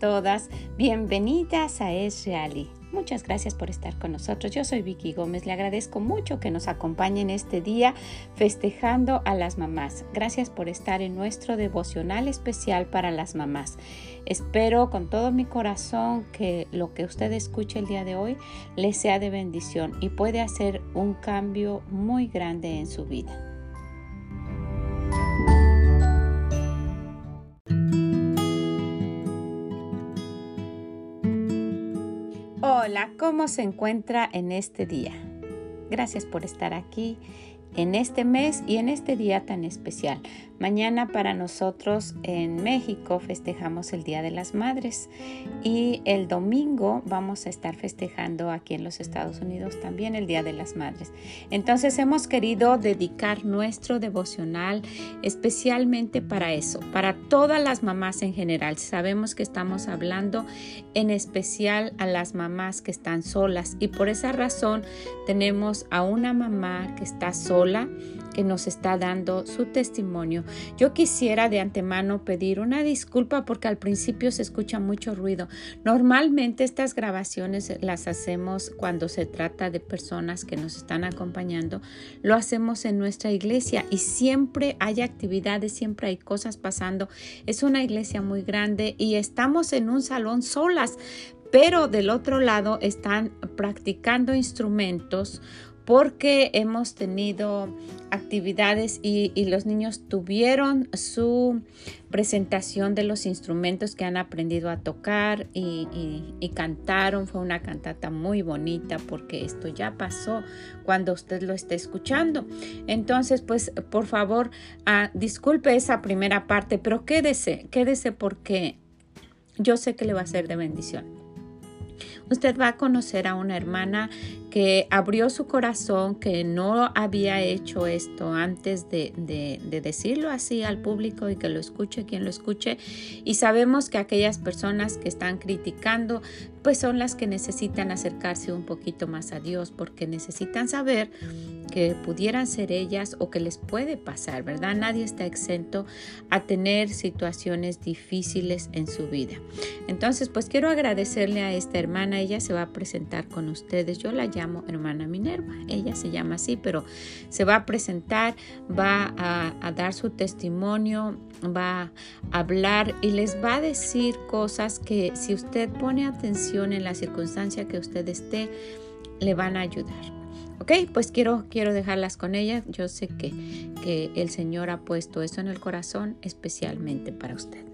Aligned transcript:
todas, 0.00 0.48
bienvenidas 0.78 1.82
a 1.82 1.92
Es 1.92 2.24
Reali. 2.24 2.70
Muchas 2.90 3.22
gracias 3.22 3.54
por 3.54 3.70
estar 3.70 3.96
con 3.98 4.12
nosotros. 4.12 4.50
Yo 4.50 4.64
soy 4.64 4.82
Vicky 4.82 5.12
Gómez. 5.12 5.46
Le 5.46 5.52
agradezco 5.52 6.00
mucho 6.00 6.40
que 6.40 6.50
nos 6.50 6.66
acompañen 6.66 7.30
este 7.30 7.60
día 7.60 7.94
festejando 8.34 9.22
a 9.26 9.34
las 9.34 9.58
mamás. 9.58 10.06
Gracias 10.12 10.50
por 10.50 10.68
estar 10.68 11.02
en 11.02 11.14
nuestro 11.14 11.56
devocional 11.56 12.26
especial 12.26 12.86
para 12.86 13.12
las 13.12 13.36
mamás. 13.36 13.78
Espero 14.24 14.90
con 14.90 15.08
todo 15.08 15.30
mi 15.30 15.44
corazón 15.44 16.24
que 16.32 16.66
lo 16.72 16.94
que 16.94 17.04
usted 17.04 17.30
escuche 17.30 17.78
el 17.78 17.86
día 17.86 18.02
de 18.02 18.16
hoy 18.16 18.38
le 18.76 18.92
sea 18.94 19.18
de 19.18 19.30
bendición 19.30 19.92
y 20.00 20.08
puede 20.08 20.40
hacer 20.40 20.80
un 20.94 21.14
cambio 21.14 21.82
muy 21.90 22.26
grande 22.26 22.78
en 22.78 22.86
su 22.86 23.04
vida. 23.04 23.49
¿Cómo 33.20 33.48
se 33.48 33.60
encuentra 33.60 34.26
en 34.32 34.50
este 34.50 34.86
día? 34.86 35.12
Gracias 35.90 36.24
por 36.24 36.42
estar 36.42 36.72
aquí 36.72 37.18
en 37.76 37.94
este 37.94 38.24
mes 38.24 38.64
y 38.66 38.78
en 38.78 38.88
este 38.88 39.14
día 39.14 39.44
tan 39.44 39.62
especial. 39.64 40.22
Mañana 40.60 41.08
para 41.08 41.32
nosotros 41.32 42.14
en 42.22 42.62
México 42.62 43.18
festejamos 43.18 43.94
el 43.94 44.02
Día 44.04 44.20
de 44.20 44.30
las 44.30 44.54
Madres 44.54 45.08
y 45.64 46.02
el 46.04 46.28
domingo 46.28 47.00
vamos 47.06 47.46
a 47.46 47.48
estar 47.48 47.74
festejando 47.76 48.50
aquí 48.50 48.74
en 48.74 48.84
los 48.84 49.00
Estados 49.00 49.40
Unidos 49.40 49.80
también 49.80 50.14
el 50.14 50.26
Día 50.26 50.42
de 50.42 50.52
las 50.52 50.76
Madres. 50.76 51.14
Entonces 51.50 51.98
hemos 51.98 52.28
querido 52.28 52.76
dedicar 52.76 53.46
nuestro 53.46 54.00
devocional 54.00 54.82
especialmente 55.22 56.20
para 56.20 56.52
eso, 56.52 56.80
para 56.92 57.14
todas 57.30 57.62
las 57.62 57.82
mamás 57.82 58.20
en 58.20 58.34
general. 58.34 58.76
Sabemos 58.76 59.34
que 59.34 59.42
estamos 59.42 59.88
hablando 59.88 60.44
en 60.92 61.08
especial 61.08 61.94
a 61.96 62.04
las 62.04 62.34
mamás 62.34 62.82
que 62.82 62.90
están 62.90 63.22
solas 63.22 63.78
y 63.80 63.88
por 63.88 64.10
esa 64.10 64.32
razón 64.32 64.82
tenemos 65.26 65.86
a 65.90 66.02
una 66.02 66.34
mamá 66.34 66.94
que 66.96 67.04
está 67.04 67.32
sola 67.32 67.88
nos 68.42 68.66
está 68.66 68.98
dando 68.98 69.46
su 69.46 69.66
testimonio. 69.66 70.44
Yo 70.76 70.92
quisiera 70.92 71.48
de 71.48 71.60
antemano 71.60 72.24
pedir 72.24 72.60
una 72.60 72.82
disculpa 72.82 73.44
porque 73.44 73.68
al 73.68 73.78
principio 73.78 74.30
se 74.32 74.42
escucha 74.42 74.80
mucho 74.80 75.14
ruido. 75.14 75.48
Normalmente 75.84 76.64
estas 76.64 76.94
grabaciones 76.94 77.72
las 77.80 78.06
hacemos 78.06 78.70
cuando 78.76 79.08
se 79.08 79.26
trata 79.26 79.70
de 79.70 79.80
personas 79.80 80.44
que 80.44 80.56
nos 80.56 80.76
están 80.76 81.04
acompañando. 81.04 81.80
Lo 82.22 82.34
hacemos 82.34 82.84
en 82.84 82.98
nuestra 82.98 83.30
iglesia 83.30 83.84
y 83.90 83.98
siempre 83.98 84.76
hay 84.80 85.00
actividades, 85.00 85.72
siempre 85.72 86.08
hay 86.08 86.16
cosas 86.16 86.56
pasando. 86.56 87.08
Es 87.46 87.62
una 87.62 87.82
iglesia 87.82 88.22
muy 88.22 88.42
grande 88.42 88.94
y 88.98 89.14
estamos 89.14 89.72
en 89.72 89.88
un 89.88 90.02
salón 90.02 90.42
solas, 90.42 90.96
pero 91.50 91.88
del 91.88 92.10
otro 92.10 92.38
lado 92.38 92.78
están 92.80 93.32
practicando 93.56 94.34
instrumentos 94.34 95.42
porque 95.84 96.50
hemos 96.54 96.94
tenido 96.94 97.68
actividades 98.10 99.00
y, 99.02 99.32
los 99.50 99.66
niños 99.66 100.02
tuvieron 100.08 100.88
su 100.92 101.62
presentación 102.10 102.94
de 102.94 103.04
los 103.04 103.26
instrumentos 103.26 103.94
que 103.94 104.04
han 104.04 104.16
aprendido 104.16 104.70
a 104.70 104.76
tocar 104.76 105.48
y, 105.52 106.50
cantaron. 106.54 107.26
Fue 107.26 107.40
una 107.40 107.62
cantata 107.62 108.10
muy 108.10 108.42
bonita 108.42 108.98
porque 108.98 109.44
esto 109.44 109.68
ya 109.68 109.96
pasó 109.96 110.42
cuando 110.84 111.12
usted 111.12 111.42
lo 111.42 111.54
esté 111.54 111.74
escuchando. 111.74 112.46
Entonces, 112.86 113.40
pues 113.40 113.72
por 113.90 114.06
favor, 114.06 114.50
ah, 114.86 115.10
disculpe 115.14 115.74
esa 115.74 116.02
primera 116.02 116.46
parte, 116.46 116.78
pero 116.78 117.04
quédese, 117.04 117.66
quédese 117.70 118.12
porque 118.12 118.76
yo 119.58 119.76
sé 119.76 119.94
que 119.94 120.04
le 120.04 120.12
va 120.12 120.22
a 120.22 120.26
ser 120.26 120.48
de 120.48 120.56
bendición. 120.56 121.19
Usted 122.30 122.58
va 122.58 122.68
a 122.68 122.76
conocer 122.76 123.26
a 123.26 123.34
una 123.34 123.56
hermana 123.56 124.10
que 124.50 124.86
abrió 124.90 125.30
su 125.30 125.46
corazón, 125.46 126.16
que 126.16 126.44
no 126.44 126.90
había 126.94 127.40
hecho 127.40 127.86
esto 127.86 128.34
antes 128.34 128.88
de, 128.90 129.12
decirlo 129.82 130.30
así 130.30 130.62
al 130.62 130.78
público 130.78 131.28
y 131.28 131.36
que 131.36 131.48
lo 131.48 131.60
escuche 131.60 132.04
quien 132.04 132.24
lo 132.24 132.30
escuche. 132.30 132.78
Y 133.24 133.34
sabemos 133.34 133.88
que 133.88 133.98
aquellas 133.98 134.38
personas 134.38 134.98
que 134.98 135.08
están 135.08 135.38
criticando, 135.38 136.22
pues 136.62 136.78
son 136.78 136.98
las 136.98 137.14
que 137.14 137.26
necesitan 137.26 137.90
acercarse 137.90 138.52
un 138.52 138.64
poquito 138.64 139.06
más 139.06 139.32
a 139.32 139.40
Dios 139.40 139.70
porque 139.70 140.06
necesitan 140.06 140.68
saber 140.68 141.10
que 141.70 141.94
pudieran 141.94 142.46
ser 142.46 142.72
ellas 142.72 143.16
o 143.18 143.30
que 143.30 143.40
les 143.40 143.56
puede 143.56 143.96
pasar, 143.96 144.42
¿verdad? 144.42 144.74
Nadie 144.74 145.04
está 145.04 145.24
exento 145.24 145.86
a 146.28 146.40
tener 146.40 146.90
situaciones 146.90 147.80
difíciles 147.80 148.68
en 148.72 148.86
su 148.86 149.08
vida. 149.08 149.36
Entonces, 149.88 150.28
pues 150.28 150.46
quiero 150.46 150.68
agradecerle 150.68 151.42
a 151.42 151.52
esta 151.52 151.78
hermana, 151.78 152.20
ella 152.20 152.40
se 152.40 152.52
va 152.52 152.62
a 152.62 152.72
presentar 152.72 153.28
con 153.28 153.48
ustedes, 153.48 153.98
yo 153.98 154.12
la 154.12 154.26
llamo 154.26 154.64
hermana 154.68 155.06
Minerva, 155.06 155.54
ella 155.68 155.94
se 155.94 156.10
llama 156.10 156.34
así, 156.34 156.56
pero 156.56 156.84
se 157.28 157.44
va 157.44 157.56
a 157.56 157.66
presentar, 157.66 158.34
va 158.70 159.14
a, 159.16 159.72
dar 159.72 159.94
su 159.94 160.10
testimonio, 160.10 161.16
va 161.44 161.92
a 162.32 162.38
hablar 162.38 162.94
y 163.00 163.12
les 163.12 163.42
va 163.42 163.56
a 163.56 163.60
decir 163.60 164.16
cosas 164.28 164.80
que 164.80 165.12
si 165.14 165.32
usted 165.32 165.70
pone 165.70 166.06
atención 166.06 166.49
en 166.54 166.84
la 166.84 166.94
circunstancia 166.94 167.66
que 167.68 167.78
usted 167.78 168.08
esté, 168.08 168.50
le 169.20 169.34
van 169.34 169.56
a 169.56 169.60
ayudar. 169.60 170.20
Ok, 170.58 170.72
pues 170.92 171.10
quiero, 171.10 171.44
quiero 171.48 171.72
dejarlas 171.72 172.16
con 172.16 172.34
ella. 172.34 172.62
Yo 172.66 172.88
sé 172.88 173.08
que, 173.08 173.32
que 173.82 174.10
el 174.14 174.30
Señor 174.30 174.68
ha 174.70 174.80
puesto 174.80 175.22
eso 175.22 175.40
en 175.40 175.48
el 175.48 175.58
corazón 175.58 176.16
especialmente 176.22 177.12
para 177.12 177.34
usted. 177.34 177.64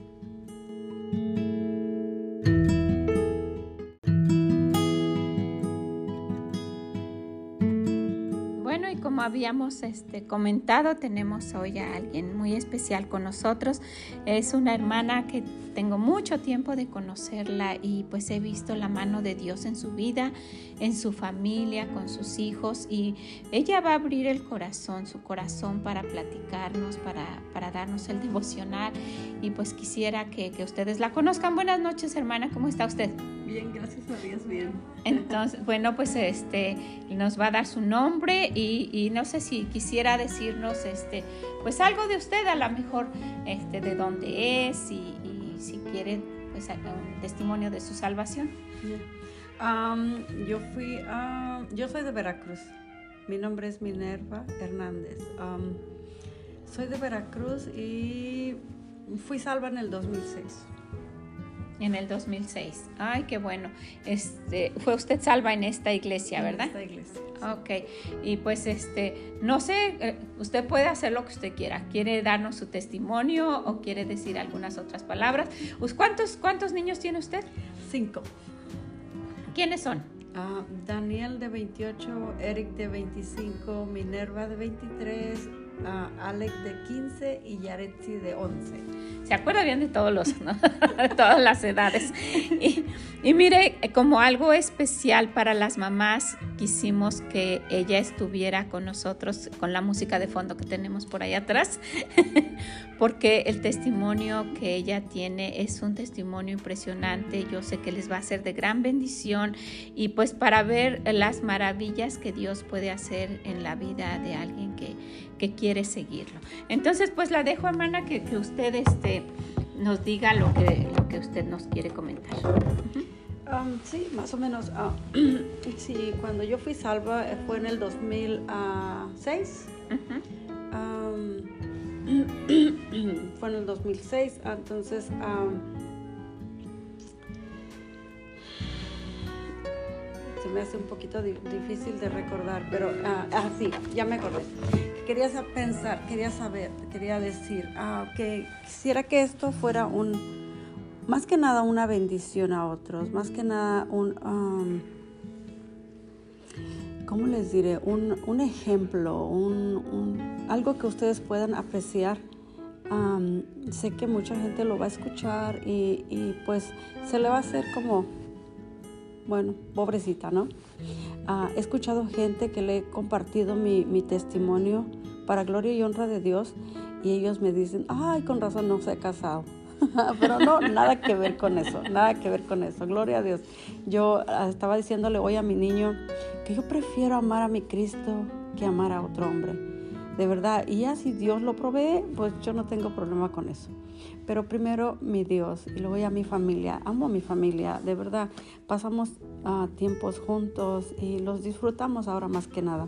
Bueno, 8.79 8.91
y 8.91 9.01
como 9.01 9.23
habíamos 9.23 9.83
este, 9.83 10.27
comentado, 10.27 10.97
tenemos 10.97 11.55
hoy 11.55 11.79
a 11.79 11.97
alguien 11.97 12.37
muy 12.37 12.53
especial 12.53 13.09
con 13.09 13.25
nosotros. 13.25 13.81
Es 14.27 14.53
una 14.53 14.75
hermana 14.75 15.27
que 15.27 15.43
tengo 15.75 15.97
mucho 15.97 16.41
tiempo 16.41 16.77
de 16.77 16.87
conocerla 16.87 17.79
y 17.81 18.05
pues 18.11 18.31
he 18.31 18.39
visto 18.39 18.77
la 18.77 18.91
mano 18.91 19.23
de 19.23 19.35
Dios 19.35 19.65
en 19.65 19.77
su 19.77 19.93
vida, 19.93 20.31
en 20.79 20.95
su 20.95 21.15
familia, 21.15 21.89
con 21.95 22.11
sus 22.11 22.39
hijos 22.39 22.87
y 22.91 23.15
ella 23.51 23.81
va 23.81 23.93
a 23.93 23.95
abrir 23.95 24.27
el 24.27 24.45
corazón, 24.45 25.07
su 25.07 25.23
corazón 25.23 25.81
para 25.81 26.03
platicarnos, 26.03 26.99
para, 26.99 27.25
para 27.55 27.71
darnos 27.71 28.11
el 28.11 28.21
devocional 28.21 28.93
y 29.41 29.53
pues 29.53 29.73
quisiera 29.73 30.29
que, 30.29 30.53
ustedes 30.63 31.01
la 31.01 31.13
conozcan. 31.13 31.55
Buenas 31.55 31.81
noches 31.81 32.15
hermana, 32.15 32.51
¿cómo 32.53 32.69
está 32.69 32.85
usted? 32.85 33.11
Bien, 33.57 33.73
gracias 33.73 34.11
a 34.11 34.17
Dios, 34.23 34.47
bien. 34.47 34.71
Entonces, 35.05 35.65
bueno, 35.65 35.97
pues 35.97 36.15
este 36.15 36.77
nos 37.09 37.41
va 37.41 37.47
a 37.47 37.51
dar 37.51 37.65
su 37.65 37.81
nombre 37.81 38.53
y, 38.55 39.09
no 39.15 39.25
sé 39.25 39.41
si 39.41 39.65
quisiera 39.65 40.19
decirnos 40.19 40.85
este 40.85 41.25
pues 41.63 41.81
algo 41.81 42.07
de 42.07 42.19
usted, 42.19 42.47
a 42.49 42.55
lo 42.55 42.69
mejor 42.69 43.07
este 43.47 43.81
de 43.81 43.95
dónde 43.95 44.69
es 44.69 44.91
y, 44.91 45.57
si 45.59 45.79
quiere 45.91 46.21
pues 46.53 46.69
un 46.69 47.21
testimonio 47.23 47.71
de 47.71 47.81
su 47.81 47.95
salvación. 47.95 48.51
yo 50.47 50.61
fui, 50.75 51.01
yo 51.75 51.89
soy 51.89 52.03
de 52.03 52.13
Veracruz. 52.13 52.61
Mi 53.27 53.39
nombre 53.39 53.69
es 53.69 53.81
Minerva 53.81 54.45
Hernández. 54.61 55.25
soy 56.71 56.89
de 56.89 56.99
Veracruz 56.99 57.69
y 57.69 58.57
fui 59.27 59.39
salva 59.39 59.69
en 59.69 59.79
el 59.79 59.89
2006. 59.89 60.67
En 61.79 61.95
el 61.95 62.09
2006. 62.09 62.85
Ay, 62.99 63.25
qué 63.25 63.39
bueno. 63.39 63.71
Este, 64.07 64.73
fue 64.79 64.95
usted 64.95 65.21
salva 65.21 65.53
en 65.53 65.63
esta 65.63 65.93
iglesia, 65.93 66.43
¿verdad? 66.43 66.69
En 66.69 66.77
esta 66.77 66.83
iglesia. 66.83 67.21
Ok. 67.53 67.71
Y 68.23 68.39
pues 68.39 68.67
este, 68.67 69.35
no 69.43 69.61
sé, 69.61 69.97
eh, 70.01 70.17
usted 70.39 70.67
puede 70.67 70.87
hacer 70.87 71.13
lo 71.13 71.25
que 71.27 71.35
usted 71.35 71.55
quiera. 71.55 71.85
¿Quiere 71.91 72.23
darnos 72.23 72.57
su 72.57 72.67
testimonio 72.67 73.63
o 73.65 73.83
quiere 73.83 74.05
decir 74.05 74.39
algunas 74.39 74.79
otras 74.79 75.03
palabras? 75.03 75.49
¿Cuántos, 75.97 76.37
cuántos 76.39 76.73
niños 76.73 76.99
tiene 76.99 77.19
usted? 77.19 77.45
Cinco. 77.91 78.23
¿Quiénes 79.55 79.83
son? 79.83 80.03
Ah, 80.35 80.63
Daniel 80.87 81.39
de 81.39 81.49
28, 81.49 82.35
Eric 82.41 82.69
de 82.77 82.89
25, 82.89 83.87
Minerva 83.87 84.47
de 84.47 84.57
23, 84.57 85.49
Alex 86.21 86.65
de 86.65 86.83
15 86.89 87.41
y 87.45 87.59
Yaretsi 87.59 88.13
de 88.13 88.35
11. 88.35 88.83
Se 89.25 89.35
acuerda 89.35 89.63
bien 89.63 89.81
de 89.81 89.89
todos 89.89 90.13
los, 90.13 90.29
de 90.99 91.09
todas 91.11 91.41
las 91.41 91.63
edades. 91.65 92.13
Y, 92.61 92.85
y, 93.23 93.35
mire, 93.35 93.79
como 93.93 94.21
algo 94.21 94.53
especial 94.53 95.29
para 95.29 95.55
las 95.55 95.79
mamás, 95.79 96.37
quisimos 96.57 97.21
que 97.23 97.63
ella 97.71 97.99
estuviera 97.99 98.69
con 98.69 98.85
nosotros 98.85 99.51
con 99.59 99.73
la 99.73 99.81
música 99.81 100.19
de 100.19 100.29
fondo 100.29 100.57
que 100.57 100.65
tenemos 100.65 101.07
por 101.07 101.23
ahí 101.23 101.35
atrás, 101.35 101.81
porque 102.99 103.45
el 103.47 103.61
testimonio 103.61 104.47
que 104.59 104.75
ella 104.75 105.03
tiene 105.03 105.61
es 105.61 105.83
un 105.83 105.95
testimonio 105.95 106.55
impresionante. 106.55 107.47
Yo 107.51 107.63
sé 107.63 107.79
que 107.79 107.93
les 107.93 108.11
va 108.11 108.17
a 108.17 108.23
ser 108.23 108.43
de 108.43 108.53
gran 108.53 108.83
bendición 108.83 109.57
y 109.95 110.09
pues 110.09 110.33
para 110.33 110.63
ver 110.63 111.03
las 111.13 111.43
maravillas 111.43 112.19
que 112.19 112.33
Dios 112.33 112.65
puede 112.65 112.91
hacer 112.91 113.41
en 113.45 113.63
la 113.63 113.75
vida 113.75 114.19
de 114.19 114.35
alguien 114.35 114.66
que 114.77 114.95
que 115.39 115.55
quiere 115.55 115.85
seguirlo. 115.85 116.41
Entonces, 116.69 117.11
pues 117.11 117.31
la 117.31 117.43
dejo, 117.43 117.69
hermana, 117.69 118.05
que, 118.05 118.23
que 118.23 118.37
usted 118.37 118.75
este, 118.75 119.23
nos 119.79 120.05
diga 120.05 120.35
lo 120.35 120.53
que, 120.55 120.89
lo 120.97 121.09
que 121.09 121.19
usted 121.19 121.45
nos 121.45 121.65
quiere 121.65 121.91
comentar. 121.91 122.37
Um, 123.51 123.79
sí, 123.85 124.09
más 124.15 124.35
o 124.35 124.37
menos. 124.37 124.71
Uh, 124.71 124.93
sí, 125.77 126.13
cuando 126.21 126.43
yo 126.43 126.59
fui 126.59 126.75
salva 126.75 127.31
eh, 127.31 127.39
fue 127.47 127.59
en 127.59 127.67
el 127.67 127.79
2006. 127.79 129.67
Um, 130.73 131.37
fue 133.39 133.49
en 133.51 133.55
el 133.55 133.67
2006, 133.67 134.41
entonces 134.45 135.09
um, 135.11 135.61
se 140.47 140.53
me 140.53 140.61
hace 140.61 140.77
un 140.77 140.85
poquito 140.85 141.23
difícil 141.23 141.99
de 141.99 142.09
recordar, 142.09 142.63
pero 142.71 142.93
ah, 143.05 143.51
sí, 143.59 143.71
ya 143.95 144.05
me 144.05 144.15
acordé. 144.15 144.43
Quería 145.07 145.29
pensar, 145.55 146.07
quería 146.07 146.31
saber, 146.31 146.71
quería 146.93 147.19
decir 147.19 147.69
uh, 147.77 148.15
que 148.17 148.47
quisiera 148.65 149.03
que 149.03 149.23
esto 149.23 149.51
fuera 149.53 149.87
un 149.87 150.47
más 151.09 151.27
que 151.27 151.37
nada 151.37 151.63
una 151.63 151.87
bendición 151.87 152.53
a 152.53 152.67
otros, 152.67 153.11
más 153.13 153.31
que 153.31 153.45
nada 153.45 153.87
un, 153.91 154.17
um, 154.25 154.81
¿cómo 157.07 157.27
les 157.27 157.53
diré? 157.53 157.79
Un, 157.79 158.41
ejemplo, 158.41 159.25
un, 159.27 160.47
algo 160.49 160.79
que 160.79 160.87
ustedes 160.87 161.21
puedan 161.21 161.55
apreciar. 161.55 162.19
Um, 162.91 163.43
sé 163.71 163.91
que 163.91 164.07
mucha 164.07 164.37
gente 164.37 164.65
lo 164.65 164.79
va 164.79 164.85
a 164.85 164.89
escuchar 164.89 165.61
y, 165.67 166.37
pues 166.45 166.73
se 167.05 167.19
le 167.19 167.29
va 167.29 167.37
a 167.37 167.41
hacer 167.41 167.65
como, 167.75 168.05
bueno, 169.27 169.55
pobrecita, 169.75 170.31
¿no? 170.31 170.49
Ah, 171.27 171.49
he 171.57 171.61
escuchado 171.61 172.07
gente 172.07 172.51
que 172.51 172.63
le 172.63 172.79
he 172.79 172.83
compartido 172.85 173.55
mi, 173.55 173.85
mi 173.85 174.03
testimonio 174.03 174.87
para 175.27 175.45
gloria 175.45 175.73
y 175.73 175.83
honra 175.83 176.07
de 176.07 176.21
Dios 176.21 176.55
y 177.03 177.11
ellos 177.11 177.41
me 177.41 177.53
dicen, 177.53 177.85
ay, 177.89 178.23
con 178.23 178.41
razón 178.41 178.69
no 178.69 178.81
se 178.81 178.93
ha 178.93 178.97
casado. 178.97 179.45
Pero 180.21 180.39
no, 180.39 180.61
nada 180.61 181.01
que 181.01 181.15
ver 181.15 181.37
con 181.37 181.59
eso, 181.59 181.83
nada 181.83 182.15
que 182.15 182.31
ver 182.31 182.45
con 182.45 182.63
eso. 182.63 182.87
Gloria 182.87 183.19
a 183.19 183.23
Dios. 183.23 183.41
Yo 183.87 184.23
ah, 184.27 184.49
estaba 184.49 184.77
diciéndole 184.77 185.19
hoy 185.19 185.37
a 185.37 185.43
mi 185.43 185.55
niño 185.55 185.95
que 186.47 186.55
yo 186.55 186.67
prefiero 186.67 187.17
amar 187.17 187.43
a 187.43 187.49
mi 187.49 187.63
Cristo 187.63 188.25
que 188.57 188.65
amar 188.65 188.93
a 188.93 189.03
otro 189.03 189.27
hombre. 189.27 189.53
De 190.17 190.27
verdad, 190.27 190.65
y 190.67 190.81
ya 190.81 190.97
si 190.97 191.13
Dios 191.13 191.43
lo 191.43 191.55
provee, 191.55 192.03
pues 192.17 192.33
yo 192.41 192.55
no 192.55 192.65
tengo 192.65 192.95
problema 192.95 193.31
con 193.31 193.49
eso. 193.49 193.69
Pero 194.27 194.49
primero 194.49 194.99
mi 195.01 195.25
Dios 195.25 195.67
y 195.67 195.79
luego 195.79 195.97
ya 195.97 196.11
mi 196.11 196.25
familia. 196.25 196.81
Amo 196.85 197.07
a 197.07 197.09
mi 197.09 197.21
familia, 197.21 197.81
de 197.85 197.95
verdad. 197.95 198.31
Pasamos 198.67 199.11
uh, 199.45 199.69
tiempos 199.69 200.19
juntos 200.19 200.95
y 201.01 201.19
los 201.21 201.43
disfrutamos 201.43 202.09
ahora 202.09 202.29
más 202.29 202.47
que 202.49 202.63
nada. 202.63 202.87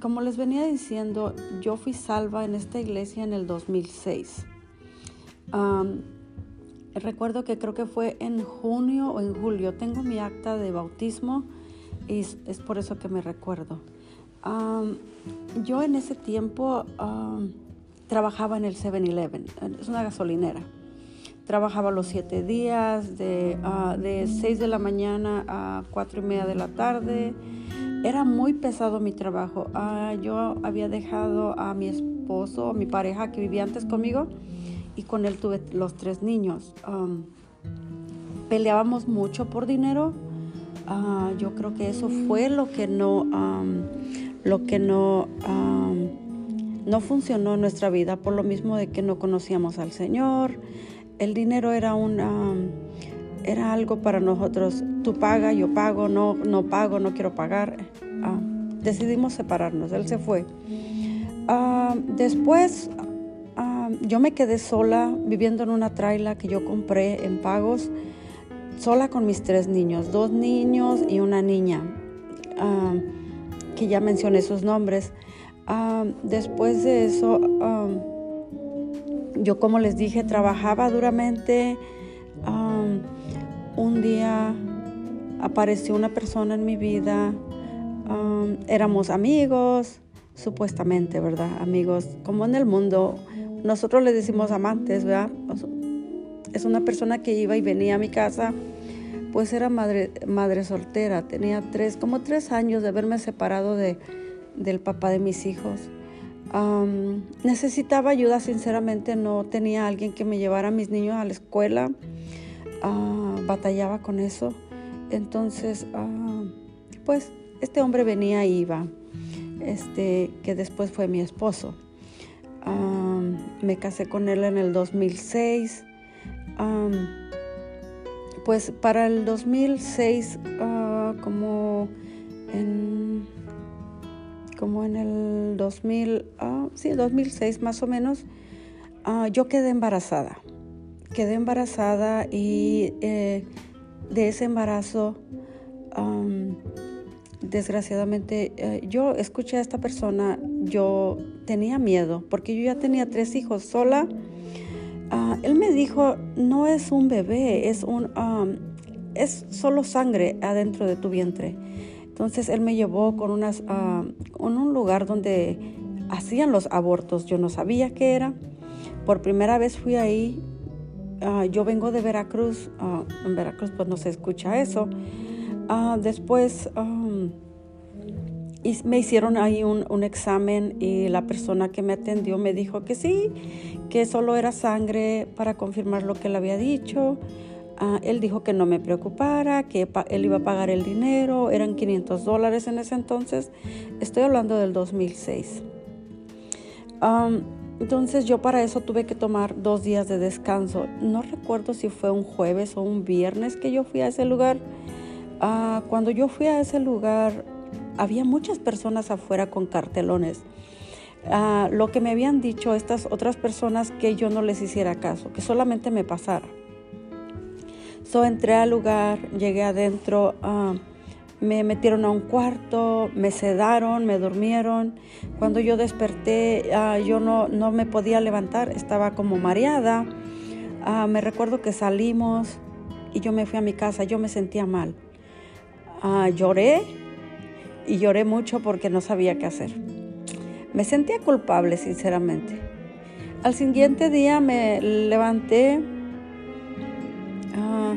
como 0.00 0.20
les 0.20 0.36
venía 0.36 0.64
diciendo, 0.66 1.34
yo 1.60 1.76
fui 1.76 1.92
salva 1.92 2.44
en 2.44 2.54
esta 2.54 2.80
iglesia 2.80 3.24
en 3.24 3.32
el 3.32 3.46
2006 3.46 4.46
recuerdo 6.94 7.44
que 7.44 7.58
creo 7.58 7.74
que 7.74 7.86
fue 7.86 8.16
en 8.20 8.42
junio 8.42 9.10
o 9.12 9.20
en 9.20 9.34
julio. 9.34 9.74
Tengo 9.74 10.02
mi 10.02 10.18
acta 10.18 10.56
de 10.56 10.70
bautismo 10.70 11.44
y 12.08 12.20
es, 12.20 12.60
por 12.66 12.78
eso 12.78 12.98
que 12.98 13.08
me 13.08 13.20
recuerdo. 13.20 13.80
yo 15.64 15.82
en 15.82 15.94
ese 15.94 16.14
tiempo 16.14 16.84
trabajaba 18.10 18.56
en 18.56 18.64
el 18.64 18.74
7-Eleven, 18.74 19.44
es 19.80 19.88
una 19.88 20.02
gasolinera. 20.02 20.60
Trabajaba 21.46 21.92
los 21.92 22.08
siete 22.08 22.42
días, 22.42 23.16
de, 23.16 23.56
uh, 23.64 23.96
de 23.96 24.26
6 24.26 24.58
de 24.58 24.66
la 24.66 24.80
mañana 24.80 25.44
a 25.46 25.84
4 25.92 26.20
y 26.20 26.24
media 26.24 26.44
de 26.44 26.56
la 26.56 26.66
tarde. 26.66 27.34
Era 28.04 28.24
muy 28.24 28.52
pesado 28.52 28.98
mi 28.98 29.12
trabajo. 29.12 29.68
Ah, 29.74 30.14
yo 30.20 30.56
había 30.64 30.88
dejado 30.88 31.58
a 31.58 31.72
mi 31.74 31.86
esposo, 31.86 32.72
mi 32.74 32.86
pareja 32.86 33.30
que 33.30 33.40
vivía 33.40 33.62
antes 33.62 33.84
conmigo, 33.84 34.26
y 34.96 35.04
con 35.04 35.24
él 35.24 35.38
tuve 35.38 35.62
los 35.72 35.94
tres 35.94 36.20
niños. 36.20 36.74
peleábamos 38.48 39.06
mucho 39.06 39.46
por 39.46 39.66
dinero. 39.66 40.14
Ah, 40.88 41.30
yo 41.38 41.54
creo 41.54 41.74
que 41.74 41.88
eso 41.88 42.08
fue 42.26 42.48
lo 42.48 42.68
que 42.72 42.88
no, 42.88 43.24
lo 44.42 44.64
que 44.66 44.80
no, 44.80 45.28
no 46.86 47.00
funcionó 47.00 47.54
en 47.54 47.60
nuestra 47.60 47.90
vida, 47.90 48.16
por 48.16 48.34
lo 48.34 48.42
mismo 48.42 48.76
de 48.76 48.88
que 48.88 49.02
no 49.02 49.18
conocíamos 49.18 49.78
al 49.78 49.92
Señor. 49.92 50.60
El 51.18 51.34
dinero 51.34 51.72
era 51.72 51.94
un, 51.94 52.20
era 53.44 53.72
algo 53.72 53.96
para 53.96 54.20
nosotros. 54.20 54.82
Tú 55.02 55.14
paga, 55.14 55.52
yo 55.52 55.72
pago, 55.74 56.08
no, 56.08 56.34
no 56.34 56.64
pago, 56.64 56.98
no 56.98 57.12
quiero 57.12 57.34
pagar. 57.34 57.76
Ah, 58.22 58.38
decidimos 58.82 59.34
separarnos. 59.34 59.92
Él 59.92 60.08
se 60.08 60.18
fue. 60.18 60.46
Ah, 61.48 61.94
después 62.16 62.90
yo 64.00 64.20
me 64.20 64.32
quedé 64.32 64.58
sola 64.58 65.14
viviendo 65.26 65.62
en 65.62 65.70
una 65.70 65.94
traila 65.94 66.36
que 66.36 66.48
yo 66.48 66.64
compré 66.64 67.24
en 67.24 67.38
pagos, 67.38 67.90
sola 68.78 69.08
con 69.08 69.26
mis 69.26 69.42
tres 69.42 69.68
niños, 69.68 70.12
dos 70.12 70.30
niños 70.30 71.00
y 71.08 71.20
una 71.20 71.42
niña, 71.42 71.82
ah, 72.58 72.94
que 73.76 73.88
ya 73.88 74.00
mencioné 74.00 74.42
sus 74.42 74.62
nombres. 74.62 75.12
Después 76.22 76.82
de 76.84 77.04
eso, 77.04 77.40
yo 79.36 79.58
como 79.58 79.78
les 79.78 79.96
dije, 79.96 80.24
trabajaba 80.24 80.90
duramente. 80.90 81.76
un 83.76 84.02
día 84.02 84.54
apareció 85.40 85.94
una 85.94 86.10
persona 86.10 86.54
en 86.54 86.64
mi 86.64 86.76
vida, 86.76 87.32
éramos 88.66 89.10
amigos, 89.10 90.00
supuestamente, 90.34 91.20
¿verdad? 91.20 91.50
Amigos, 91.60 92.08
como 92.24 92.44
en 92.44 92.54
el 92.54 92.66
mundo 92.66 93.18
nosotros 93.62 94.02
le 94.02 94.12
decimos 94.12 94.50
amantes, 94.50 95.04
¿verdad? 95.04 95.30
Es 96.52 96.64
una 96.64 96.80
persona 96.80 97.22
que 97.22 97.32
iba 97.38 97.56
y 97.56 97.60
venía 97.60 97.96
a 97.96 97.98
mi 97.98 98.08
casa, 98.08 98.52
pues 99.32 99.52
era 99.52 99.68
madre, 99.68 100.10
madre 100.26 100.64
soltera, 100.64 101.22
tenía 101.22 101.62
tres, 101.70 101.96
como 101.96 102.20
tres 102.20 102.52
años 102.52 102.82
de 102.82 102.88
haberme 102.88 103.18
separado 103.18 103.76
de, 103.76 103.98
del 104.56 104.80
papá 104.80 105.10
de 105.10 105.18
mis 105.18 105.46
hijos. 105.46 105.80
necesitaba 107.44 108.10
ayuda, 108.10 108.40
sinceramente, 108.40 109.16
no 109.16 109.44
tenía 109.44 109.86
alguien 109.86 110.12
que 110.12 110.24
me 110.24 110.38
llevara 110.38 110.68
a 110.68 110.70
mis 110.70 110.90
niños 110.90 111.16
a 111.16 111.24
la 111.24 111.32
escuela, 111.32 111.90
ah, 112.82 113.36
batallaba 113.46 114.02
con 114.02 114.18
eso. 114.18 114.52
Entonces, 115.10 115.86
ah, 115.94 116.44
pues 117.04 117.32
este 117.60 117.82
hombre 117.82 118.04
venía 118.04 118.44
y 118.46 118.60
iba, 118.60 118.86
este, 119.60 120.30
que 120.42 120.54
después 120.54 120.90
fue 120.90 121.08
mi 121.08 121.20
esposo 121.20 121.74
me 123.62 123.76
casé 123.76 124.06
con 124.06 124.28
él 124.28 124.44
en 124.44 124.58
el 124.58 124.72
2006. 124.72 125.84
pues 128.44 128.72
para 128.80 129.06
el 129.06 129.24
2006, 129.24 130.38
ah, 130.60 131.14
como 131.20 131.88
en 132.52 133.26
como 134.60 134.84
en 134.84 134.94
el 134.94 135.56
2000, 135.56 136.26
uh, 136.42 136.68
sí, 136.74 136.90
2006 136.90 137.62
más 137.62 137.82
o 137.82 137.86
menos, 137.86 138.26
ah, 139.04 139.26
yo 139.32 139.48
quedé 139.48 139.70
embarazada. 139.70 140.38
Quedé 141.14 141.32
embarazada 141.32 142.26
y 142.30 142.92
eh, 143.00 143.46
de 144.10 144.28
ese 144.28 144.44
embarazo 144.44 145.16
desgraciadamente, 147.40 148.52
eh, 148.56 148.82
yo 148.86 149.12
escuché 149.12 149.56
a 149.56 149.60
esta 149.60 149.78
persona, 149.78 150.38
yo 150.62 151.18
tenía 151.46 151.78
miedo, 151.78 152.22
porque 152.28 152.54
yo 152.54 152.62
ya 152.62 152.78
tenía 152.78 153.08
tres 153.08 153.34
hijos 153.34 153.64
sola. 153.64 154.08
Ah, 155.10 155.38
él 155.42 155.56
me 155.56 155.72
dijo, 155.72 156.16
no 156.36 156.66
es 156.66 156.92
un 156.92 157.08
bebé, 157.08 157.70
es, 157.70 157.82
un, 157.82 158.10
es 159.14 159.46
solo 159.48 159.84
sangre 159.84 160.36
adentro 160.42 160.86
de 160.86 160.96
tu 160.96 161.08
vientre. 161.08 161.56
Entonces 162.20 162.50
él 162.50 162.60
me 162.60 162.74
llevó 162.74 163.16
con, 163.16 163.30
unas, 163.30 163.62
con 164.32 164.58
un 164.58 164.74
lugar 164.74 165.06
donde 165.06 165.58
hacían 166.10 166.52
los 166.52 166.68
abortos. 166.70 167.24
Yo 167.24 167.38
no 167.38 167.48
sabía 167.48 167.94
qué 167.94 168.12
era. 168.12 168.34
Por 169.06 169.22
primera 169.22 169.56
vez 169.56 169.78
fui 169.78 169.94
ahí. 169.96 170.38
Ah, 171.22 171.46
yo 171.46 171.64
vengo 171.64 171.92
de 171.92 172.02
Veracruz. 172.02 172.70
Ah, 172.78 173.04
en 173.24 173.36
Veracruz 173.36 173.72
pues 173.74 173.88
no 173.88 173.96
se 173.96 174.10
escucha 174.10 174.60
eso. 174.60 174.86
después 176.02 176.68
me 178.84 178.98
hicieron 178.98 179.38
ahí 179.38 179.64
un, 179.64 180.02
examen 180.02 180.76
y 180.78 181.08
la 181.08 181.22
persona 181.22 181.70
que 181.70 181.80
me 181.80 181.94
atendió 181.94 182.36
me 182.36 182.52
dijo 182.52 182.84
que 182.84 182.96
sí, 182.96 183.32
que 183.88 184.04
solo 184.04 184.36
era 184.36 184.52
sangre 184.52 185.26
para 185.36 185.54
confirmar 185.54 186.02
lo 186.02 186.12
que 186.12 186.28
él 186.28 186.36
había 186.36 186.58
dicho. 186.58 187.16
Ah, 187.82 187.98
él 188.02 188.20
dijo 188.20 188.42
que 188.42 188.52
no 188.52 188.66
me 188.66 188.78
preocupara, 188.78 189.62
que 189.62 189.88
él 190.10 190.24
iba 190.26 190.36
a 190.36 190.44
pagar 190.44 190.68
el 190.68 190.84
dinero, 190.84 191.50
eran 191.50 191.76
500 191.76 192.26
dólares 192.26 192.66
en 192.66 192.78
ese 192.78 192.94
entonces. 192.94 193.50
Estoy 194.00 194.24
hablando 194.24 194.58
del 194.58 194.74
2006. 194.74 195.62
entonces 197.80 198.26
yo 198.26 198.42
para 198.42 198.62
eso 198.62 198.82
tuve 198.82 199.06
que 199.06 199.14
tomar 199.14 199.62
dos 199.62 199.82
días 199.82 200.08
de 200.08 200.18
descanso. 200.18 200.88
No 201.00 201.22
recuerdo 201.22 201.72
si 201.72 201.88
fue 201.88 202.10
un 202.10 202.22
jueves 202.22 202.76
o 202.76 202.82
un 202.82 203.06
viernes 203.06 203.56
que 203.56 203.72
yo 203.72 203.82
fui 203.84 204.02
a 204.02 204.08
ese 204.08 204.26
lugar. 204.26 204.58
Ah, 205.40 205.82
cuando 205.88 206.10
yo 206.10 206.28
fui 206.28 206.48
a 206.48 206.60
ese 206.60 206.80
lugar, 206.80 207.46
había 207.96 208.24
muchas 208.24 208.58
personas 208.58 209.10
afuera 209.10 209.48
con 209.48 209.64
cartelones. 209.64 210.42
ah, 211.30 211.70
lo 211.72 211.90
que 211.90 212.02
me 212.02 212.10
habían 212.10 212.42
dicho 212.42 212.74
estas 212.74 213.08
otras 213.10 213.36
personas 213.36 213.90
que 213.90 214.16
yo 214.16 214.28
no 214.28 214.42
les 214.42 214.60
hiciera 214.60 214.96
caso, 214.96 215.32
que 215.32 215.40
solamente 215.40 215.90
me 215.90 216.04
pasara. 216.04 216.59
So 218.04 218.24
entré 218.24 218.54
al 218.54 218.70
lugar, 218.70 219.18
llegué 219.32 219.62
adentro, 219.62 220.34
ah, 220.42 220.74
me 221.40 221.64
metieron 221.64 222.04
a 222.04 222.10
un 222.10 222.20
cuarto, 222.20 223.10
me 223.14 223.30
sedaron, 223.30 224.04
me 224.06 224.18
durmieron. 224.18 224.98
Cuando 225.38 225.60
yo 225.60 225.76
desperté, 225.76 226.70
ah, 226.74 226.98
yo 226.98 227.20
no, 227.20 227.48
no, 227.48 227.70
me 227.70 227.86
podía 227.86 228.20
levantar, 228.20 228.70
estaba 228.70 229.14
como 229.14 229.36
mareada. 229.36 230.06
me 231.08 231.20
recuerdo 231.20 231.60
que 231.60 231.72
salimos 231.72 232.58
y 233.12 233.20
yo 233.20 233.32
me 233.32 233.46
fui 233.46 233.58
a 233.58 233.62
mi 233.62 233.74
casa, 233.74 234.04
yo 234.04 234.18
me 234.18 234.28
sentía 234.28 234.66
mal. 234.66 234.94
lloré 236.34 236.82
y 237.86 237.98
lloré 237.98 238.24
mucho 238.24 238.60
porque 238.60 238.90
no 238.90 239.00
sabía 239.00 239.38
qué 239.38 239.46
hacer. 239.46 239.70
Me 240.72 240.84
sentía 240.84 241.18
culpable, 241.18 241.76
sinceramente. 241.76 242.58
Al 243.42 243.54
siguiente 243.54 244.10
día 244.10 244.40
me 244.40 244.80
levanté. 244.80 245.80
Ah, 247.56 247.94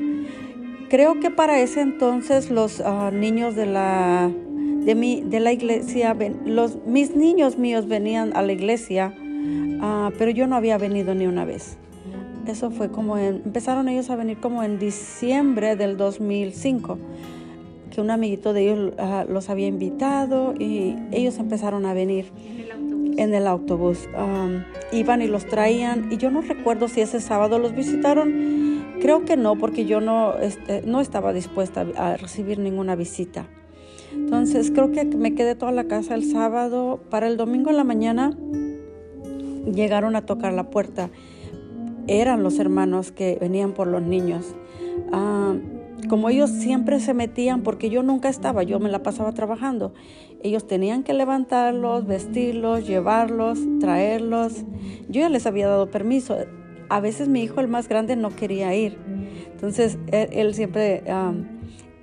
creo 0.90 1.20
que 1.20 1.30
para 1.30 1.60
ese 1.60 1.82
entonces 1.82 2.50
los 2.50 2.82
ah, 2.82 3.12
niños 3.12 3.56
de 3.56 3.66
la, 3.66 4.32
de, 4.86 4.96
mi, 4.96 5.22
de 5.22 5.40
la 5.40 5.52
iglesia, 5.52 6.16
los, 6.46 6.78
mis 6.86 7.16
niños 7.16 7.58
míos 7.58 7.88
venían 7.88 8.36
a 8.36 8.42
la 8.42 8.52
iglesia, 8.52 9.14
ah, 9.82 10.12
pero 10.18 10.32
yo 10.32 10.48
no 10.48 10.56
había 10.56 10.78
venido 10.78 11.16
ni 11.16 11.28
una 11.28 11.46
vez. 11.46 11.78
Eso 12.48 12.72
fue 12.72 12.90
como 12.90 13.18
empezaron 13.18 13.88
ellos 13.88 14.10
a 14.10 14.18
venir 14.18 14.38
como 14.38 14.64
en 14.64 14.78
diciembre 14.78 15.78
del 15.78 15.96
2005 15.96 16.98
que 17.94 18.02
un 18.02 18.10
amiguito 18.10 18.54
de 18.54 18.64
ellos 18.64 18.94
ah, 18.98 19.26
los 19.30 19.50
había 19.50 19.68
invitado 19.68 20.56
y 20.58 20.96
ellos 21.12 21.38
empezaron 21.38 21.86
a 21.86 21.94
venir 21.94 22.26
en 23.18 23.34
el 23.34 23.48
autobús. 23.48 24.10
iban 24.92 25.22
y 25.22 25.28
los 25.28 25.46
traían 25.46 26.12
y 26.12 26.18
yo 26.18 26.32
no 26.32 26.42
recuerdo 26.42 26.88
si 26.88 27.02
ese 27.02 27.20
sábado 27.22 27.60
los 27.60 27.76
visitaron. 27.76 28.83
Creo 29.02 29.26
que 29.26 29.38
no, 29.38 29.58
porque 29.58 29.86
yo 29.86 30.02
no, 30.02 30.38
este, 30.38 30.82
no 30.84 31.02
estaba 31.02 31.34
dispuesta 31.34 31.86
a 31.98 32.18
recibir 32.18 32.60
ninguna 32.60 32.96
visita. 32.96 33.48
Entonces 34.14 34.72
creo 34.72 34.92
que 34.92 35.06
me 35.06 35.34
quedé 35.36 35.56
toda 35.56 35.72
la 35.72 35.86
casa 35.86 36.16
el 36.16 36.24
sábado. 36.24 37.02
Para 37.10 37.28
el 37.28 37.38
domingo 37.38 37.70
en 37.70 37.78
la 37.78 37.84
mañana 37.84 38.38
llegaron 39.66 40.16
a 40.16 40.26
tocar 40.26 40.54
la 40.54 40.70
puerta. 40.70 41.10
Eran 42.08 42.44
los 42.44 42.60
hermanos 42.60 43.12
que 43.12 43.38
venían 43.40 43.74
por 43.74 43.88
los 43.88 44.02
niños 44.02 44.56
como 46.08 46.30
ellos 46.30 46.50
siempre 46.50 47.00
se 47.00 47.14
metían, 47.14 47.62
porque 47.62 47.90
yo 47.90 48.04
nunca 48.04 48.30
estaba, 48.30 48.64
yo 48.64 48.80
me 48.80 48.90
la 48.90 49.04
pasaba 49.04 49.32
trabajando, 49.34 49.94
ellos 50.42 50.68
tenían 50.68 51.04
que 51.04 51.14
levantarlos, 51.14 52.06
vestirlos, 52.06 52.86
llevarlos, 52.88 53.60
traerlos. 53.80 54.64
Yo 55.10 55.22
ya 55.22 55.30
les 55.30 55.46
había 55.46 55.68
dado 55.68 55.90
permiso. 55.90 56.38
A 56.94 57.00
veces 57.00 57.28
mi 57.28 57.42
hijo, 57.42 57.60
el 57.60 57.68
más 57.68 57.90
grande, 57.90 58.16
no 58.16 58.30
quería 58.30 58.76
ir. 58.76 59.00
Entonces, 59.52 59.98
él, 60.12 60.54
siempre 60.54 61.04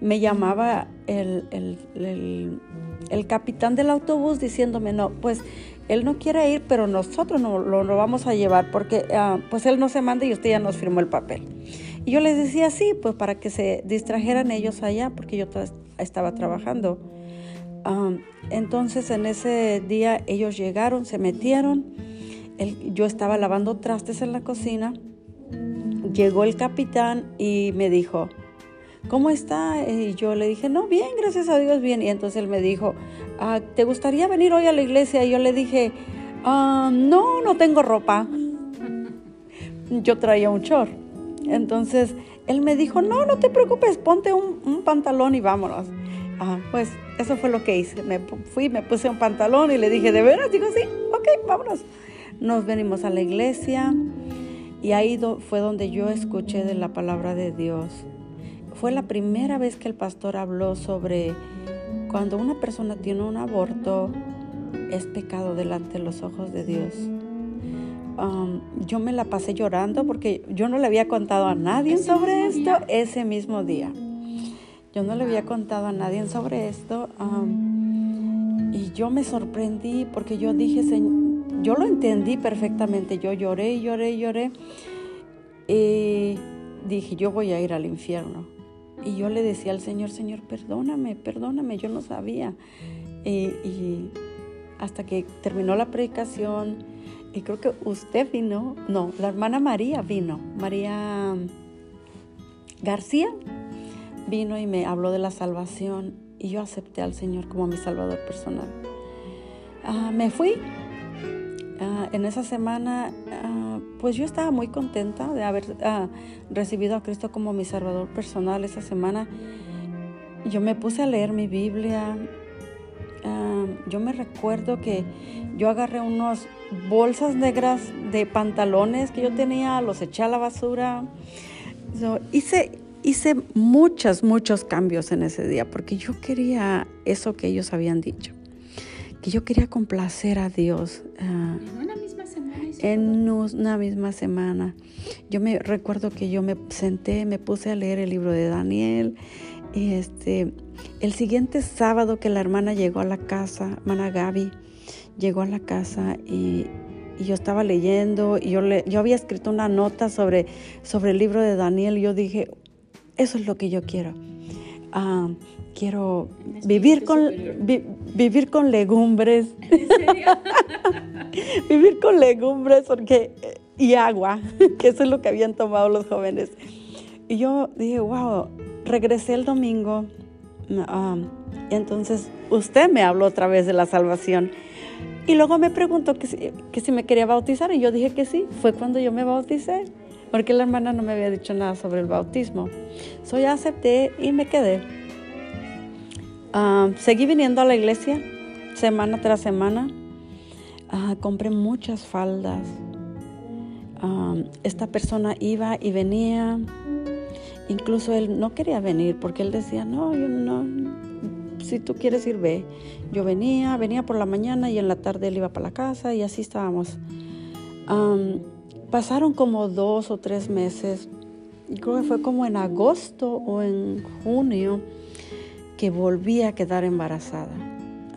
me 0.01 0.19
llamaba 0.19 0.89
el, 1.07 1.47
el, 1.53 3.27
capitán 3.29 3.77
del 3.77 3.89
autobús 3.89 4.41
diciéndome, 4.41 4.93
no, 4.93 5.11
pues 5.11 5.43
él 5.87 6.05
no 6.05 6.19
quiere 6.19 6.51
ir, 6.51 6.63
pero 6.67 6.89
nosotros 6.89 7.41
no, 7.41 7.61
lo, 7.61 7.85
vamos 7.97 8.27
a 8.27 8.35
llevar 8.35 8.73
porque 8.73 9.05
ah, 9.13 9.39
pues 9.49 9.65
él 9.65 9.79
no 9.79 9.89
se 9.89 10.03
manda 10.03 10.27
y 10.27 10.33
usted 10.33 10.51
ya 10.51 10.59
nos 10.59 10.77
firmó 10.77 10.99
el 10.99 11.07
papel. 11.07 11.47
Y 12.05 12.11
yo 12.11 12.19
les 12.19 12.37
decía 12.37 12.69
sí, 12.71 12.93
pues 13.01 13.15
para 13.15 13.37
que 13.37 13.49
se 13.49 13.83
distrajeran 13.85 14.51
ellos 14.51 14.83
allá, 14.83 15.11
porque 15.15 15.37
yo 15.37 15.47
estaba 15.99 16.35
trabajando. 16.35 16.99
entonces 18.51 19.09
en 19.11 19.25
ese 19.25 19.81
día 19.87 20.21
ellos 20.27 20.57
llegaron, 20.57 21.05
se 21.05 21.19
metieron, 21.19 21.95
yo 22.93 23.07
estaba 23.07 23.39
lavando 23.39 23.79
trastes 23.79 24.23
en 24.23 24.33
la 24.33 24.43
cocina, 24.43 24.93
llegó 26.13 26.45
el 26.45 26.57
capitán 26.57 27.33
y 27.39 27.73
me 27.75 27.91
dijo, 27.91 28.29
¿cómo 29.09 29.31
está? 29.31 29.89
Y 29.89 30.15
yo 30.15 30.35
le 30.35 30.47
dije, 30.47 30.69
no, 30.69 30.87
bien, 30.87 31.09
gracias 31.19 31.49
a 31.49 31.59
Dios, 31.59 31.81
bien. 31.81 32.03
Y 32.03 32.09
entonces 32.09 32.43
él 32.43 32.49
me 32.49 32.61
dijo, 32.61 32.95
ah, 33.39 33.61
¿te 33.75 33.85
gustaría 33.85 34.29
venir 34.29 34.53
hoy 34.53 34.67
a 34.67 34.73
la 34.73 34.83
iglesia? 34.83 35.25
Y 35.25 35.31
yo 35.31 35.39
le 35.39 35.53
dije, 35.53 35.93
ah, 36.45 36.91
no, 36.93 37.41
no 37.43 37.57
tengo 37.57 37.83
ropa. 37.83 38.27
Yo 39.91 40.19
traía 40.19 40.51
un 40.51 40.61
short. 40.61 40.91
Entonces 41.47 42.15
él 42.47 42.61
me 42.61 42.77
dijo, 42.77 43.03
no, 43.03 43.27
no 43.27 43.39
te 43.39 43.51
preocupes, 43.51 43.99
ponte 43.99 44.33
un, 44.33 44.83
pantalón 44.85 45.35
y 45.35 45.41
vámonos. 45.41 45.87
Ah, 46.39 46.59
pues 46.71 46.91
eso 47.19 47.37
fue 47.37 47.51
lo 47.51 47.65
que 47.65 47.77
hice. 47.77 48.03
Me 48.03 48.19
fui, 48.19 48.69
me 48.69 48.83
puse 48.83 49.09
un 49.09 49.19
pantalón 49.19 49.71
y 49.71 49.79
le 49.79 49.91
dije, 49.91 50.13
¿de 50.13 50.23
veras? 50.23 50.51
Digo, 50.51 50.67
sí, 50.75 50.83
ok, 51.13 51.47
vámonos. 51.47 51.85
Nos 52.41 52.65
venimos 52.65 53.05
a 53.05 53.11
la 53.11 53.21
iglesia 53.21 53.95
y 54.83 54.93
ahí 54.93 55.21
fue 55.41 55.61
donde 55.61 55.91
yo 55.91 56.09
escuché 56.09 56.65
de 56.65 56.75
la 56.75 56.89
palabra 56.95 57.35
de 57.35 57.53
Dios. 57.53 57.93
Fue 58.73 58.93
la 58.93 59.03
primera 59.03 59.59
vez 59.59 59.77
que 59.77 59.89
el 59.89 59.95
pastor 59.95 60.39
habló 60.39 60.75
sobre 60.75 61.35
cuando 62.11 62.39
una 62.39 62.59
persona 62.59 62.97
tiene 62.97 63.25
un 63.25 63.37
aborto, 63.37 64.11
es 64.91 65.05
pecado 65.05 65.55
delante 65.55 65.99
de 65.99 66.05
los 66.05 66.23
ojos 66.23 66.51
de 66.51 66.65
Dios. 66.65 66.95
Um, 68.17 68.61
yo 68.87 69.01
me 69.01 69.13
la 69.13 69.25
pasé 69.25 69.53
llorando 69.53 70.07
porque 70.07 70.43
yo 70.49 70.71
no 70.71 70.79
le 70.79 70.87
había 70.87 71.09
contado 71.09 71.47
a 71.47 71.55
nadie 71.55 71.99
sobre 71.99 72.47
esto 72.47 72.71
ese 72.89 73.27
mismo 73.27 73.65
día. 73.65 73.93
Yo 74.95 75.03
no 75.03 75.15
le 75.15 75.25
había 75.25 75.45
contado 75.45 75.89
a 75.89 75.93
nadie 75.93 76.27
sobre 76.27 76.69
esto 76.71 77.11
um, 77.21 78.73
y 78.73 78.93
yo 78.93 79.11
me 79.11 79.25
sorprendí 79.25 80.07
porque 80.11 80.39
yo 80.39 80.55
dije, 80.55 80.83
yo 81.63 81.75
lo 81.75 81.87
entendí 81.87 82.37
perfectamente. 82.37 83.19
Yo 83.19 83.33
lloré, 83.33 83.81
lloré, 83.81 84.17
lloré 84.19 84.51
y 85.69 86.39
dije, 86.89 87.17
yo 87.17 87.31
voy 87.31 87.53
a 87.53 87.61
ir 87.61 87.73
al 87.73 87.87
infierno. 87.87 88.47
Y 89.05 89.17
yo 89.17 89.29
le 89.29 89.43
decía 89.43 89.73
al 89.73 89.81
Señor, 89.81 90.11
Señor, 90.11 90.43
perdóname, 90.43 91.17
perdóname, 91.17 91.79
yo 91.79 91.89
no 91.89 92.01
sabía. 92.01 92.55
y 93.25 94.11
hasta 94.79 95.05
que 95.05 95.27
terminó 95.43 95.77
la 95.77 95.91
predicación, 95.91 96.85
y 97.33 97.43
creo 97.43 97.61
que 97.61 97.73
usted 97.85 98.31
vino, 98.31 98.77
no, 98.89 99.13
la 99.19 99.29
hermana 99.29 99.61
María 99.61 100.03
vino, 100.03 100.41
María 100.59 101.37
García 102.83 103.29
vino 104.27 104.59
y 104.59 104.67
me 104.67 104.87
habló 104.87 105.11
de 105.13 105.19
la 105.19 105.31
salvación 105.31 106.15
y 106.39 106.49
yo 106.49 106.61
acepté 106.61 107.03
al 107.03 107.15
Señor 107.15 107.49
como 107.49 107.67
mi 107.67 107.77
salvador 107.77 108.19
personal. 108.27 108.69
Ah, 109.85 110.11
me 110.13 110.31
fui. 110.31 110.55
Ah, 112.11 112.17
en 112.17 112.25
esa 112.25 112.43
semana, 112.43 113.13
ah, 113.33 113.79
pues 114.01 114.17
yo 114.17 114.25
estaba 114.25 114.51
muy 114.51 114.69
contenta 114.69 115.33
de 115.33 115.45
haber 115.45 115.65
recibido 116.51 116.97
a 116.97 117.03
Cristo 117.03 117.31
como 117.31 117.53
mi 117.53 117.65
salvador 117.65 118.09
personal 118.09 118.65
esa 118.65 118.83
semana. 118.83 119.29
Yo 120.45 120.61
me 120.61 120.75
puse 120.75 121.03
a 121.03 121.07
leer 121.07 121.33
mi 121.33 121.47
Biblia. 121.47 122.17
yo 123.87 124.01
me 124.01 124.13
recuerdo 124.13 124.81
que 124.81 125.05
yo 125.57 125.69
agarré 125.69 126.01
unos 126.01 126.47
bolsas 126.89 127.35
negras 127.35 127.81
de 128.13 128.25
pantalones 128.25 129.11
que 129.11 129.23
yo 129.23 129.33
tenía, 129.35 129.81
los 129.81 130.01
eché 130.01 130.23
a 130.23 130.29
la 130.29 130.39
basura. 130.39 131.05
hice, 132.33 132.79
hice 133.03 133.37
muchos, 133.55 134.23
muchos 134.23 134.65
cambios 134.65 135.13
en 135.13 135.23
ese 135.23 135.47
día 135.47 135.71
porque 135.71 135.97
yo 135.97 136.19
quería 136.21 136.87
eso 137.05 137.35
que 137.35 137.49
ellos 137.49 137.73
habían 137.73 138.01
dicho, 138.01 138.33
que 139.23 139.31
yo 139.31 139.45
quería 139.45 139.69
complacer 139.69 140.39
a 140.39 140.49
Dios. 140.49 141.03
Ah, 141.19 141.59
en 141.61 141.79
una 141.79 141.97
misma 141.97 142.27
semana. 142.27 142.57
En 142.79 143.31
una 143.31 143.77
misma 143.77 144.13
semana. 144.13 144.75
Yo 145.29 145.41
me 145.41 145.59
recuerdo 145.59 146.11
que 146.11 146.31
yo 146.31 146.43
me 146.43 146.57
senté, 146.69 147.27
me 147.27 147.39
puse 147.39 147.71
a 147.71 147.77
leer 147.77 147.99
el 147.99 148.11
libro 148.11 148.33
de 148.33 148.49
Daniel. 148.49 149.17
Y 149.75 149.93
este, 149.93 150.53
el 151.01 151.13
siguiente 151.13 151.63
sábado 151.63 152.19
que 152.19 152.29
la 152.31 152.41
hermana 152.41 152.75
llegó 152.75 153.01
a 153.01 153.05
la 153.05 153.19
casa, 153.19 153.73
hermana 153.77 154.11
Gaby, 154.11 154.51
llegó 155.19 155.43
a 155.43 155.47
la 155.47 155.61
casa 155.61 156.17
y, 156.27 156.67
yo 157.21 157.35
estaba 157.35 157.65
leyendo 157.65 158.39
y 158.41 158.49
yo, 158.49 158.63
le, 158.63 158.83
yo 158.87 158.99
había 158.99 159.15
escrito 159.15 159.51
una 159.51 159.69
nota 159.69 160.09
sobre, 160.09 160.47
sobre 160.83 161.11
el 161.11 161.19
libro 161.19 161.43
de 161.43 161.55
Daniel 161.55 161.99
y 161.99 162.01
yo 162.01 162.15
dije, 162.15 162.49
eso 163.19 163.37
es 163.37 163.47
lo 163.47 163.59
que 163.59 163.69
yo 163.69 163.83
quiero. 163.83 164.15
Ah, 164.91 165.29
quiero 165.75 166.29
vivir 166.65 167.05
con, 167.05 167.31
vivir 168.15 168.51
con 168.51 168.71
legumbres. 168.71 169.55
vivir 171.69 171.99
con 172.01 172.21
legumbres 172.21 172.85
porque, 172.87 173.33
y 173.79 173.95
agua, 173.95 174.41
que 174.79 174.89
eso 174.89 175.03
es 175.03 175.09
lo 175.09 175.21
que 175.21 175.29
habían 175.29 175.55
tomado 175.55 175.89
los 175.89 176.07
jóvenes. 176.07 176.51
Y 177.29 177.39
yo 177.39 177.71
dije, 177.77 178.01
wow, 178.01 178.49
regresé 178.85 179.35
el 179.35 179.45
domingo. 179.45 180.07
Ah, 180.87 181.17
entonces 181.71 182.29
usted 182.51 182.91
me 182.91 183.03
habló 183.03 183.27
otra 183.27 183.47
vez 183.47 183.67
de 183.67 183.73
la 183.73 183.87
salvación. 183.87 184.51
Y 185.27 185.35
luego 185.35 185.59
me 185.59 185.71
preguntó 185.71 186.15
que 186.15 186.27
si, 186.27 186.51
que 186.73 186.81
si 186.81 186.93
me 186.93 187.05
quería 187.05 187.27
bautizar 187.27 187.73
y 187.73 187.81
yo 187.81 187.93
dije 187.93 188.11
que 188.11 188.25
sí. 188.25 188.47
Fue 188.61 188.73
cuando 188.73 188.99
yo 188.99 189.13
me 189.13 189.23
bauticé, 189.23 189.85
porque 190.31 190.53
la 190.53 190.65
hermana 190.65 190.93
no 190.93 191.03
me 191.03 191.13
había 191.13 191.31
dicho 191.31 191.55
nada 191.55 191.77
sobre 191.77 192.01
el 192.01 192.07
bautismo. 192.07 192.69
So 193.23 193.39
ya 193.39 193.53
acepté 193.53 194.13
y 194.19 194.33
me 194.33 194.47
quedé. 194.47 195.00
Ah, 196.53 196.91
seguí 196.97 197.27
viniendo 197.27 197.61
a 197.61 197.65
la 197.65 197.77
iglesia 197.77 198.21
semana 198.75 199.21
tras 199.21 199.41
semana. 199.41 199.89
Ah, 200.89 201.15
compré 201.21 201.51
muchas 201.51 202.05
faldas. 202.05 202.67
Ah, 204.03 204.35
esta 204.65 204.89
persona 204.89 205.37
iba 205.39 205.77
y 205.81 205.93
venía. 205.93 206.59
Incluso 207.69 208.13
él 208.13 208.41
no 208.41 208.53
quería 208.53 208.81
venir 208.81 209.19
porque 209.21 209.43
él 209.43 209.53
decía, 209.53 209.85
no, 209.85 210.13
yo 210.13 210.29
no, 210.29 210.65
si 211.63 211.79
tú 211.79 211.95
quieres 211.95 212.27
ir, 212.27 212.37
ve. 212.39 212.65
Yo 213.13 213.23
venía, 213.23 213.77
venía 213.77 214.05
por 214.05 214.17
la 214.17 214.27
mañana 214.27 214.71
y 214.71 214.79
en 214.79 214.89
la 214.89 214.97
tarde 214.97 215.29
él 215.29 215.37
iba 215.37 215.51
para 215.51 215.69
la 215.69 215.73
casa 215.73 216.15
y 216.15 216.23
así 216.23 216.41
estábamos. 216.41 216.99
pasaron 218.91 219.35
como 219.35 219.69
dos 219.69 220.11
o 220.11 220.17
tres 220.17 220.51
meses, 220.51 221.09
creo 221.81 221.99
que 221.99 222.03
fue 222.03 222.23
como 222.23 222.45
en 222.45 222.57
agosto 222.57 223.35
o 223.35 223.63
en 223.63 224.03
junio, 224.25 224.81
que 225.81 225.89
volví 225.89 226.43
a 226.43 226.53
quedar 226.53 226.85
embarazada. 226.85 227.57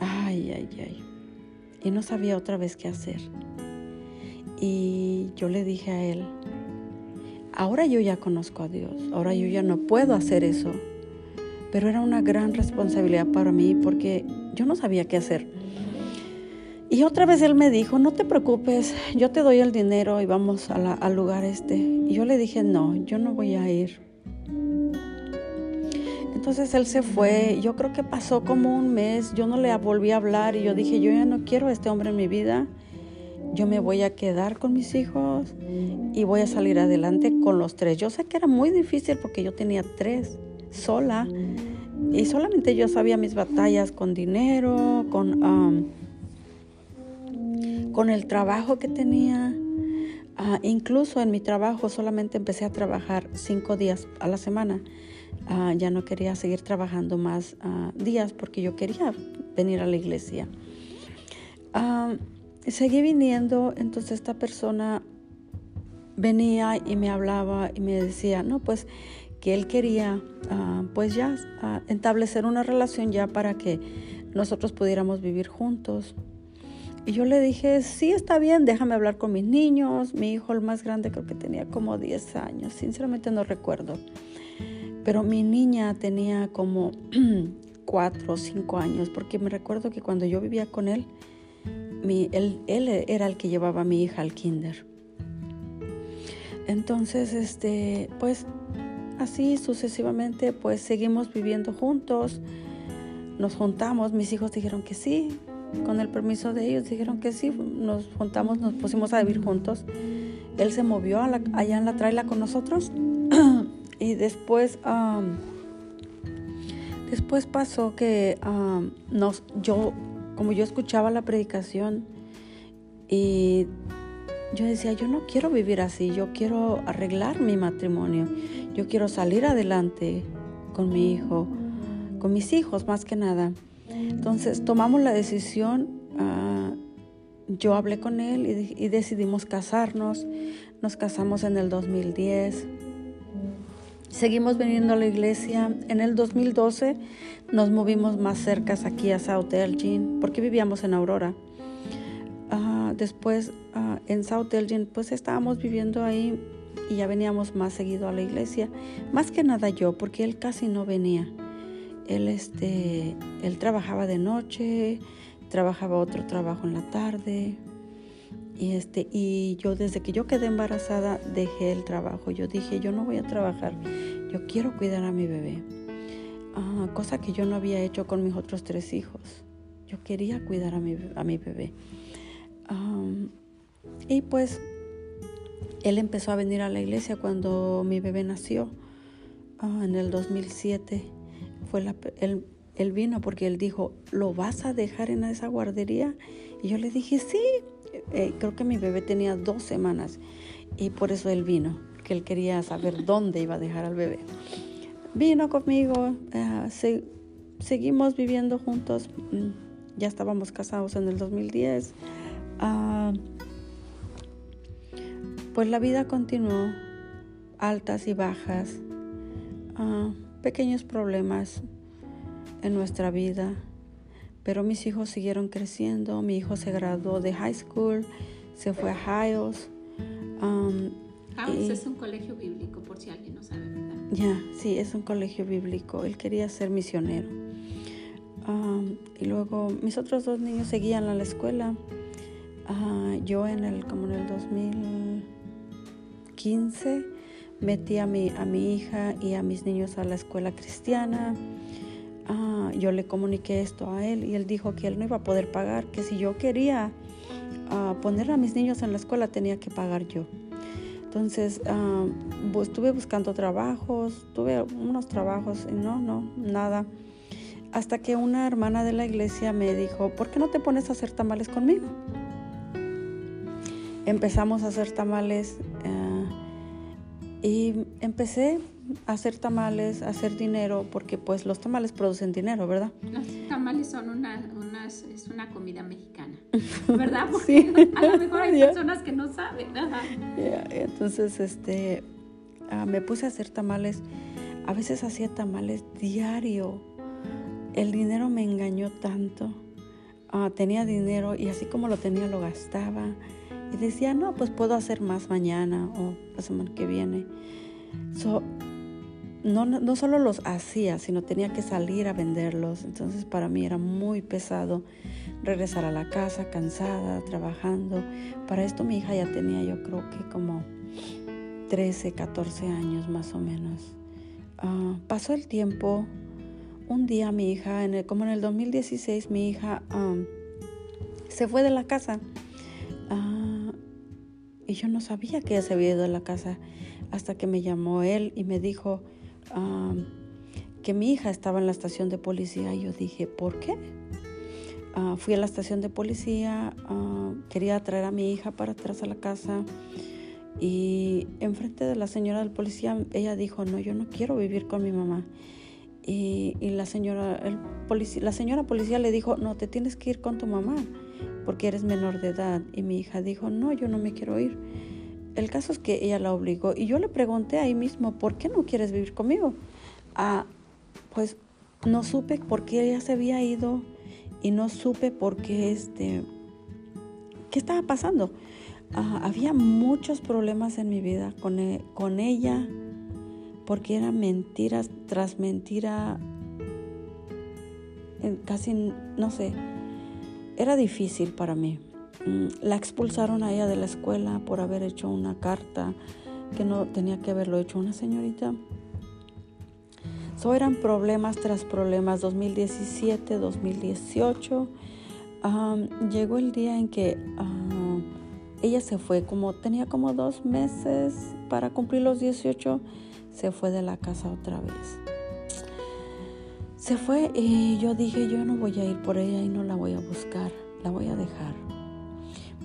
Ay, 0.01 0.51
ay, 0.51 0.70
ay 0.79 1.03
y 1.82 1.91
no 1.91 2.01
sabía 2.01 2.36
otra 2.36 2.58
vez 2.58 2.75
qué 2.75 2.89
hacer. 2.89 3.22
Y 4.60 5.29
yo 5.38 5.48
le 5.48 5.63
dije 5.63 5.91
a 5.91 6.03
él, 6.03 6.25
ahora 7.53 7.86
yo 7.86 8.01
ya 8.01 8.17
conozco 8.17 8.63
a 8.63 8.67
Dios, 8.67 8.91
ahora 9.13 9.34
yo 9.34 9.48
ya 9.48 9.63
no 9.63 9.77
puedo 9.77 10.13
hacer 10.13 10.43
eso, 10.43 10.72
pero 11.72 11.88
era 11.88 12.01
una 12.01 12.22
gran 12.22 12.53
responsabilidad 12.53 13.27
para 13.27 13.53
mí 13.53 13.75
porque 13.75 14.25
yo 14.55 14.65
no 14.65 14.75
sabía 14.75 15.05
qué 15.05 15.15
hacer. 15.15 15.48
Y 16.89 17.03
otra 17.03 17.25
vez 17.25 17.41
él 17.41 17.55
me 17.55 17.70
dijo, 17.70 17.98
no 17.98 18.12
te 18.12 18.25
preocupes, 18.25 18.93
yo 19.15 19.32
te 19.32 19.39
doy 19.39 19.60
el 19.60 19.72
dinero 19.72 20.20
y 20.20 20.25
vamos 20.25 20.70
al 20.70 21.15
lugar 21.15 21.46
este. 21.46 21.77
Y 21.77 22.13
yo 22.13 22.25
le 22.25 22.38
dije, 22.38 22.62
no, 22.62 22.93
yo 23.05 23.20
no 23.20 23.34
voy 23.34 23.55
a 23.55 23.72
ir. 23.72 24.01
Entonces 26.43 26.73
él 26.73 26.85
se 26.85 27.03
fue, 27.03 27.59
yo 27.62 27.77
creo 27.77 27.93
que 27.93 28.03
pasó 28.03 28.43
como 28.43 28.75
un 28.75 28.93
mes, 28.93 29.33
yo 29.33 29.47
no 29.47 29.55
le 29.55 29.73
volví 29.77 30.12
a 30.12 30.17
hablar 30.17 30.57
y 30.57 30.63
yo 30.63 30.73
dije, 30.73 31.00
yo 31.00 31.09
ya 31.09 31.23
no 31.23 31.45
quiero 31.45 31.67
a 31.67 31.71
este 31.71 31.89
hombre 31.89 32.09
en 32.09 32.17
mi 32.17 32.27
vida, 32.27 32.67
yo 33.53 33.65
me 33.65 33.79
voy 33.79 34.01
a 34.01 34.13
quedar 34.13 34.59
con 34.59 34.73
mis 34.73 34.93
hijos 34.93 35.55
y 36.13 36.25
voy 36.25 36.41
a 36.41 36.47
salir 36.47 36.79
adelante 36.79 37.31
con 37.41 37.59
los 37.59 37.77
tres. 37.77 37.95
Yo 37.95 38.09
sé 38.09 38.25
que 38.25 38.35
era 38.35 38.47
muy 38.47 38.71
difícil 38.71 39.17
porque 39.19 39.41
yo 39.41 39.53
tenía 39.53 39.83
tres 39.83 40.38
sola 40.69 41.29
y 42.12 42.25
solamente 42.25 42.75
yo 42.75 42.89
sabía 42.89 43.15
mis 43.15 43.35
batallas 43.35 43.93
con 43.93 44.13
dinero, 44.13 45.05
con, 45.12 45.93
con 47.93 48.09
el 48.09 48.27
trabajo 48.27 48.79
que 48.79 48.89
tenía. 48.89 49.55
Ah, 50.35 50.59
incluso 50.62 51.21
en 51.21 51.31
mi 51.31 51.39
trabajo 51.39 51.88
solamente 51.88 52.35
empecé 52.35 52.65
a 52.65 52.69
trabajar 52.69 53.29
cinco 53.31 53.77
días 53.77 54.09
a 54.19 54.27
la 54.27 54.35
semana 54.35 54.81
Ah, 55.47 55.73
ya 55.75 55.89
no 55.89 56.05
quería 56.05 56.35
seguir 56.35 56.62
trabajando 56.62 57.17
más 57.17 57.55
ah, 57.62 57.91
días 57.95 58.33
porque 58.33 58.62
yo 58.62 58.75
quería 58.75 59.13
venir 59.55 59.81
a 59.81 59.88
la 59.88 59.95
iglesia. 59.95 60.47
Ah, 61.73 62.15
seguí 62.65 63.01
viniendo, 63.01 63.73
entonces 63.75 64.13
esta 64.13 64.35
persona 64.35 65.01
venía 66.15 66.77
y 66.77 66.95
me 66.95 67.09
hablaba 67.09 67.71
y 67.73 67.81
me 67.81 68.01
decía, 68.01 68.43
no, 68.43 68.59
pues 68.59 68.88
que 69.41 69.53
él 69.53 69.67
quería 69.67 70.21
pues 70.93 71.15
ya 71.15 71.35
establecer 71.88 72.45
una 72.45 72.63
relación 72.63 73.12
ya 73.12 73.27
para 73.27 73.55
que 73.55 73.79
nosotros 74.33 74.71
pudiéramos 74.71 75.19
vivir 75.19 75.47
juntos. 75.47 76.15
Y 77.05 77.12
yo 77.12 77.25
le 77.25 77.41
dije, 77.41 77.81
sí, 77.81 78.12
está 78.12 78.39
bien, 78.39 78.63
déjame 78.63 78.95
hablar 78.95 79.17
con 79.17 79.33
mis 79.33 79.43
niños. 79.43 80.13
Mi 80.13 80.31
hijo, 80.31 80.53
el 80.53 80.62
más 80.62 80.83
grande, 80.83 81.12
creo 81.12 81.25
que 81.25 81.35
tenía 81.35 81.65
como 81.65 81.97
10 81.97 82.38
años, 82.38 82.71
sinceramente 82.71 83.29
no 83.31 83.43
recuerdo. 83.43 83.97
Pero 85.03 85.24
mi 85.24 85.43
niña 85.43 85.93
tenía 85.93 86.48
como 86.48 86.91
cuatro 87.86 88.33
o 88.33 88.38
cinco 88.38 88.77
años, 88.77 89.10
porque 89.10 89.39
me 89.39 89.50
recuerdo 89.50 89.89
que 89.89 90.01
cuando 90.01 90.25
yo 90.25 90.39
vivía 90.42 90.66
con 90.66 90.87
él, 90.87 91.05
él, 92.03 92.59
era 93.07 93.27
el 93.27 93.37
que 93.37 93.50
llevaba 93.50 93.81
a 93.81 93.83
mi 93.83 94.03
hija 94.03 94.22
al 94.22 94.33
kinder. 94.33 94.85
Entonces, 96.68 97.33
este, 97.33 98.09
pues 98.20 98.46
así 99.20 99.57
sucesivamente, 99.57 100.53
pues 100.53 100.81
seguimos 100.81 101.31
viviendo 101.33 101.74
juntos, 101.74 102.42
nos 103.37 103.55
juntamos, 103.55 104.13
mis 104.13 104.31
hijos 104.31 104.51
dijeron 104.51 104.83
que 104.83 104.94
sí, 104.94 105.39
con 105.85 106.00
el 106.00 106.09
permiso 106.09 106.53
de 106.53 106.70
ellos 106.70 106.89
dijeron 106.89 107.20
que 107.20 107.31
sí, 107.31 107.50
nos 107.50 108.09
juntamos, 108.18 108.59
nos 108.59 108.74
pusimos 108.74 109.13
a 109.13 109.24
vivir 109.24 109.44
juntos. 109.44 109.85
Él 110.57 110.72
se 110.72 110.83
movió 110.83 111.20
allá 111.22 111.77
en 111.77 111.85
la 111.85 111.96
traila 111.96 112.25
con 112.25 112.39
nosotros 112.39 112.92
Y 114.03 114.16
después, 114.16 114.79
después 117.09 117.46
pasó 117.46 117.96
que 117.96 118.37
nos, 119.09 119.44
yo, 119.61 119.94
como 120.35 120.51
yo 120.51 120.66
escuchaba 120.66 121.09
la 121.09 121.22
predicación 121.22 122.03
y 123.07 123.66
yo 124.53 124.66
decía, 124.66 124.92
yo 124.92 125.07
no 125.07 125.25
quiero 125.25 125.50
vivir 125.50 125.79
así, 125.79 126.11
yo 126.13 126.33
quiero 126.33 126.83
arreglar 126.85 127.39
mi 127.39 127.55
matrimonio, 127.55 128.27
yo 128.74 128.89
quiero 128.89 129.07
salir 129.07 129.46
adelante 129.46 130.22
con 130.74 130.89
mi 130.89 131.13
hijo, 131.13 131.48
con 132.20 132.33
mis 132.33 132.51
hijos 132.51 132.85
más 132.85 133.05
que 133.05 133.16
nada. 133.16 133.53
Entonces 133.87 134.66
tomamos 134.66 135.00
la 135.00 135.13
decisión, 135.13 135.87
ah, 136.20 136.74
yo 137.48 137.74
hablé 137.74 138.01
con 138.01 138.20
él 138.20 138.48
y, 138.48 138.83
y, 138.83 138.89
decidimos 138.89 139.46
casarnos, 139.46 140.27
nos 140.81 140.98
casamos 140.98 141.46
en 141.46 141.55
el 141.55 141.70
2010. 141.70 142.68
Seguimos 144.13 144.59
viniendo 144.59 144.93
a 144.93 144.95
la 144.95 145.07
iglesia. 145.07 145.75
En 145.89 145.99
el 145.99 146.13
2012 146.13 146.95
nos 147.51 147.71
movimos 147.71 148.19
más 148.19 148.37
cerca 148.37 148.75
aquí 148.85 149.09
a 149.09 149.17
South 149.17 149.51
Elgin 149.51 150.19
porque 150.21 150.39
vivíamos 150.39 150.83
en 150.83 150.93
Aurora. 150.93 151.33
Ah, 152.51 152.93
después 152.95 153.51
ah, 153.73 153.99
en 154.05 154.23
South 154.23 154.53
Elgin 154.53 154.85
pues 154.85 155.11
estábamos 155.11 155.57
viviendo 155.57 156.03
ahí 156.03 156.39
y 156.91 156.97
ya 156.97 157.07
veníamos 157.07 157.55
más 157.55 157.73
seguido 157.73 158.07
a 158.07 158.11
la 158.11 158.21
iglesia. 158.21 158.69
Más 159.11 159.31
que 159.31 159.43
nada 159.43 159.69
yo 159.69 159.97
porque 159.97 160.23
él 160.23 160.37
casi 160.37 160.67
no 160.67 160.85
venía. 160.85 161.27
Él, 162.07 162.27
este, 162.27 163.15
él 163.41 163.57
trabajaba 163.57 164.05
de 164.05 164.19
noche, 164.19 164.99
trabajaba 165.49 165.97
otro 165.97 166.27
trabajo 166.27 166.67
en 166.67 166.75
la 166.75 166.87
tarde. 166.91 167.55
Y, 168.55 168.74
este, 168.74 169.07
y 169.11 169.57
yo 169.57 169.75
desde 169.75 170.01
que 170.01 170.11
yo 170.11 170.27
quedé 170.27 170.46
embarazada 170.46 171.18
dejé 171.18 171.72
el 171.72 171.83
trabajo. 171.83 172.31
Yo 172.31 172.48
dije, 172.48 172.79
yo 172.79 172.92
no 172.92 173.03
voy 173.03 173.18
a 173.18 173.24
trabajar, 173.24 173.74
yo 174.31 174.46
quiero 174.48 174.77
cuidar 174.77 175.03
a 175.03 175.11
mi 175.11 175.27
bebé. 175.27 175.63
Ah, 176.55 176.87
cosa 176.94 177.20
que 177.20 177.31
yo 177.31 177.46
no 177.46 177.55
había 177.55 177.79
hecho 177.79 178.05
con 178.05 178.24
mis 178.24 178.35
otros 178.35 178.63
tres 178.63 178.94
hijos. 178.94 179.44
Yo 179.87 180.03
quería 180.03 180.44
cuidar 180.46 180.75
a 180.75 180.79
mi, 180.79 180.98
a 181.16 181.24
mi 181.24 181.37
bebé. 181.37 181.74
y 184.07 184.22
pues 184.22 184.59
él 185.83 185.98
empezó 185.98 186.31
a 186.31 186.35
venir 186.35 186.61
a 186.61 186.70
la 186.70 186.79
iglesia 186.79 187.16
cuando 187.16 187.83
mi 187.85 188.00
bebé 188.00 188.24
nació. 188.24 188.70
Ah, 189.59 189.81
en 189.83 189.96
el 189.96 190.11
2007 190.11 191.03
fue 191.70 191.81
la, 191.81 191.96
él, 192.18 192.46
él 192.75 192.92
vino 192.92 193.22
porque 193.22 193.48
él 193.48 193.57
dijo, 193.57 193.94
¿lo 194.11 194.33
vas 194.33 194.66
a 194.66 194.74
dejar 194.74 195.09
en 195.09 195.24
esa 195.24 195.48
guardería? 195.48 196.16
Y 196.61 196.70
yo 196.70 196.77
le 196.77 196.89
dije, 196.89 197.20
sí, 197.20 197.42
eh, 198.11 198.33
creo 198.37 198.55
que 198.55 198.63
mi 198.63 198.77
bebé 198.77 199.01
tenía 199.01 199.35
dos 199.35 199.63
semanas 199.63 200.20
y 200.77 200.89
por 200.89 201.11
eso 201.11 201.29
él 201.29 201.44
vino, 201.44 201.79
que 202.03 202.13
él 202.13 202.24
quería 202.24 202.61
saber 202.63 203.05
dónde 203.05 203.42
iba 203.42 203.55
a 203.55 203.59
dejar 203.59 203.85
al 203.85 203.96
bebé. 203.96 204.20
Vino 205.13 205.50
conmigo, 205.50 206.16
eh, 206.31 207.01
seguimos 207.59 208.16
viviendo 208.16 208.59
juntos, 208.59 209.09
mm, 209.31 209.98
ya 209.98 210.07
estábamos 210.07 210.51
casados 210.51 210.96
en 210.96 211.07
el 211.07 211.18
2010. 211.18 211.94
Ah, 212.59 213.13
pues 215.53 215.68
la 215.68 215.79
vida 215.79 216.07
continuó, 216.07 216.72
altas 217.59 218.07
y 218.07 218.13
bajas, 218.13 218.79
ah, 219.75 220.11
pequeños 220.42 220.83
problemas 220.83 221.61
en 222.63 222.74
nuestra 222.74 223.11
vida 223.11 223.53
pero 224.44 224.64
mis 224.64 224.86
hijos 224.86 225.10
siguieron 225.10 225.48
creciendo. 225.48 226.22
Mi 226.22 226.38
hijo 226.38 226.56
se 226.56 226.72
graduó 226.72 227.20
de 227.22 227.34
high 227.34 227.53
school, 227.53 228.06
se 228.56 228.74
fue 228.74 228.92
a 228.92 229.27
Hiles. 229.27 229.70
Um, 230.42 230.92
es 231.70 231.86
un 231.86 231.96
colegio 231.96 232.36
bíblico, 232.36 232.79
por 232.82 233.00
si 233.00 233.10
alguien 233.10 233.36
no 233.36 233.44
sabe, 233.44 233.70
¿verdad? 233.70 233.96
Ya, 234.12 234.42
sí, 234.60 234.77
es 234.77 234.94
un 234.94 235.01
colegio 235.01 235.46
bíblico. 235.46 236.06
Él 236.06 236.18
quería 236.18 236.48
ser 236.50 236.70
misionero. 236.70 237.27
Um, 238.48 238.98
y 239.20 239.25
luego 239.25 239.72
mis 239.82 239.98
otros 239.98 240.25
dos 240.25 240.40
niños 240.40 240.68
seguían 240.68 241.06
a 241.06 241.16
la 241.16 241.24
escuela. 241.24 241.74
Uh, 242.70 243.24
yo 243.25 243.48
en 243.48 243.64
el, 243.64 243.86
como 243.86 244.06
en 244.08 244.14
el 244.14 244.27
2015 244.27 247.06
metí 247.62 247.98
a 247.98 248.06
mi, 248.06 248.29
a 248.29 248.46
mi 248.46 248.75
hija 248.75 249.16
y 249.22 249.34
a 249.36 249.44
mis 249.44 249.66
niños 249.66 249.98
a 249.98 250.03
la 250.03 250.16
escuela 250.16 250.51
cristiana. 250.51 251.34
Ah, 252.27 252.72
yo 252.77 252.92
le 252.92 253.05
comuniqué 253.05 253.62
esto 253.62 253.92
a 253.92 254.05
él 254.05 254.24
y 254.24 254.36
él 254.36 254.48
dijo 254.48 254.75
que 254.75 254.88
él 254.88 254.98
no 254.98 255.05
iba 255.05 255.18
a 255.18 255.24
poder 255.24 255.51
pagar, 255.51 255.86
que 255.86 256.03
si 256.03 256.18
yo 256.18 256.38
quería 256.38 256.92
ah, 257.70 257.96
poner 258.01 258.31
a 258.31 258.38
mis 258.38 258.55
niños 258.55 258.81
en 258.81 258.92
la 258.92 258.98
escuela 258.98 259.27
tenía 259.27 259.59
que 259.59 259.70
pagar 259.70 260.07
yo. 260.07 260.25
Entonces 261.03 261.62
ah, 261.68 262.05
estuve 262.62 262.92
buscando 262.92 263.33
trabajos, 263.33 264.27
tuve 264.33 264.62
unos 264.62 265.07
trabajos 265.07 265.68
y 265.70 265.74
no, 265.74 266.00
no, 266.00 266.24
nada. 266.38 266.86
Hasta 267.72 267.98
que 267.98 268.16
una 268.16 268.46
hermana 268.46 268.83
de 268.83 268.94
la 268.94 269.05
iglesia 269.05 269.51
me 269.51 269.74
dijo, 269.74 270.09
¿por 270.09 270.29
qué 270.29 270.40
no 270.40 270.50
te 270.50 270.59
pones 270.59 270.90
a 270.90 270.94
hacer 270.94 271.12
tamales 271.12 271.50
conmigo? 271.50 271.88
empezamos 274.05 274.64
a 274.64 274.68
hacer 274.68 274.92
tamales 274.92 275.57
y 277.42 277.74
empecé 278.00 278.59
hacer 279.05 279.37
tamales, 279.37 280.01
hacer 280.01 280.37
dinero, 280.37 280.85
porque 280.91 281.17
pues 281.17 281.46
los 281.46 281.59
tamales 281.59 281.91
producen 281.91 282.31
dinero, 282.31 282.67
¿verdad? 282.67 282.91
Los 283.01 283.25
tamales 283.48 283.89
son 283.89 284.09
una, 284.09 284.41
es 284.87 285.27
una 285.27 285.50
comida 285.50 285.83
mexicana, 285.83 286.35
¿verdad? 286.87 287.27
Porque 287.31 287.91
a 287.96 288.05
lo 288.05 288.17
mejor 288.17 288.41
hay 288.41 288.59
personas 288.59 289.01
que 289.01 289.11
no 289.11 289.31
saben. 289.31 289.67
Entonces, 290.69 291.39
este, 291.39 292.03
ah, 292.69 292.85
me 292.85 293.01
puse 293.01 293.25
a 293.25 293.29
hacer 293.29 293.50
tamales. 293.50 294.01
A 294.65 294.74
veces 294.74 295.03
hacía 295.03 295.27
tamales 295.27 295.83
diario. 296.00 296.81
El 297.74 297.91
dinero 297.91 298.29
me 298.29 298.43
engañó 298.43 298.91
tanto. 298.91 299.53
Ah, 300.29 300.50
tenía 300.55 300.85
dinero 300.85 301.35
y 301.35 301.50
así 301.50 301.65
como 301.65 301.87
lo 301.87 301.98
tenía 301.98 302.27
lo 302.27 302.39
gastaba. 302.39 303.07
Y 303.74 303.77
decía, 303.77 304.13
no, 304.13 304.35
pues 304.35 304.50
puedo 304.50 304.75
hacer 304.75 305.01
más 305.01 305.29
mañana 305.29 305.89
o 305.96 306.15
la 306.35 306.41
semana 306.41 306.72
que 306.75 306.85
viene. 306.85 307.25
No, 309.44 309.66
no 309.66 309.96
solo 309.96 310.20
los 310.20 310.42
hacía, 310.46 311.00
sino 311.00 311.22
tenía 311.22 311.51
que 311.51 311.62
salir 311.62 312.08
a 312.08 312.14
venderlos. 312.14 312.84
Entonces 312.84 313.25
para 313.25 313.50
mí 313.50 313.66
era 313.66 313.77
muy 313.77 314.22
pesado 314.22 314.84
regresar 315.44 315.86
a 315.86 315.92
la 315.92 316.10
casa 316.10 316.50
cansada, 316.50 317.22
trabajando. 317.25 318.03
Para 318.48 318.64
esto 318.64 318.84
mi 318.84 318.98
hija 318.98 319.16
ya 319.16 319.32
tenía 319.32 319.64
yo 319.64 319.84
creo 319.84 320.10
que 320.10 320.29
como 320.29 320.64
13, 321.70 322.14
14 322.14 322.68
años 322.68 323.10
más 323.10 323.34
o 323.34 323.40
menos. 323.40 323.96
Ah, 324.58 324.98
pasó 325.08 325.34
el 325.34 325.48
tiempo. 325.48 326.06
Un 326.88 327.06
día 327.06 327.32
mi 327.32 327.51
hija, 327.51 327.86
en 327.86 328.03
como 328.03 328.24
en 328.25 328.29
el 328.29 328.42
2016, 328.42 329.29
mi 329.29 329.50
hija 329.50 329.84
se 331.27 331.48
fue 331.48 331.64
de 331.64 331.70
la 331.70 331.86
casa. 331.86 332.20
Ah, 333.10 333.72
y 334.68 334.74
yo 334.74 334.88
no 334.88 335.01
sabía 335.01 335.42
que 335.42 335.56
ella 335.56 335.62
se 335.62 335.74
había 335.74 335.92
ido 335.92 336.01
de 336.01 336.08
la 336.08 336.22
casa 336.22 336.58
hasta 337.12 337.36
que 337.36 337.48
me 337.48 337.62
llamó 337.62 338.03
él 338.03 338.34
y 338.36 338.44
me 338.44 338.60
dijo 338.60 339.03
que 340.83 340.94
mi 340.94 341.13
hija 341.13 341.29
estaba 341.29 341.59
en 341.59 341.66
la 341.66 341.72
estación 341.72 342.09
de 342.09 342.18
policía. 342.18 342.74
Y 342.74 342.81
yo 342.81 342.92
dije, 342.92 343.27
¿por 343.27 343.59
qué? 343.59 343.77
Ah, 344.96 345.16
fui 345.18 345.33
a 345.33 345.37
la 345.37 345.46
estación 345.46 345.81
de 345.81 345.89
policía, 345.89 346.75
ah, 346.85 347.33
quería 347.50 347.79
traer 347.83 348.03
a 348.05 348.11
mi 348.11 348.31
hija 348.31 348.51
para 348.51 348.74
atrás 348.74 349.01
a 349.01 349.07
la 349.07 349.16
casa 349.16 349.63
y 350.59 351.27
enfrente 351.39 351.83
de 351.83 351.96
la 351.96 352.05
señora 352.05 352.39
del 352.39 352.51
policía 352.51 353.03
ella 353.11 353.35
dijo, 353.35 353.66
no, 353.66 353.79
yo 353.79 353.96
no 353.96 354.07
quiero 354.09 354.35
vivir 354.35 354.68
con 354.68 354.83
mi 354.83 354.92
mamá. 354.92 355.25
Y, 356.05 356.55
la, 356.59 356.85
señora, 356.85 357.37
el 357.37 357.57
policía, 357.87 358.22
la 358.22 358.33
señora 358.33 358.63
policía 358.63 359.00
le 359.00 359.11
dijo, 359.11 359.37
no, 359.37 359.55
te 359.55 359.68
tienes 359.68 359.96
que 359.96 360.09
ir 360.09 360.22
con 360.22 360.37
tu 360.37 360.46
mamá 360.46 360.75
porque 361.46 361.70
eres 361.70 361.83
menor 361.83 362.22
de 362.22 362.27
edad. 362.27 362.61
Y 362.74 362.83
mi 362.83 363.00
hija 363.00 363.22
dijo, 363.22 363.50
no, 363.50 363.72
yo 363.72 363.87
no 363.87 363.98
me 363.98 364.13
quiero 364.13 364.39
ir. 364.39 364.57
El 365.35 365.50
caso 365.50 365.72
es 365.72 365.79
que 365.79 366.05
ella 366.05 366.19
la 366.19 366.33
obligó 366.33 366.74
y 366.75 366.85
yo 366.85 367.00
le 367.00 367.09
pregunté 367.09 367.59
ahí 367.59 367.74
mismo, 367.74 368.13
¿por 368.13 368.35
qué 368.37 368.50
no 368.50 368.63
quieres 368.65 368.91
vivir 368.91 369.13
conmigo? 369.13 369.55
Ah, 370.15 370.46
pues 371.13 371.37
no 371.85 372.03
supe 372.03 372.37
por 372.37 372.65
qué 372.65 372.87
ella 372.87 373.01
se 373.01 373.13
había 373.13 373.41
ido 373.41 373.81
y 374.41 374.51
no 374.51 374.69
supe 374.69 375.11
por 375.11 375.37
qué 375.37 375.72
este, 375.72 376.24
qué 377.50 377.59
estaba 377.59 377.81
pasando. 377.81 378.31
Ah, 378.93 379.22
había 379.24 379.53
muchos 379.53 380.22
problemas 380.22 380.77
en 380.77 380.89
mi 380.89 381.01
vida 381.01 381.33
con, 381.39 381.57
e, 381.59 381.81
con 381.96 382.19
ella 382.19 382.67
porque 383.65 383.96
era 383.96 384.11
mentiras 384.11 384.89
tras 385.07 385.39
mentira, 385.39 386.19
casi, 388.46 388.74
no 389.17 389.31
sé, 389.31 389.53
era 390.57 390.75
difícil 390.75 391.33
para 391.33 391.55
mí. 391.55 391.79
Mm, 392.25 392.48
la 392.62 392.75
expulsaron 392.75 393.44
a 393.44 393.51
ella 393.51 393.68
de 393.68 393.75
la 393.75 393.86
escuela 393.86 394.40
por 394.46 394.62
haber 394.62 394.83
hecho 394.83 395.09
una 395.09 395.36
carta 395.36 395.94
que 396.55 396.64
no 396.64 396.86
tenía 396.86 397.20
que 397.20 397.31
haberlo 397.31 397.57
hecho 397.57 397.79
una 397.79 397.94
señorita. 397.94 398.53
So 400.38 400.53
eran 400.53 400.75
problemas 400.75 401.38
tras 401.38 401.64
problemas, 401.64 402.22
2017, 402.22 403.38
2018. 403.38 404.68
llegó 406.09 406.38
el 406.38 406.51
día 406.51 406.77
en 406.77 406.88
que 406.88 407.18
ah, 407.38 408.00
ella 408.62 408.81
se 408.81 408.98
fue, 408.98 409.24
como 409.25 409.53
tenía 409.53 409.86
como 409.86 410.14
dos 410.14 410.46
meses 410.46 411.36
para 411.50 411.70
cumplir 411.70 412.01
los 412.01 412.20
18, 412.20 412.79
se 413.31 413.51
fue 413.51 413.72
de 413.72 413.81
la 413.81 413.98
casa 413.98 414.31
otra 414.31 414.59
vez. 414.62 415.00
Se 416.77 416.98
fue 416.98 417.31
y 417.33 417.77
yo 417.77 417.94
dije, 417.94 418.29
yo 418.29 418.44
no 418.44 418.55
voy 418.57 418.77
a 418.79 418.86
ir 418.86 419.01
por 419.01 419.18
ella 419.18 419.42
y 419.42 419.50
no 419.50 419.64
la 419.64 419.75
voy 419.75 419.94
a 419.94 420.00
buscar, 420.00 420.51
la 420.83 420.92
voy 420.92 421.07
a 421.07 421.16
dejar. 421.16 421.82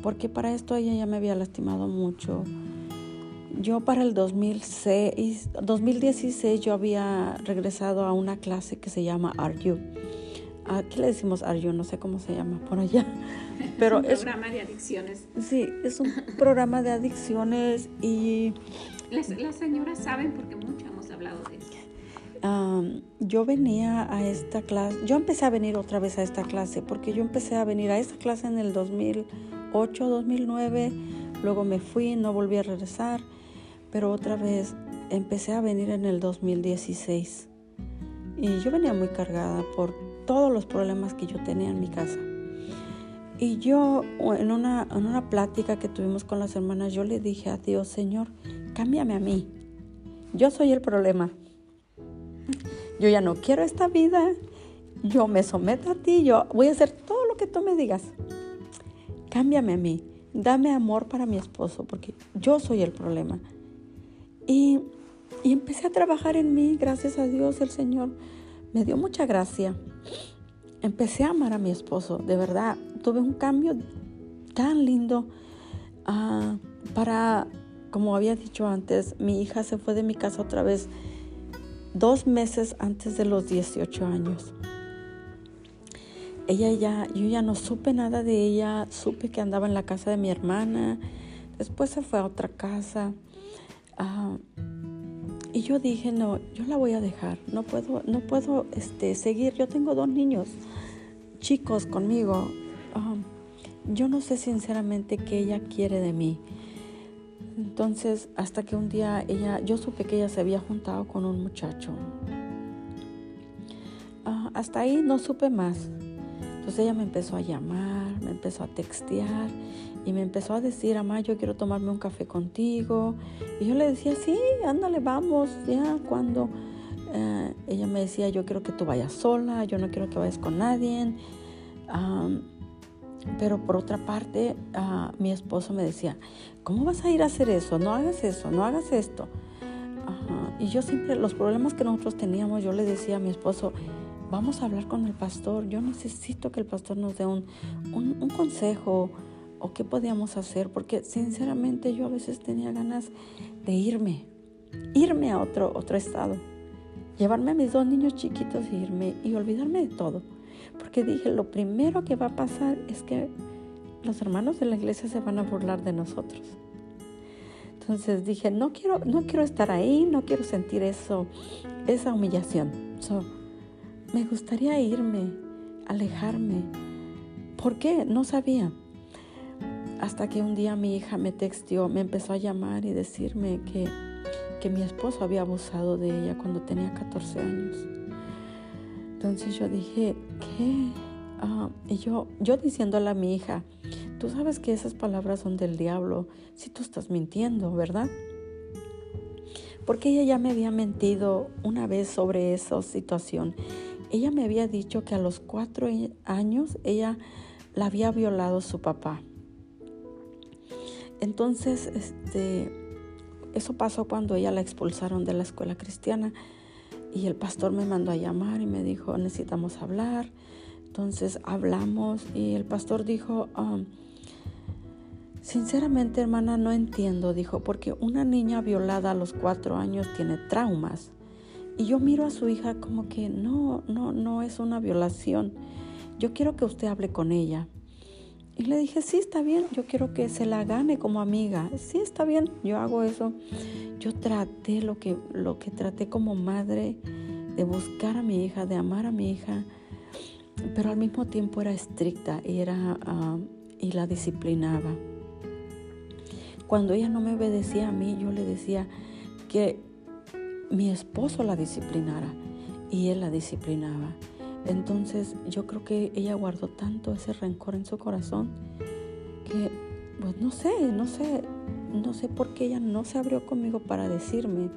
Porque 0.02 0.28
para 0.28 0.54
esto 0.54 0.76
ella 0.76 0.94
ya 0.94 1.06
me 1.06 1.16
había 1.16 1.34
lastimado 1.34 1.88
mucho. 1.88 2.44
Yo 3.60 3.80
para 3.80 4.02
el 4.02 4.14
2006, 4.14 5.50
2016 5.60 6.60
yo 6.60 6.72
había 6.72 7.36
regresado 7.44 8.04
a 8.04 8.12
una 8.12 8.36
clase 8.36 8.78
que 8.78 8.90
se 8.90 9.02
llama 9.02 9.32
Are 9.36 9.58
You. 9.58 9.78
Aquí 10.68 11.00
le 11.00 11.06
decimos 11.06 11.42
Are 11.42 11.58
You, 11.60 11.72
no 11.72 11.82
sé 11.82 11.98
cómo 11.98 12.18
se 12.18 12.34
llama 12.34 12.60
por 12.68 12.78
allá. 12.78 13.04
Pero 13.78 14.00
es 14.00 14.20
un 14.20 14.24
programa 14.26 14.50
de 14.50 14.60
adicciones. 14.60 15.24
Sí, 15.40 15.68
es 15.82 15.98
un 15.98 16.12
programa 16.36 16.82
de 16.82 16.90
adicciones 16.90 17.88
y... 18.02 18.52
Las, 19.10 19.26
señoras 19.56 19.98
saben 19.98 20.32
porque 20.32 20.54
mucho 20.54 20.86
hemos 20.86 21.10
hablado 21.10 21.42
de 21.50 21.56
eso. 21.56 21.67
Yo 23.20 23.44
venía 23.44 24.12
a 24.12 24.26
esta 24.26 24.62
clase, 24.62 24.98
yo 25.06 25.16
empecé 25.16 25.44
a 25.44 25.50
venir 25.50 25.76
otra 25.76 25.98
vez 25.98 26.18
a 26.18 26.22
esta 26.22 26.42
clase 26.42 26.82
porque 26.82 27.12
yo 27.12 27.22
empecé 27.22 27.56
a 27.56 27.64
venir 27.64 27.90
a 27.90 27.98
esta 27.98 28.16
clase 28.16 28.46
en 28.46 28.58
el 28.58 28.72
2008, 28.72 30.08
2009, 30.08 30.92
luego 31.42 31.64
me 31.64 31.78
fui, 31.78 32.16
no 32.16 32.32
volví 32.32 32.56
a 32.56 32.62
regresar, 32.62 33.20
pero 33.90 34.12
otra 34.12 34.36
vez 34.36 34.74
empecé 35.10 35.52
a 35.52 35.60
venir 35.60 35.90
en 35.90 36.04
el 36.04 36.20
2016 36.20 37.48
y 38.36 38.60
yo 38.60 38.70
venía 38.70 38.94
muy 38.94 39.08
cargada 39.08 39.64
por 39.74 39.94
todos 40.26 40.52
los 40.52 40.66
problemas 40.66 41.14
que 41.14 41.26
yo 41.26 41.42
tenía 41.42 41.70
en 41.70 41.80
mi 41.80 41.88
casa. 41.88 42.18
Y 43.40 43.58
yo 43.58 44.02
en 44.20 44.50
una, 44.50 44.86
en 44.90 45.06
una 45.06 45.30
plática 45.30 45.78
que 45.78 45.88
tuvimos 45.88 46.24
con 46.24 46.38
las 46.40 46.56
hermanas, 46.56 46.92
yo 46.92 47.04
le 47.04 47.20
dije 47.20 47.50
a 47.50 47.56
Dios, 47.56 47.88
Señor, 47.88 48.28
cámbiame 48.74 49.14
a 49.14 49.20
mí. 49.20 49.48
Yo 50.34 50.50
soy 50.50 50.72
el 50.72 50.80
problema. 50.80 51.30
Yo 53.00 53.08
ya 53.08 53.20
no 53.20 53.34
quiero 53.36 53.62
esta 53.62 53.88
vida. 53.88 54.30
Yo 55.02 55.28
me 55.28 55.42
someto 55.42 55.90
a 55.90 55.94
ti. 55.94 56.24
Yo 56.24 56.46
voy 56.52 56.68
a 56.68 56.72
hacer 56.72 56.90
todo 56.90 57.26
lo 57.26 57.36
que 57.36 57.46
tú 57.46 57.62
me 57.62 57.74
digas. 57.74 58.02
Cámbiame 59.30 59.74
a 59.74 59.76
mí. 59.76 60.02
Dame 60.32 60.72
amor 60.72 61.06
para 61.06 61.26
mi 61.26 61.36
esposo, 61.36 61.84
porque 61.84 62.14
yo 62.34 62.60
soy 62.60 62.82
el 62.82 62.92
problema. 62.92 63.38
Y, 64.46 64.80
y 65.42 65.52
empecé 65.52 65.86
a 65.86 65.90
trabajar 65.90 66.36
en 66.36 66.54
mí. 66.54 66.76
Gracias 66.78 67.18
a 67.18 67.26
Dios, 67.26 67.60
el 67.60 67.70
Señor 67.70 68.10
me 68.72 68.84
dio 68.84 68.96
mucha 68.96 69.26
gracia 69.26 69.74
empecé 70.82 71.24
a 71.24 71.30
amar 71.30 71.52
a 71.52 71.58
mi 71.58 71.70
esposo, 71.70 72.18
de 72.18 72.36
verdad, 72.36 72.76
tuve 73.02 73.20
un 73.20 73.32
cambio 73.32 73.76
tan 74.54 74.84
lindo 74.84 75.26
ah, 76.06 76.56
para, 76.94 77.46
como 77.90 78.16
había 78.16 78.36
dicho 78.36 78.66
antes, 78.66 79.16
mi 79.18 79.42
hija 79.42 79.62
se 79.62 79.78
fue 79.78 79.94
de 79.94 80.02
mi 80.02 80.14
casa 80.14 80.42
otra 80.42 80.62
vez 80.62 80.88
dos 81.94 82.26
meses 82.26 82.76
antes 82.78 83.16
de 83.16 83.24
los 83.24 83.48
18 83.48 84.06
años. 84.06 84.52
Ella 86.46 86.72
ya, 86.72 87.06
yo 87.14 87.28
ya 87.28 87.42
no 87.42 87.54
supe 87.54 87.92
nada 87.92 88.22
de 88.22 88.46
ella, 88.46 88.86
supe 88.90 89.30
que 89.30 89.40
andaba 89.40 89.66
en 89.66 89.74
la 89.74 89.82
casa 89.82 90.10
de 90.10 90.16
mi 90.16 90.30
hermana, 90.30 90.98
después 91.58 91.90
se 91.90 92.02
fue 92.02 92.18
a 92.18 92.24
otra 92.24 92.48
casa. 92.48 93.12
Ah, 93.98 94.38
y 95.52 95.62
yo 95.62 95.78
dije, 95.78 96.12
no, 96.12 96.38
yo 96.54 96.64
la 96.66 96.76
voy 96.76 96.92
a 96.92 97.00
dejar, 97.00 97.38
no 97.52 97.62
puedo, 97.62 98.02
no 98.06 98.20
puedo 98.20 98.66
este, 98.72 99.14
seguir. 99.14 99.54
Yo 99.54 99.68
tengo 99.68 99.94
dos 99.94 100.08
niños 100.08 100.48
chicos 101.40 101.86
conmigo. 101.86 102.48
Um, 102.94 103.24
yo 103.92 104.08
no 104.08 104.20
sé 104.20 104.36
sinceramente 104.36 105.16
qué 105.16 105.38
ella 105.38 105.60
quiere 105.60 106.00
de 106.00 106.12
mí. 106.12 106.38
Entonces, 107.58 108.28
hasta 108.36 108.62
que 108.62 108.76
un 108.76 108.88
día 108.88 109.24
ella, 109.26 109.58
yo 109.58 109.78
supe 109.78 110.04
que 110.04 110.14
ella 110.14 110.28
se 110.28 110.40
había 110.40 110.60
juntado 110.60 111.08
con 111.08 111.24
un 111.24 111.42
muchacho. 111.42 111.90
Ah, 114.24 114.50
hasta 114.54 114.78
ahí 114.78 115.02
no 115.04 115.18
supe 115.18 115.50
más. 115.50 115.90
Entonces 116.40 116.78
ella 116.78 116.94
me 116.94 117.02
empezó 117.02 117.34
a 117.34 117.40
llamar, 117.40 118.22
me 118.22 118.30
empezó 118.30 118.62
a 118.62 118.68
textear 118.68 119.48
y 120.06 120.12
me 120.12 120.22
empezó 120.22 120.54
a 120.54 120.60
decir, 120.60 120.94
mamá, 120.94 121.18
yo 121.18 121.36
quiero 121.36 121.56
tomarme 121.56 121.90
un 121.90 121.98
café 121.98 122.28
contigo. 122.28 123.16
Y 123.60 123.66
yo 123.66 123.74
le 123.74 123.88
decía, 123.88 124.14
sí, 124.14 124.38
ándale, 124.64 125.00
vamos, 125.00 125.50
ya, 125.66 125.98
cuando 126.08 126.48
eh, 127.12 127.54
ella 127.66 127.88
me 127.88 128.00
decía, 128.00 128.28
yo 128.28 128.44
quiero 128.44 128.62
que 128.62 128.70
tú 128.70 128.84
vayas 128.84 129.12
sola, 129.12 129.64
yo 129.64 129.78
no 129.78 129.90
quiero 129.90 130.08
que 130.08 130.20
vayas 130.20 130.38
con 130.38 130.58
nadie. 130.58 131.12
pero 133.40 133.58
por 133.58 133.76
otra 133.76 133.98
parte, 134.06 134.54
ah, 134.74 135.10
mi 135.18 135.32
esposo 135.32 135.72
me 135.72 135.82
decía, 135.82 136.16
¿cómo 136.68 136.84
vas 136.84 137.02
a 137.02 137.10
ir 137.10 137.22
a 137.22 137.26
hacer 137.26 137.48
eso? 137.48 137.78
No 137.78 137.94
hagas 137.94 138.22
eso, 138.24 138.50
no 138.50 138.62
hagas 138.62 138.92
esto. 138.92 139.26
Y 140.58 140.66
yo 140.66 140.82
siempre, 140.82 141.16
los 141.16 141.32
problemas 141.32 141.72
que 141.72 141.82
nosotros 141.82 142.18
teníamos, 142.18 142.62
yo 142.62 142.72
le 142.72 142.84
decía 142.84 143.16
a 143.16 143.18
mi 143.18 143.30
esposo, 143.30 143.72
vamos 144.30 144.60
a 144.60 144.66
hablar 144.66 144.86
con 144.86 145.06
el 145.06 145.14
pastor, 145.14 145.66
yo 145.70 145.80
necesito 145.80 146.52
que 146.52 146.60
el 146.60 146.66
pastor 146.66 146.98
nos 146.98 147.16
dé 147.16 147.24
un, 147.24 147.46
un 147.94 148.28
consejo, 148.28 149.08
o 149.60 149.72
qué 149.72 149.82
podíamos 149.82 150.36
hacer, 150.36 150.68
porque 150.68 151.02
sinceramente 151.04 151.94
yo 151.94 152.04
a 152.04 152.10
veces 152.10 152.38
tenía 152.38 152.70
ganas 152.70 153.06
de 153.64 153.72
irme, 153.72 154.26
irme 154.92 155.30
a 155.30 155.40
otro, 155.40 155.72
otro 155.74 155.96
estado, 155.96 156.36
llevarme 157.16 157.52
a 157.52 157.54
mis 157.54 157.72
dos 157.72 157.86
niños 157.86 158.14
chiquitos 158.14 158.66
e 158.66 158.76
irme 158.76 159.14
y 159.24 159.34
olvidarme 159.34 159.86
de 159.86 159.94
todo. 159.94 160.20
Porque 160.78 161.02
dije, 161.02 161.32
lo 161.32 161.50
primero 161.50 162.04
que 162.04 162.14
va 162.14 162.26
a 162.26 162.36
pasar 162.36 162.76
es 162.88 163.02
que 163.02 163.30
los 164.02 164.20
hermanos 164.22 164.60
de 164.60 164.66
la 164.66 164.76
iglesia 164.76 165.08
se 165.08 165.20
van 165.20 165.38
a 165.38 165.42
burlar 165.42 165.82
de 165.82 165.92
nosotros. 165.92 166.42
Entonces 167.88 168.26
dije, 168.26 168.50
no 168.50 168.74
quiero, 168.74 168.98
no 169.06 169.22
quiero 169.22 169.42
estar 169.42 169.70
ahí, 169.70 170.04
no 170.04 170.26
quiero 170.26 170.44
sentir 170.44 170.82
eso, 170.82 171.26
esa 171.86 172.12
humillación. 172.12 172.70
me 174.12 174.24
gustaría 174.24 174.78
irme, 174.78 175.32
alejarme. 175.86 176.64
¿Por 177.56 177.76
qué? 177.76 178.04
No 178.04 178.24
sabía. 178.24 178.70
Hasta 180.02 180.28
que 180.28 180.42
un 180.42 180.54
día 180.54 180.76
mi 180.76 180.96
hija 180.96 181.16
me 181.16 181.32
textió, 181.32 181.88
me 181.88 182.02
empezó 182.02 182.34
a 182.34 182.36
llamar 182.36 182.84
y 182.84 182.92
decirme 182.92 183.60
que, 183.72 183.88
que 184.60 184.68
mi 184.68 184.82
esposo 184.82 185.24
había 185.24 185.40
abusado 185.40 185.96
de 185.96 186.10
ella 186.10 186.36
cuando 186.36 186.60
tenía 186.60 186.92
14 186.92 187.40
años. 187.40 187.76
Entonces 189.14 189.58
yo 189.58 189.66
dije, 189.66 190.14
¿qué? 190.40 190.90
Ah, 191.40 191.70
y 191.88 191.96
yo, 191.96 192.26
yo 192.38 192.58
diciéndole 192.58 193.08
a 193.08 193.14
mi 193.14 193.34
hija, 193.34 193.62
Tú 194.18 194.28
sabes 194.28 194.58
que 194.58 194.72
esas 194.72 194.94
palabras 194.94 195.40
son 195.40 195.56
del 195.56 195.76
diablo 195.76 196.26
si 196.54 196.70
tú 196.70 196.82
estás 196.82 197.08
mintiendo, 197.08 197.72
¿verdad? 197.72 198.08
Porque 199.86 200.10
ella 200.10 200.24
ya 200.24 200.38
me 200.38 200.50
había 200.50 200.70
mentido 200.70 201.48
una 201.62 201.86
vez 201.86 202.08
sobre 202.08 202.52
esa 202.52 202.82
situación. 202.82 203.54
Ella 204.10 204.30
me 204.30 204.44
había 204.44 204.66
dicho 204.66 205.04
que 205.04 205.14
a 205.14 205.18
los 205.18 205.38
cuatro 205.38 205.88
años 206.24 206.78
ella 206.82 207.16
la 207.74 207.86
había 207.86 208.10
violado 208.10 208.60
su 208.60 208.80
papá. 208.80 209.22
Entonces, 211.20 211.86
este, 211.86 212.72
eso 213.54 213.74
pasó 213.74 214.06
cuando 214.06 214.34
ella 214.34 214.50
la 214.50 214.60
expulsaron 214.60 215.24
de 215.24 215.34
la 215.34 215.42
escuela 215.42 215.76
cristiana 215.76 216.32
y 217.14 217.26
el 217.26 217.34
pastor 217.34 217.72
me 217.72 217.86
mandó 217.86 218.10
a 218.10 218.16
llamar 218.16 218.60
y 218.60 218.66
me 218.66 218.82
dijo, 218.82 219.16
necesitamos 219.16 219.78
hablar. 219.78 220.30
Entonces 220.86 221.38
hablamos 221.44 222.26
y 222.34 222.54
el 222.54 222.64
pastor 222.64 223.04
dijo, 223.04 223.48
um, 223.56 223.86
Sinceramente, 225.48 226.20
hermana, 226.20 226.58
no 226.58 226.72
entiendo, 226.72 227.32
dijo, 227.32 227.60
porque 227.60 227.94
una 227.94 228.22
niña 228.22 228.60
violada 228.60 229.12
a 229.12 229.14
los 229.14 229.32
cuatro 229.32 229.76
años 229.76 230.06
tiene 230.14 230.36
traumas. 230.36 231.10
Y 231.78 231.86
yo 231.86 231.98
miro 232.00 232.26
a 232.26 232.30
su 232.30 232.50
hija 232.50 232.74
como 232.74 233.08
que 233.08 233.30
no, 233.30 233.82
no, 233.88 234.12
no 234.12 234.42
es 234.42 234.58
una 234.58 234.78
violación. 234.78 235.54
Yo 236.18 236.34
quiero 236.34 236.54
que 236.54 236.66
usted 236.66 236.88
hable 236.88 237.12
con 237.12 237.32
ella. 237.32 237.66
Y 238.58 238.64
le 238.64 238.76
dije, 238.76 239.00
sí, 239.00 239.16
está 239.16 239.40
bien, 239.40 239.64
yo 239.72 239.86
quiero 239.86 240.12
que 240.12 240.28
se 240.28 240.44
la 240.44 240.64
gane 240.64 240.98
como 240.98 241.22
amiga. 241.22 241.70
Sí, 241.78 241.96
está 241.96 242.26
bien, 242.26 242.50
yo 242.62 242.76
hago 242.76 243.02
eso. 243.02 243.32
Yo 244.00 244.12
traté 244.12 244.82
lo 244.82 244.98
que, 244.98 245.16
lo 245.32 245.58
que 245.58 245.70
traté 245.70 246.10
como 246.10 246.34
madre 246.34 246.98
de 247.56 247.64
buscar 247.64 248.18
a 248.18 248.22
mi 248.22 248.44
hija, 248.44 248.66
de 248.66 248.74
amar 248.74 249.06
a 249.06 249.12
mi 249.12 249.30
hija, 249.30 249.64
pero 250.74 250.90
al 250.90 250.98
mismo 250.98 251.24
tiempo 251.24 251.62
era 251.62 251.72
estricta 251.72 252.42
era, 252.44 252.98
ah, 253.06 253.38
y 253.80 253.92
la 253.92 254.06
disciplinaba. 254.06 254.94
Cuando 256.68 256.92
ella 256.92 257.08
no 257.08 257.20
me 257.20 257.34
obedecía 257.34 257.88
a 257.88 257.92
mí, 257.92 258.18
yo 258.20 258.30
le 258.30 258.44
decía 258.44 258.86
que 259.48 259.80
mi 260.70 260.90
esposo 260.90 261.42
la 261.42 261.56
disciplinara 261.56 262.28
y 262.90 263.08
él 263.08 263.20
la 263.20 263.30
disciplinaba. 263.30 264.12
Entonces 264.66 265.34
yo 265.48 265.66
creo 265.66 265.82
que 265.82 266.12
ella 266.14 266.34
guardó 266.34 266.68
tanto 266.68 267.12
ese 267.12 267.32
rencor 267.32 267.74
en 267.74 267.86
su 267.86 267.96
corazón 267.96 268.50
que, 269.46 269.70
pues 270.20 270.38
no 270.42 270.50
sé, 270.50 270.92
no 270.92 271.06
sé, 271.06 271.42
no 271.90 272.12
sé 272.12 272.28
por 272.28 272.52
qué 272.52 272.66
ella 272.66 272.80
no 272.80 273.02
se 273.06 273.16
abrió 273.16 273.46
conmigo 273.46 273.80
para 273.80 274.06
decirme 274.06 274.68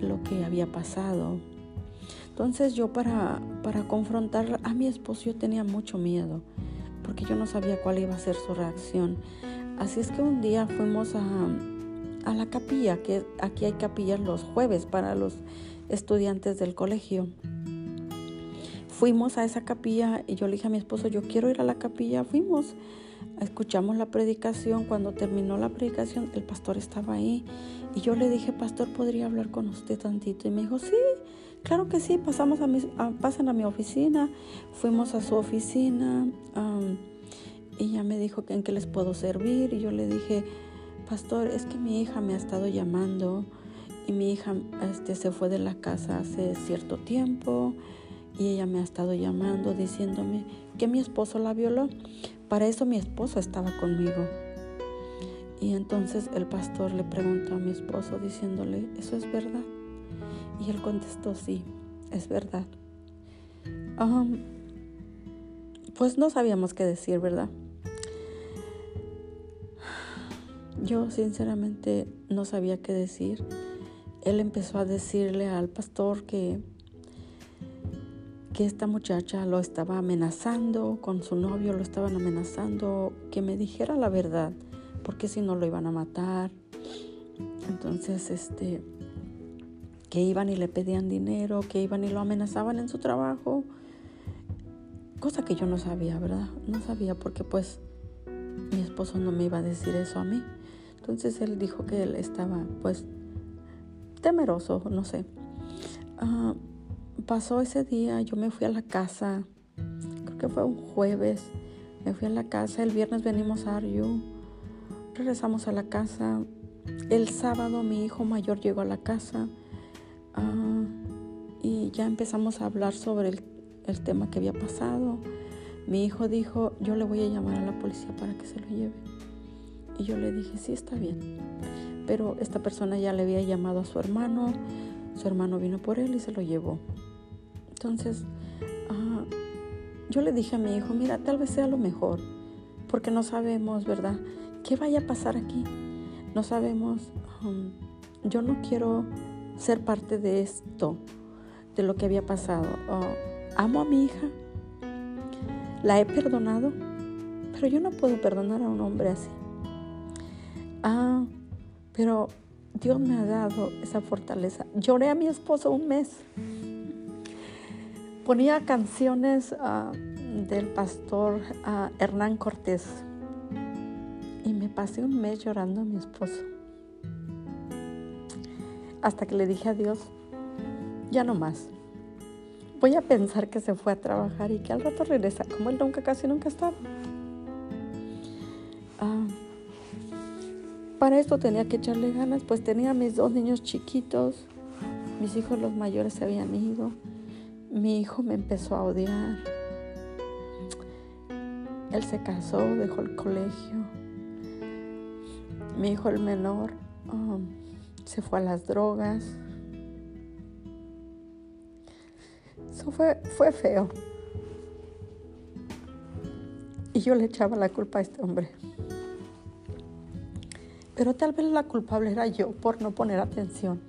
lo 0.00 0.22
que 0.22 0.44
había 0.44 0.70
pasado. 0.70 1.40
Entonces 2.28 2.74
yo 2.74 2.92
para, 2.92 3.40
para 3.64 3.88
confrontar 3.88 4.60
a 4.62 4.74
mi 4.74 4.86
esposo 4.86 5.24
yo 5.24 5.34
tenía 5.34 5.64
mucho 5.64 5.98
miedo 5.98 6.40
porque 7.02 7.24
yo 7.24 7.34
no 7.34 7.46
sabía 7.46 7.80
cuál 7.82 7.98
iba 7.98 8.14
a 8.14 8.18
ser 8.20 8.36
su 8.36 8.54
reacción. 8.54 9.16
Así 9.80 9.98
es 9.98 10.10
que 10.10 10.20
un 10.20 10.42
día 10.42 10.66
fuimos 10.66 11.14
a, 11.14 12.34
la 12.34 12.46
capilla, 12.50 13.02
que 13.02 13.24
aquí 13.40 13.64
hay 13.64 13.72
capillas 13.72 14.20
los 14.20 14.44
jueves 14.44 14.84
para 14.84 15.14
los 15.14 15.36
estudiantes 15.88 16.58
del 16.58 16.74
colegio. 16.74 17.28
Fuimos 18.88 19.38
a 19.38 19.44
esa 19.44 19.64
capilla 19.64 20.22
y 20.26 20.34
yo 20.34 20.48
le 20.48 20.52
dije 20.52 20.66
a 20.66 20.70
mi 20.70 20.76
esposo, 20.76 21.08
yo 21.08 21.22
quiero 21.22 21.48
ir 21.48 21.62
a 21.62 21.64
la 21.64 21.76
capilla. 21.76 22.24
Fuimos, 22.24 22.74
escuchamos 23.40 23.96
la 23.96 24.10
predicación. 24.10 24.84
Cuando 24.84 25.12
terminó 25.12 25.56
la 25.56 25.70
predicación, 25.70 26.30
el 26.34 26.42
pastor 26.42 26.76
estaba 26.76 27.14
ahí. 27.14 27.46
Y 27.94 28.02
yo 28.02 28.14
le 28.14 28.28
dije, 28.28 28.52
pastor, 28.52 28.86
¿podría 28.88 29.24
hablar 29.24 29.50
con 29.50 29.66
usted 29.70 29.98
tantito? 29.98 30.46
Y 30.46 30.50
me 30.50 30.60
dijo, 30.60 30.78
sí, 30.78 30.92
claro 31.62 31.88
que 31.88 32.00
sí, 32.00 32.18
pasamos 32.18 32.60
a 32.60 32.66
mi, 32.66 32.80
a 32.98 33.52
mi 33.54 33.64
oficina. 33.64 34.28
Fuimos 34.74 35.14
a 35.14 35.22
su 35.22 35.36
oficina 35.36 36.26
ya 37.88 38.02
me 38.02 38.18
dijo 38.18 38.44
que 38.44 38.52
en 38.52 38.62
qué 38.62 38.72
les 38.72 38.86
puedo 38.86 39.14
servir 39.14 39.72
y 39.72 39.80
yo 39.80 39.90
le 39.90 40.06
dije, 40.06 40.44
pastor, 41.08 41.46
es 41.46 41.64
que 41.64 41.78
mi 41.78 42.02
hija 42.02 42.20
me 42.20 42.34
ha 42.34 42.36
estado 42.36 42.66
llamando 42.66 43.46
y 44.06 44.12
mi 44.12 44.32
hija 44.32 44.54
este, 44.90 45.14
se 45.14 45.30
fue 45.30 45.48
de 45.48 45.58
la 45.58 45.74
casa 45.74 46.18
hace 46.18 46.54
cierto 46.54 46.98
tiempo 46.98 47.74
y 48.38 48.48
ella 48.48 48.66
me 48.66 48.80
ha 48.80 48.82
estado 48.82 49.14
llamando 49.14 49.72
diciéndome 49.72 50.44
que 50.78 50.88
mi 50.88 50.98
esposo 50.98 51.38
la 51.38 51.54
violó. 51.54 51.88
Para 52.48 52.66
eso 52.66 52.86
mi 52.86 52.96
esposo 52.96 53.38
estaba 53.38 53.70
conmigo. 53.80 54.26
Y 55.60 55.74
entonces 55.74 56.30
el 56.34 56.46
pastor 56.46 56.92
le 56.92 57.04
preguntó 57.04 57.54
a 57.54 57.58
mi 57.58 57.70
esposo 57.70 58.18
diciéndole, 58.18 58.86
¿eso 58.98 59.16
es 59.16 59.30
verdad? 59.30 59.62
Y 60.58 60.70
él 60.70 60.80
contestó, 60.80 61.34
sí, 61.34 61.62
es 62.10 62.28
verdad. 62.28 62.64
pues 65.96 66.16
no 66.16 66.30
sabíamos 66.30 66.72
qué 66.72 66.84
decir, 66.84 67.20
¿verdad? 67.20 67.50
Yo 70.82 71.10
sinceramente 71.10 72.06
no 72.28 72.44
sabía 72.44 72.78
qué 72.78 72.92
decir. 72.92 73.44
Él 74.22 74.40
empezó 74.40 74.78
a 74.78 74.84
decirle 74.84 75.48
al 75.48 75.68
pastor 75.68 76.24
que, 76.24 76.60
que 78.52 78.64
esta 78.64 78.86
muchacha 78.86 79.44
lo 79.46 79.58
estaba 79.58 79.98
amenazando, 79.98 80.98
con 81.00 81.22
su 81.22 81.36
novio 81.36 81.72
lo 81.74 81.82
estaban 81.82 82.16
amenazando, 82.16 83.12
que 83.30 83.42
me 83.42 83.56
dijera 83.56 83.96
la 83.96 84.08
verdad, 84.08 84.52
porque 85.02 85.28
si 85.28 85.40
no 85.40 85.54
lo 85.54 85.66
iban 85.66 85.86
a 85.86 85.90
matar. 85.90 86.50
Entonces, 87.68 88.30
este, 88.30 88.82
que 90.08 90.20
iban 90.20 90.48
y 90.48 90.56
le 90.56 90.68
pedían 90.68 91.08
dinero, 91.08 91.60
que 91.60 91.82
iban 91.82 92.04
y 92.04 92.08
lo 92.08 92.20
amenazaban 92.20 92.78
en 92.78 92.88
su 92.88 92.98
trabajo. 92.98 93.64
Cosa 95.20 95.44
que 95.44 95.54
yo 95.54 95.66
no 95.66 95.78
sabía, 95.78 96.18
¿verdad? 96.18 96.48
No 96.66 96.80
sabía 96.80 97.14
porque 97.14 97.44
pues 97.44 97.80
mi 98.72 98.80
esposo 98.80 99.18
no 99.18 99.30
me 99.30 99.44
iba 99.44 99.58
a 99.58 99.62
decir 99.62 99.94
eso 99.94 100.18
a 100.18 100.24
mí. 100.24 100.42
Entonces 101.00 101.40
él 101.40 101.58
dijo 101.58 101.86
que 101.86 102.02
él 102.02 102.14
estaba 102.14 102.64
pues 102.82 103.04
temeroso, 104.20 104.82
no 104.90 105.02
sé. 105.04 105.24
Ah, 106.18 106.54
pasó 107.26 107.60
ese 107.60 107.84
día, 107.84 108.20
yo 108.20 108.36
me 108.36 108.50
fui 108.50 108.66
a 108.66 108.70
la 108.70 108.82
casa, 108.82 109.44
creo 110.26 110.38
que 110.38 110.48
fue 110.48 110.64
un 110.64 110.76
jueves, 110.76 111.42
me 112.04 112.12
fui 112.12 112.26
a 112.26 112.30
la 112.30 112.44
casa, 112.44 112.82
el 112.82 112.90
viernes 112.90 113.22
venimos 113.22 113.66
a 113.66 113.78
Arju, 113.78 114.20
regresamos 115.14 115.68
a 115.68 115.72
la 115.72 115.84
casa, 115.84 116.42
el 117.08 117.28
sábado 117.28 117.82
mi 117.82 118.04
hijo 118.04 118.24
mayor 118.24 118.60
llegó 118.60 118.82
a 118.82 118.84
la 118.84 118.98
casa 118.98 119.48
ah, 120.34 120.84
y 121.62 121.90
ya 121.92 122.06
empezamos 122.06 122.60
a 122.60 122.66
hablar 122.66 122.92
sobre 122.92 123.30
el 123.86 124.00
tema 124.02 124.30
que 124.30 124.38
había 124.38 124.52
pasado. 124.52 125.18
Mi 125.86 126.04
hijo 126.04 126.28
dijo, 126.28 126.72
yo 126.80 126.94
le 126.94 127.04
voy 127.04 127.20
a 127.22 127.28
llamar 127.28 127.58
a 127.58 127.66
la 127.66 127.78
policía 127.78 128.14
para 128.16 128.34
que 128.34 128.46
se 128.46 128.60
lo 128.60 128.68
lleve. 128.68 128.92
Y 130.00 130.04
yo 130.04 130.16
le 130.16 130.32
dije, 130.32 130.56
sí, 130.56 130.72
está 130.72 130.96
bien. 130.96 131.18
Pero 132.06 132.34
esta 132.40 132.62
persona 132.62 132.98
ya 132.98 133.12
le 133.12 133.24
había 133.24 133.42
llamado 133.42 133.80
a 133.80 133.84
su 133.84 133.98
hermano, 133.98 134.50
su 135.14 135.28
hermano 135.28 135.58
vino 135.58 135.76
por 135.76 135.98
él 135.98 136.14
y 136.14 136.20
se 136.20 136.32
lo 136.32 136.40
llevó. 136.40 136.78
Entonces, 137.68 138.24
ah, 138.88 139.24
yo 140.08 140.22
le 140.22 140.32
dije 140.32 140.56
a 140.56 140.58
mi 140.58 140.74
hijo, 140.74 140.94
mira, 140.94 141.18
tal 141.18 141.36
vez 141.36 141.50
sea 141.50 141.66
lo 141.66 141.76
mejor, 141.76 142.18
porque 142.88 143.10
no 143.10 143.22
sabemos, 143.22 143.84
¿verdad? 143.84 144.18
¿Qué 144.64 144.76
vaya 144.76 145.00
a 145.00 145.06
pasar 145.06 145.36
aquí? 145.36 145.64
No 146.34 146.44
sabemos. 146.44 147.02
Um, 147.44 147.72
yo 148.24 148.40
no 148.40 148.56
quiero 148.66 149.04
ser 149.58 149.84
parte 149.84 150.16
de 150.16 150.40
esto, 150.40 150.96
de 151.76 151.82
lo 151.82 151.94
que 151.96 152.06
había 152.06 152.24
pasado. 152.24 152.68
Oh, 152.88 153.04
amo 153.54 153.82
a 153.82 153.84
mi 153.84 154.04
hija, 154.04 154.28
la 155.82 156.00
he 156.00 156.06
perdonado, 156.06 156.72
pero 157.52 157.66
yo 157.66 157.80
no 157.80 157.90
puedo 157.90 158.18
perdonar 158.18 158.62
a 158.62 158.68
un 158.70 158.80
hombre 158.80 159.10
así. 159.10 159.28
Ah, 160.82 161.24
pero 161.92 162.28
Dios 162.74 162.98
me 162.98 163.16
ha 163.16 163.24
dado 163.24 163.70
esa 163.82 164.00
fortaleza. 164.00 164.64
Lloré 164.74 165.08
a 165.08 165.14
mi 165.14 165.26
esposo 165.26 165.70
un 165.70 165.88
mes. 165.88 166.10
Ponía 168.24 168.64
canciones 168.64 169.54
ah, 169.60 169.92
del 170.48 170.66
pastor 170.68 171.40
ah, 171.64 171.90
Hernán 171.98 172.36
Cortés. 172.36 172.86
Y 174.44 174.52
me 174.52 174.68
pasé 174.68 175.04
un 175.04 175.20
mes 175.20 175.40
llorando 175.40 175.82
a 175.82 175.84
mi 175.84 175.96
esposo. 175.96 176.40
Hasta 179.02 179.26
que 179.26 179.34
le 179.34 179.46
dije 179.46 179.68
a 179.68 179.74
Dios, 179.74 179.98
ya 181.10 181.24
no 181.24 181.34
más. 181.34 181.68
Voy 182.80 182.94
a 182.94 183.02
pensar 183.02 183.48
que 183.50 183.60
se 183.60 183.74
fue 183.74 183.92
a 183.92 184.00
trabajar 184.00 184.50
y 184.50 184.60
que 184.60 184.72
al 184.72 184.80
rato 184.80 185.04
regresa, 185.04 185.44
como 185.44 185.68
él 185.68 185.78
nunca, 185.78 186.02
casi 186.02 186.26
nunca 186.26 186.48
estaba. 186.48 186.72
Ah, 188.98 189.26
para 191.00 191.18
esto 191.18 191.38
tenía 191.38 191.66
que 191.66 191.76
echarle 191.76 192.12
ganas, 192.12 192.42
pues 192.44 192.62
tenía 192.62 192.92
mis 192.92 193.16
dos 193.16 193.32
niños 193.32 193.62
chiquitos, 193.62 194.46
mis 195.18 195.34
hijos 195.34 195.58
los 195.58 195.72
mayores 195.72 196.12
se 196.12 196.24
habían 196.24 196.54
ido, 196.54 196.92
mi 197.70 197.98
hijo 197.98 198.22
me 198.22 198.34
empezó 198.34 198.76
a 198.76 198.82
odiar, 198.82 199.38
él 201.90 202.02
se 202.04 202.22
casó, 202.22 202.58
dejó 202.76 203.00
el 203.00 203.16
colegio, 203.16 203.76
mi 205.78 205.92
hijo 205.92 206.10
el 206.10 206.18
menor 206.18 206.74
um, 207.10 207.48
se 208.04 208.20
fue 208.20 208.40
a 208.40 208.42
las 208.42 208.66
drogas. 208.66 209.24
Eso 212.70 212.90
fue, 212.90 213.16
fue 213.38 213.52
feo. 213.52 213.88
Y 216.92 217.00
yo 217.00 217.14
le 217.14 217.24
echaba 217.24 217.56
la 217.56 217.70
culpa 217.70 218.00
a 218.00 218.02
este 218.02 218.20
hombre. 218.22 218.50
Pero 221.00 221.14
tal 221.14 221.32
vez 221.32 221.46
la 221.46 221.62
culpable 221.62 222.12
era 222.12 222.26
yo 222.26 222.50
por 222.50 222.82
no 222.82 222.90
poner 222.90 223.20
atención. 223.20 223.80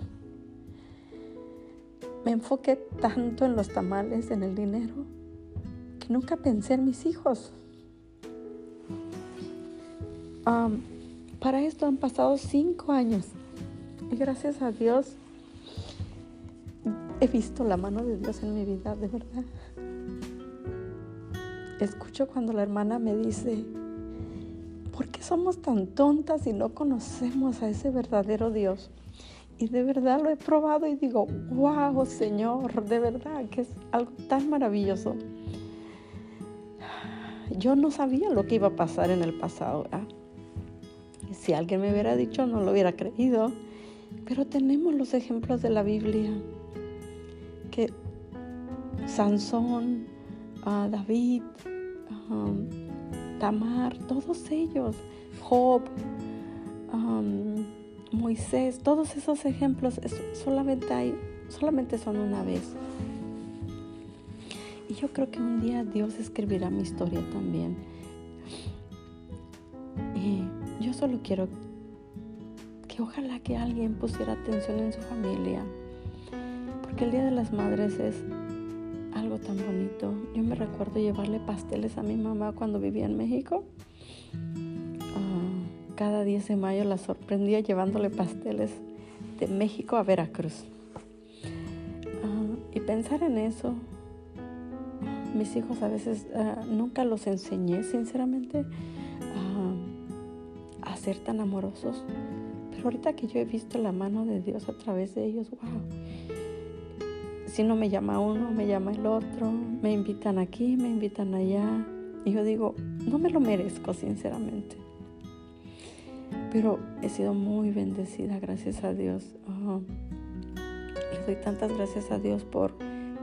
Me 2.23 2.31
enfoqué 2.31 2.77
tanto 3.01 3.43
en 3.43 3.57
los 3.57 3.67
tamales, 3.67 4.31
en 4.31 4.43
el 4.43 4.55
dinero, 4.55 4.93
que 5.99 6.07
nunca 6.07 6.37
pensé 6.37 6.75
en 6.75 6.85
mis 6.85 7.05
hijos. 7.05 7.51
para 11.41 11.61
esto 11.61 11.85
han 11.85 11.97
pasado 11.97 12.37
cinco 12.37 12.93
años 12.93 13.25
y 14.09 14.15
gracias 14.15 14.61
a 14.61 14.71
Dios 14.71 15.15
he 17.19 17.27
visto 17.27 17.65
la 17.65 17.75
mano 17.75 18.05
de 18.05 18.19
Dios 18.19 18.41
en 18.41 18.55
mi 18.55 18.63
vida, 18.63 18.95
de 18.95 19.09
verdad. 19.09 19.43
Escucho 21.81 22.29
cuando 22.29 22.53
la 22.53 22.61
hermana 22.61 22.99
me 22.99 23.17
dice, 23.17 23.65
¿por 25.21 25.27
qué 25.27 25.27
somos 25.27 25.61
tan 25.61 25.85
tontas 25.85 26.47
y 26.47 26.53
no 26.53 26.73
conocemos 26.73 27.61
a 27.61 27.69
ese 27.69 27.91
verdadero 27.91 28.49
Dios? 28.49 28.89
Y 29.59 29.67
de 29.67 29.83
verdad 29.83 30.19
lo 30.19 30.31
he 30.31 30.35
probado 30.35 30.87
y 30.87 30.95
digo, 30.95 31.27
wow, 31.51 32.07
Señor, 32.07 32.83
de 32.85 32.99
verdad 32.99 33.45
que 33.51 33.61
es 33.61 33.67
algo 33.91 34.11
tan 34.27 34.49
maravilloso. 34.49 35.15
Yo 37.55 37.75
no 37.75 37.91
sabía 37.91 38.31
lo 38.31 38.47
que 38.47 38.55
iba 38.55 38.69
a 38.69 38.75
pasar 38.75 39.11
en 39.11 39.21
el 39.21 39.37
pasado. 39.37 39.85
Si 41.31 41.53
alguien 41.53 41.81
me 41.81 41.91
hubiera 41.91 42.15
dicho, 42.15 42.47
no 42.47 42.59
lo 42.61 42.71
hubiera 42.71 42.93
creído. 42.93 43.51
Pero 44.25 44.47
tenemos 44.47 44.95
los 44.95 45.13
ejemplos 45.13 45.61
de 45.61 45.69
la 45.69 45.83
Biblia. 45.83 46.31
Que 47.69 47.93
Sansón, 49.05 50.07
uh, 50.65 50.89
David, 50.89 51.43
um, 52.31 52.80
Tamar, 53.41 53.97
todos 53.97 54.51
ellos, 54.51 54.95
Job, 55.41 55.81
Moisés, 58.11 58.77
todos 58.83 59.17
esos 59.17 59.45
ejemplos 59.45 59.99
solamente 60.43 60.93
hay, 60.93 61.15
solamente 61.49 61.97
son 61.97 62.17
una 62.17 62.43
vez. 62.43 62.61
Y 64.87 64.93
yo 64.93 65.11
creo 65.11 65.31
que 65.31 65.39
un 65.39 65.59
día 65.59 65.83
Dios 65.83 66.19
escribirá 66.19 66.69
mi 66.69 66.83
historia 66.83 67.19
también. 67.31 67.77
Y 70.15 70.43
yo 70.85 70.93
solo 70.93 71.21
quiero 71.23 71.47
que 72.87 73.01
ojalá 73.01 73.39
que 73.39 73.57
alguien 73.57 73.95
pusiera 73.95 74.33
atención 74.33 74.77
en 74.77 74.93
su 74.93 75.01
familia, 75.01 75.63
porque 76.83 77.05
el 77.05 77.11
Día 77.11 77.25
de 77.25 77.31
las 77.31 77.51
Madres 77.51 77.97
es 77.97 78.17
me 80.51 80.55
recuerdo 80.55 80.99
llevarle 80.99 81.39
pasteles 81.39 81.97
a 81.97 82.03
mi 82.03 82.17
mamá 82.17 82.51
cuando 82.51 82.77
vivía 82.77 83.05
en 83.05 83.15
México. 83.15 83.63
Ah, 85.15 85.95
cada 85.95 86.25
10 86.25 86.45
de 86.45 86.55
mayo 86.57 86.83
la 86.83 86.97
sorprendía 86.97 87.61
llevándole 87.61 88.09
pasteles 88.09 88.69
de 89.39 89.47
México 89.47 89.95
a 89.95 90.03
Veracruz. 90.03 90.65
Ah, 92.21 92.57
y 92.73 92.81
pensar 92.81 93.23
en 93.23 93.37
eso, 93.37 93.75
mis 95.33 95.55
hijos 95.55 95.81
a 95.83 95.87
veces 95.87 96.27
ah, 96.35 96.65
nunca 96.69 97.05
los 97.05 97.27
enseñé, 97.27 97.83
sinceramente, 97.83 98.65
a 100.81 100.97
ser 100.97 101.17
tan 101.19 101.39
amorosos. 101.39 102.03
Pero 102.71 102.83
ahorita 102.83 103.13
que 103.13 103.27
yo 103.27 103.39
he 103.39 103.45
visto 103.45 103.77
la 103.77 103.93
mano 103.93 104.25
de 104.25 104.41
Dios 104.41 104.67
a 104.67 104.77
través 104.77 105.15
de 105.15 105.23
ellos, 105.23 105.49
wow 105.51 106.10
si 107.51 107.63
no 107.63 107.75
me 107.75 107.89
llama 107.89 108.19
uno, 108.19 108.51
me 108.51 108.65
llama 108.65 108.91
el 108.91 109.05
otro, 109.05 109.51
me 109.51 109.91
invitan 109.91 110.39
aquí, 110.39 110.77
me 110.77 110.87
invitan 110.87 111.33
allá. 111.33 111.85
Y 112.23 112.31
yo 112.31 112.43
digo, 112.43 112.75
no 113.05 113.19
me 113.19 113.29
lo 113.29 113.41
merezco, 113.41 113.93
sinceramente. 113.93 114.77
Pero 116.51 116.79
he 117.01 117.09
sido 117.09 117.33
muy 117.33 117.71
bendecida, 117.71 118.39
gracias 118.39 118.83
a 118.85 118.93
Dios. 118.93 119.35
Oh, 119.47 119.81
le 120.95 121.25
doy 121.25 121.43
tantas 121.43 121.75
gracias 121.75 122.09
a 122.11 122.19
Dios 122.19 122.45
por, 122.45 122.73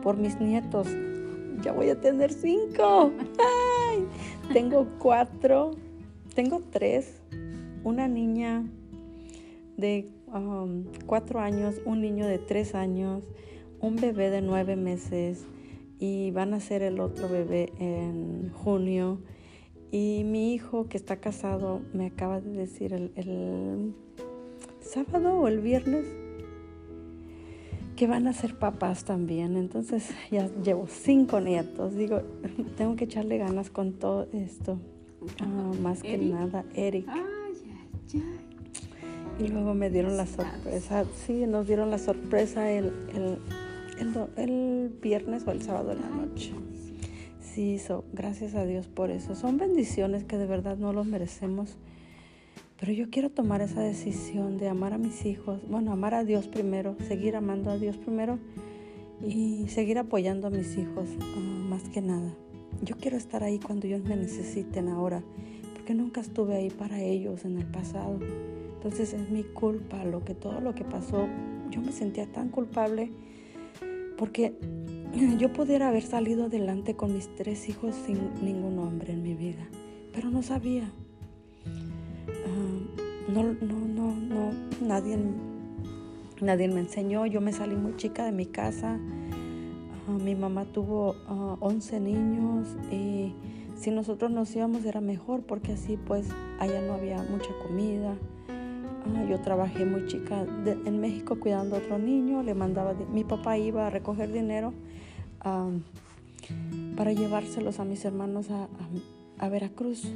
por 0.02 0.18
mis 0.18 0.38
nietos. 0.40 0.88
Ya 1.62 1.72
voy 1.72 1.88
a 1.88 1.98
tener 1.98 2.32
cinco. 2.32 3.12
Tengo 4.52 4.86
cuatro, 4.98 5.70
tengo 6.34 6.62
tres. 6.70 7.22
Una 7.82 8.08
niña 8.08 8.64
de 9.78 10.06
um, 10.34 10.84
cuatro 11.06 11.40
años, 11.40 11.80
un 11.86 12.02
niño 12.02 12.26
de 12.26 12.38
tres 12.38 12.74
años 12.74 13.22
un 13.80 13.96
bebé 13.96 14.30
de 14.30 14.42
nueve 14.42 14.76
meses 14.76 15.46
y 15.98 16.30
van 16.30 16.54
a 16.54 16.60
ser 16.60 16.82
el 16.82 17.00
otro 17.00 17.28
bebé 17.28 17.72
en 17.78 18.50
junio. 18.52 19.20
Y 19.90 20.22
mi 20.24 20.52
hijo 20.52 20.88
que 20.88 20.96
está 20.96 21.16
casado 21.16 21.80
me 21.92 22.06
acaba 22.06 22.40
de 22.40 22.50
decir 22.50 22.92
el, 22.92 23.94
sábado 24.80 25.34
o 25.38 25.48
el 25.48 25.60
viernes 25.60 26.06
que 27.96 28.06
van 28.06 28.26
a 28.26 28.32
ser 28.32 28.58
papás 28.58 29.04
también. 29.04 29.56
Entonces 29.56 30.10
ya 30.30 30.48
llevo 30.62 30.86
cinco 30.88 31.40
nietos. 31.40 31.94
Digo, 31.94 32.22
tengo 32.76 32.96
que 32.96 33.04
echarle 33.04 33.38
ganas 33.38 33.70
con 33.70 33.94
todo 33.94 34.28
esto. 34.32 34.78
Ah, 35.40 35.72
más 35.82 36.02
que 36.02 36.18
nada, 36.18 36.64
Eric. 36.74 37.08
Y 39.38 39.48
luego 39.48 39.72
me 39.72 39.88
dieron 39.88 40.16
la 40.16 40.26
sorpresa. 40.26 41.04
Sí, 41.26 41.46
nos 41.46 41.66
dieron 41.66 41.90
la 41.90 41.98
sorpresa 41.98 42.70
el 42.70 42.86
el, 43.14 43.38
viernes 45.00 45.46
o 45.46 45.50
el 45.50 45.62
sábado 45.62 45.92
en 45.92 46.00
la 46.00 46.08
noche. 46.08 46.52
Sí, 47.40 47.80
gracias 48.12 48.54
a 48.54 48.64
Dios 48.64 48.86
por 48.86 49.10
eso. 49.10 49.34
Son 49.34 49.58
bendiciones 49.58 50.24
que 50.24 50.36
de 50.36 50.46
verdad 50.46 50.76
no 50.76 50.92
los 50.92 51.06
merecemos. 51.06 51.76
Pero 52.78 52.92
yo 52.92 53.10
quiero 53.10 53.30
tomar 53.30 53.60
esa 53.60 53.80
decisión 53.80 54.56
de 54.58 54.68
amar 54.68 54.92
a 54.92 54.98
mis 54.98 55.26
hijos, 55.26 55.60
bueno, 55.68 55.90
amar 55.90 56.14
a 56.14 56.22
Dios 56.22 56.46
primero, 56.46 56.94
seguir 57.08 57.34
amando 57.34 57.70
a 57.72 57.78
Dios 57.78 57.96
primero 57.96 58.38
y 59.26 59.66
seguir 59.68 59.98
apoyando 59.98 60.46
a 60.46 60.50
mis 60.50 60.76
hijos 60.78 61.08
ah, 61.20 61.40
más 61.68 61.82
que 61.88 62.00
nada. 62.00 62.32
Yo 62.82 62.96
quiero 62.96 63.16
estar 63.16 63.42
ahí 63.42 63.58
cuando 63.58 63.88
ellos 63.88 64.04
me 64.04 64.14
necesiten 64.14 64.88
ahora, 64.88 65.24
porque 65.74 65.92
nunca 65.94 66.20
estuve 66.20 66.54
ahí 66.54 66.70
para 66.70 67.00
ellos 67.02 67.44
en 67.44 67.58
el 67.58 67.66
pasado. 67.66 68.20
Entonces 68.74 69.12
es 69.12 69.28
mi 69.28 69.42
culpa 69.42 70.04
lo 70.04 70.24
que 70.24 70.34
todo 70.34 70.60
lo 70.60 70.76
que 70.76 70.84
pasó. 70.84 71.26
Yo 71.70 71.80
me 71.80 71.90
sentía 71.90 72.30
tan 72.30 72.48
culpable 72.48 73.10
porque 74.18 74.54
yo 75.38 75.52
pudiera 75.52 75.88
haber 75.88 76.02
salido 76.02 76.46
adelante 76.46 76.94
con 76.94 77.14
mis 77.14 77.34
tres 77.36 77.68
hijos 77.68 77.94
sin 77.94 78.34
ningún 78.42 78.78
hombre 78.78 79.12
en 79.12 79.22
mi 79.22 79.34
vida, 79.34 79.66
pero 80.12 80.30
no 80.30 80.42
sabía. 80.42 80.90
Ah, 81.66 83.00
no, 83.28 83.42
no, 83.42 83.78
no, 83.78 84.14
no, 84.14 84.52
nadie, 84.82 85.18
nadie 86.40 86.68
me 86.68 86.80
enseñó. 86.80 87.24
Yo 87.26 87.40
me 87.40 87.52
salí 87.52 87.76
muy 87.76 87.96
chica 87.96 88.24
de 88.24 88.32
mi 88.32 88.46
casa. 88.46 88.98
Ah, 90.08 90.18
mi 90.22 90.34
mamá 90.34 90.64
tuvo 90.66 91.14
11 91.60 91.96
ah, 91.96 92.00
niños 92.00 92.76
y 92.90 93.32
si 93.76 93.90
nosotros 93.92 94.30
nos 94.30 94.54
íbamos 94.56 94.84
era 94.84 95.00
mejor 95.00 95.42
porque 95.42 95.72
así 95.72 95.96
pues 95.96 96.28
allá 96.58 96.82
no 96.82 96.94
había 96.94 97.22
mucha 97.22 97.50
comida. 97.62 98.16
Ah, 99.06 99.24
yo 99.28 99.40
trabajé 99.40 99.84
muy 99.84 100.06
chica 100.06 100.44
en 100.66 101.00
México 101.00 101.38
cuidando 101.38 101.76
a 101.76 101.78
otro 101.78 101.98
niño, 101.98 102.42
le 102.42 102.54
mandaba, 102.54 102.94
mi 103.12 103.24
papá 103.24 103.56
iba 103.58 103.86
a 103.86 103.90
recoger 103.90 104.32
dinero 104.32 104.72
para 106.96 107.12
llevárselos 107.12 107.78
a 107.80 107.84
mis 107.84 108.04
hermanos 108.04 108.48
a, 108.50 109.48
Veracruz. 109.48 110.12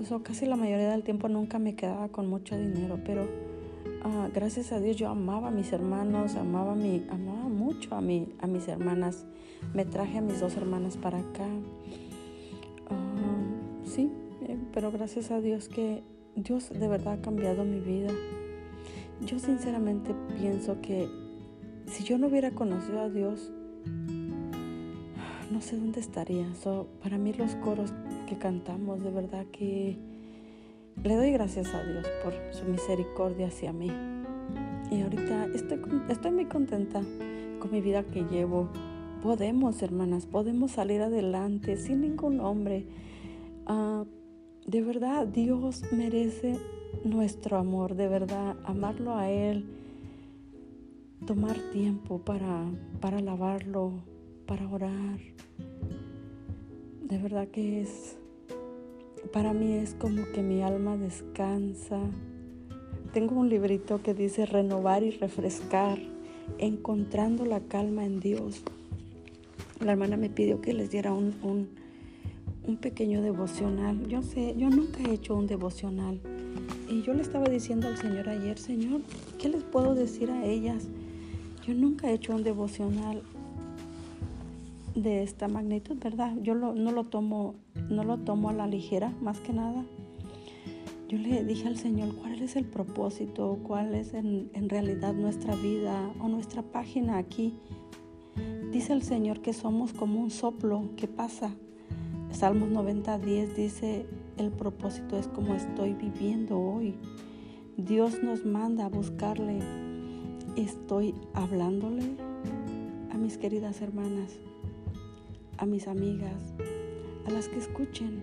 Eso 0.00 0.22
casi 0.22 0.46
la 0.46 0.56
mayoría 0.56 0.90
del 0.90 1.02
tiempo 1.02 1.28
nunca 1.28 1.58
me 1.58 1.74
quedaba 1.74 2.08
con 2.08 2.28
mucho 2.28 2.56
dinero, 2.56 2.98
pero 3.04 3.28
ah, 4.02 4.28
gracias 4.32 4.72
a 4.72 4.80
Dios 4.80 4.96
yo 4.96 5.08
amaba 5.08 5.48
a 5.48 5.50
mis 5.50 5.72
hermanos, 5.72 6.36
amaba, 6.36 6.74
mi, 6.74 7.04
amaba 7.10 7.48
mucho 7.48 7.94
a, 7.94 8.00
mi, 8.00 8.28
a 8.40 8.46
mis 8.46 8.68
hermanas. 8.68 9.26
Me 9.74 9.84
traje 9.84 10.18
a 10.18 10.20
mis 10.22 10.40
dos 10.40 10.56
hermanas 10.56 10.96
para 10.96 11.18
acá. 11.18 11.46
Ah, 12.88 13.84
sí, 13.84 14.10
Eh, 14.42 14.56
pero 14.72 14.90
gracias 14.90 15.30
a 15.30 15.40
Dios 15.40 15.68
que 15.68 16.02
Dios 16.36 16.70
de 16.70 16.88
verdad 16.88 17.14
ha 17.14 17.22
cambiado 17.22 17.64
mi 17.64 17.80
vida. 17.80 18.10
Yo 19.24 19.38
sinceramente 19.38 20.14
pienso 20.38 20.80
que 20.80 21.08
si 21.86 22.04
yo 22.04 22.18
no 22.18 22.28
hubiera 22.28 22.52
conocido 22.52 23.00
a 23.00 23.10
Dios, 23.10 23.52
no 25.50 25.60
sé 25.60 25.76
dónde 25.76 26.00
estaría. 26.00 26.46
para 27.02 27.18
mí 27.18 27.32
los 27.32 27.54
coros 27.56 27.92
que 28.28 28.38
cantamos, 28.38 29.02
de 29.02 29.10
verdad 29.10 29.44
que 29.52 29.98
le 31.02 31.16
doy 31.16 31.32
gracias 31.32 31.74
a 31.74 31.82
Dios 31.82 32.06
por 32.22 32.32
su 32.52 32.64
misericordia 32.64 33.48
hacia 33.48 33.72
mí. 33.72 33.90
Y 34.90 35.02
ahorita 35.02 35.46
estoy, 35.54 35.80
estoy 36.08 36.30
muy 36.30 36.46
contenta 36.46 37.02
con 37.58 37.70
mi 37.72 37.80
vida 37.80 38.04
que 38.04 38.22
llevo. 38.24 38.68
Podemos, 39.22 39.82
hermanas, 39.82 40.26
podemos 40.26 40.72
salir 40.72 41.02
adelante 41.02 41.76
sin 41.76 42.00
ningún 42.00 42.40
hombre. 42.40 42.86
Ah, 43.66 44.04
de 44.70 44.82
verdad, 44.82 45.26
Dios 45.26 45.82
merece 45.90 46.56
nuestro 47.02 47.56
amor, 47.56 47.96
de 47.96 48.06
verdad, 48.06 48.56
amarlo 48.64 49.16
a 49.16 49.28
Él, 49.28 49.64
tomar 51.26 51.58
tiempo 51.72 52.20
para, 52.20 52.66
para 53.00 53.18
alabarlo, 53.18 53.94
para 54.46 54.68
orar. 54.68 55.18
De 57.02 57.18
verdad 57.18 57.48
que 57.48 57.80
es, 57.80 58.16
para 59.32 59.52
mí 59.52 59.72
es 59.72 59.94
como 59.94 60.22
que 60.32 60.40
mi 60.40 60.62
alma 60.62 60.96
descansa. 60.96 61.98
Tengo 63.12 63.40
un 63.40 63.48
librito 63.48 64.04
que 64.04 64.14
dice 64.14 64.46
renovar 64.46 65.02
y 65.02 65.10
refrescar, 65.10 65.98
encontrando 66.58 67.44
la 67.44 67.58
calma 67.58 68.04
en 68.04 68.20
Dios. 68.20 68.62
La 69.80 69.92
hermana 69.92 70.16
me 70.16 70.30
pidió 70.30 70.60
que 70.60 70.74
les 70.74 70.92
diera 70.92 71.12
un, 71.12 71.34
un, 71.42 71.79
un 72.70 72.76
pequeño 72.76 73.20
devocional. 73.20 74.06
Yo 74.06 74.22
sé, 74.22 74.54
yo 74.56 74.70
nunca 74.70 75.02
he 75.02 75.12
hecho 75.12 75.36
un 75.36 75.48
devocional. 75.48 76.20
Y 76.88 77.02
yo 77.02 77.14
le 77.14 77.22
estaba 77.22 77.48
diciendo 77.48 77.88
al 77.88 77.96
Señor 77.96 78.28
ayer, 78.28 78.58
Señor, 78.58 79.00
¿qué 79.38 79.48
les 79.48 79.64
puedo 79.64 79.94
decir 79.94 80.30
a 80.30 80.44
ellas? 80.44 80.86
Yo 81.66 81.74
nunca 81.74 82.08
he 82.08 82.14
hecho 82.14 82.34
un 82.34 82.44
devocional 82.44 83.22
de 84.94 85.22
esta 85.22 85.48
magnitud, 85.48 85.96
¿verdad? 85.98 86.36
Yo 86.42 86.54
no 86.54 86.92
lo 86.92 87.04
tomo, 87.04 87.54
no 87.88 88.04
lo 88.04 88.18
tomo 88.18 88.50
a 88.50 88.52
la 88.52 88.66
ligera, 88.68 89.12
más 89.20 89.40
que 89.40 89.52
nada. 89.52 89.84
Yo 91.08 91.18
le 91.18 91.44
dije 91.44 91.66
al 91.66 91.76
Señor, 91.76 92.14
¿cuál 92.14 92.40
es 92.40 92.54
el 92.54 92.66
propósito? 92.66 93.58
¿Cuál 93.64 93.96
es 93.96 94.14
en, 94.14 94.48
en 94.54 94.68
realidad 94.68 95.12
nuestra 95.12 95.56
vida 95.56 96.08
o 96.20 96.28
nuestra 96.28 96.62
página 96.62 97.18
aquí? 97.18 97.52
Dice 98.70 98.92
el 98.92 99.02
Señor 99.02 99.40
que 99.40 99.52
somos 99.52 99.92
como 99.92 100.20
un 100.20 100.30
soplo 100.30 100.90
que 100.96 101.08
pasa. 101.08 101.52
Salmos 102.32 102.70
90, 102.70 103.18
10 103.18 103.56
dice, 103.56 104.06
el 104.38 104.50
propósito 104.50 105.18
es 105.18 105.28
como 105.28 105.54
estoy 105.54 105.94
viviendo 105.94 106.58
hoy. 106.58 106.94
Dios 107.76 108.22
nos 108.22 108.44
manda 108.44 108.86
a 108.86 108.88
buscarle. 108.88 109.58
Estoy 110.56 111.14
hablándole 111.34 112.02
a 113.12 113.16
mis 113.16 113.38
queridas 113.38 113.80
hermanas 113.80 114.38
a 115.60 115.66
mis 115.66 115.86
amigas, 115.88 116.54
a 117.26 117.30
las 117.30 117.48
que 117.48 117.58
escuchen. 117.58 118.22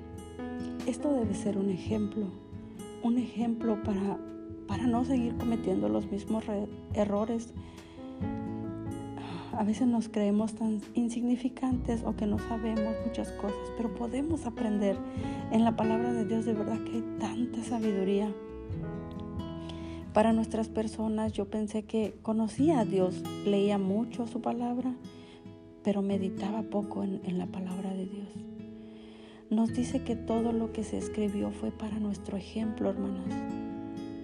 Esto 0.87 1.13
debe 1.13 1.35
ser 1.35 1.57
un 1.57 1.69
ejemplo, 1.69 2.25
un 3.03 3.19
ejemplo 3.19 3.81
para, 3.83 4.17
para 4.67 4.87
no 4.87 5.05
seguir 5.05 5.37
cometiendo 5.37 5.87
los 5.87 6.09
mismos 6.11 6.43
errores. 6.93 7.53
A 9.57 9.63
veces 9.63 9.87
nos 9.87 10.07
creemos 10.07 10.53
tan 10.53 10.81
insignificantes 10.93 12.03
o 12.05 12.15
que 12.15 12.27
no 12.27 12.37
sabemos 12.37 12.93
muchas 13.03 13.31
cosas, 13.31 13.57
pero 13.75 13.91
podemos 13.95 14.45
aprender. 14.45 14.95
En 15.51 15.63
la 15.63 15.75
palabra 15.75 16.13
de 16.13 16.25
Dios 16.25 16.45
de 16.45 16.53
verdad 16.53 16.77
que 16.83 16.97
hay 16.97 17.03
tanta 17.19 17.63
sabiduría. 17.63 18.31
Para 20.13 20.31
nuestras 20.31 20.69
personas 20.69 21.33
yo 21.33 21.49
pensé 21.49 21.85
que 21.85 22.13
conocía 22.21 22.81
a 22.81 22.85
Dios, 22.85 23.23
leía 23.45 23.79
mucho 23.79 24.27
su 24.27 24.41
palabra, 24.41 24.93
pero 25.83 26.03
meditaba 26.03 26.61
poco 26.61 27.03
en, 27.03 27.39
la 27.39 27.47
palabra 27.47 27.95
de 27.95 28.05
Dios. 28.05 28.29
Nos 29.49 29.73
dice 29.73 30.03
que 30.03 30.15
todo 30.15 30.51
lo 30.51 30.71
que 30.71 30.83
se 30.83 30.99
escribió 30.99 31.49
fue 31.49 31.71
para 31.71 31.99
nuestro 31.99 32.37
ejemplo, 32.37 32.91
hermanas. 32.91 33.33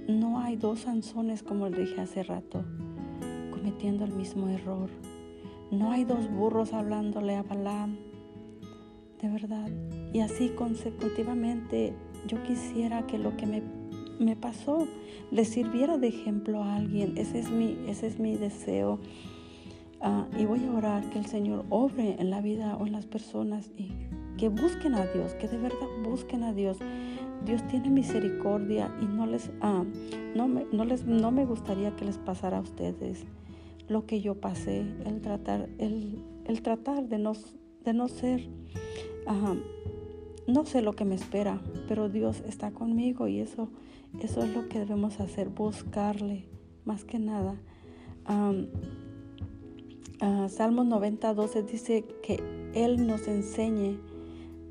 No 0.08 0.40
hay 0.42 0.58
dos 0.58 0.82
Sansones, 0.82 1.42
como 1.42 1.70
le 1.70 1.86
dije 1.86 2.02
hace 2.02 2.22
rato, 2.22 2.64
cometiendo 3.52 4.06
el 4.06 4.14
mismo 4.14 4.48
error. 4.48 4.92
No 5.74 5.92
hay 5.92 6.06
dos 6.06 6.30
burros 6.32 6.74
hablándole 6.74 7.36
a 7.36 7.44
Balaam. 7.44 7.98
De 9.22 9.30
verdad. 9.30 9.70
Y 10.14 10.20
así 10.20 10.50
consecutivamente 10.50 11.94
yo 12.28 12.42
quisiera 12.44 13.06
que 13.08 13.18
lo 13.18 13.36
que 13.36 13.46
me, 13.46 13.64
me 14.20 14.36
pasó 14.36 14.88
le 15.32 15.46
sirviera 15.46 15.98
de 15.98 16.08
ejemplo 16.08 16.64
a 16.64 16.76
alguien. 16.76 17.18
Ese 17.18 17.40
es 17.40 17.50
mi, 17.50 17.78
ese 17.88 18.08
es 18.08 18.20
mi 18.20 18.38
deseo 18.38 19.00
Ah, 20.06 20.28
y 20.38 20.44
voy 20.44 20.62
a 20.66 20.72
orar 20.74 21.10
que 21.12 21.18
el 21.18 21.26
Señor 21.28 21.66
obre 21.70 22.18
en 22.20 22.30
la 22.30 22.42
vida 22.42 22.76
o 22.76 22.86
en 22.86 22.92
las 22.92 23.06
personas 23.06 23.72
y 23.78 23.90
que 24.38 24.50
busquen 24.50 24.96
a 24.96 25.06
Dios, 25.06 25.34
que 25.36 25.48
de 25.48 25.58
verdad 25.58 25.88
busquen 26.04 26.44
a 26.44 26.52
Dios. 26.52 26.78
Dios 27.46 27.66
tiene 27.70 27.90
misericordia 27.90 28.94
y 29.02 29.06
no 29.06 29.26
les, 29.26 29.50
ah, 29.62 29.86
no, 30.36 30.50
me, 30.50 30.66
no, 30.74 30.84
les, 30.84 31.06
no 31.06 31.32
me 31.32 31.46
gustaría 31.46 31.96
que 31.96 32.04
les 32.04 32.18
pasara 32.18 32.58
a 32.58 32.62
ustedes 32.62 33.24
lo 33.88 34.06
que 34.06 34.22
yo 34.22 34.36
pasé, 34.36 34.86
el 35.06 35.22
tratar, 35.22 35.70
el, 35.78 36.24
el 36.46 36.62
tratar 36.62 37.08
de 37.08 37.18
no, 37.18 37.34
de 37.84 37.94
no 37.94 38.08
ser, 38.08 38.48
no 40.48 40.66
sé 40.66 40.82
lo 40.82 40.94
que 40.94 41.06
me 41.06 41.16
espera, 41.16 41.62
pero 41.88 42.10
Dios 42.10 42.44
está 42.48 42.72
conmigo 42.72 43.28
y 43.28 43.40
eso, 43.40 43.70
eso 44.22 44.44
es 44.44 44.54
lo 44.54 44.68
que 44.70 44.80
debemos 44.80 45.20
hacer, 45.20 45.50
buscarle 45.50 46.46
más 46.86 47.04
que 47.04 47.20
nada. 47.20 47.56
Uh, 48.30 48.68
Salmos 50.48 50.86
90, 50.86 51.34
12 51.34 51.64
dice 51.64 52.06
que 52.24 52.42
Él 52.74 53.06
nos 53.08 53.28
enseñe. 53.28 54.00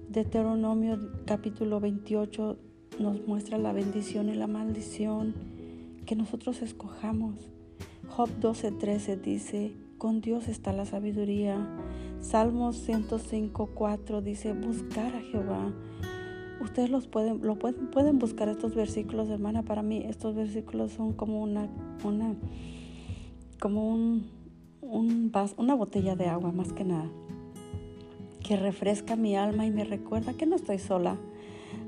Deuteronomio 0.09 0.99
capítulo 1.27 1.79
28 1.79 2.59
nos 2.99 3.27
muestra 3.27 3.59
la 3.59 3.73
bendición 3.73 4.31
y 4.31 4.35
la 4.35 4.47
maldición 4.47 5.35
que 6.07 6.17
nosotros 6.17 6.63
escojamos. 6.63 7.51
Job 8.09 8.29
12, 8.41 8.73
13 8.73 9.17
dice, 9.17 9.73
con 9.99 10.21
Dios 10.21 10.49
está 10.49 10.73
la 10.73 10.85
sabiduría. 10.85 11.67
Salmos 12.21 12.77
105, 12.77 13.71
4 13.75 14.23
dice, 14.23 14.53
buscar 14.53 15.15
a 15.15 15.21
Jehová. 15.21 15.73
Ustedes 16.61 16.91
los 16.91 17.07
pueden, 17.07 17.41
lo 17.43 17.59
pueden, 17.59 17.89
pueden 17.89 18.19
buscar 18.19 18.49
estos 18.49 18.75
versículos, 18.75 19.29
hermana. 19.29 19.63
Para 19.63 19.83
mí 19.83 20.05
estos 20.07 20.35
versículos 20.35 20.93
son 20.93 21.13
como 21.13 21.43
una, 21.43 21.69
una, 22.05 22.35
como 23.59 23.89
un 23.89 24.43
una 25.57 25.75
botella 25.75 26.17
de 26.17 26.27
agua 26.27 26.53
más 26.53 26.73
que 26.73 26.85
nada, 26.85 27.09
que 28.43 28.57
refresca 28.57 29.17
mi 29.17 29.37
alma 29.37 29.65
y 29.67 29.71
me 29.71 29.85
recuerda 29.85 30.35
que 30.35 30.47
no 30.47 30.57
estoy 30.57 30.79
sola. 30.79 31.17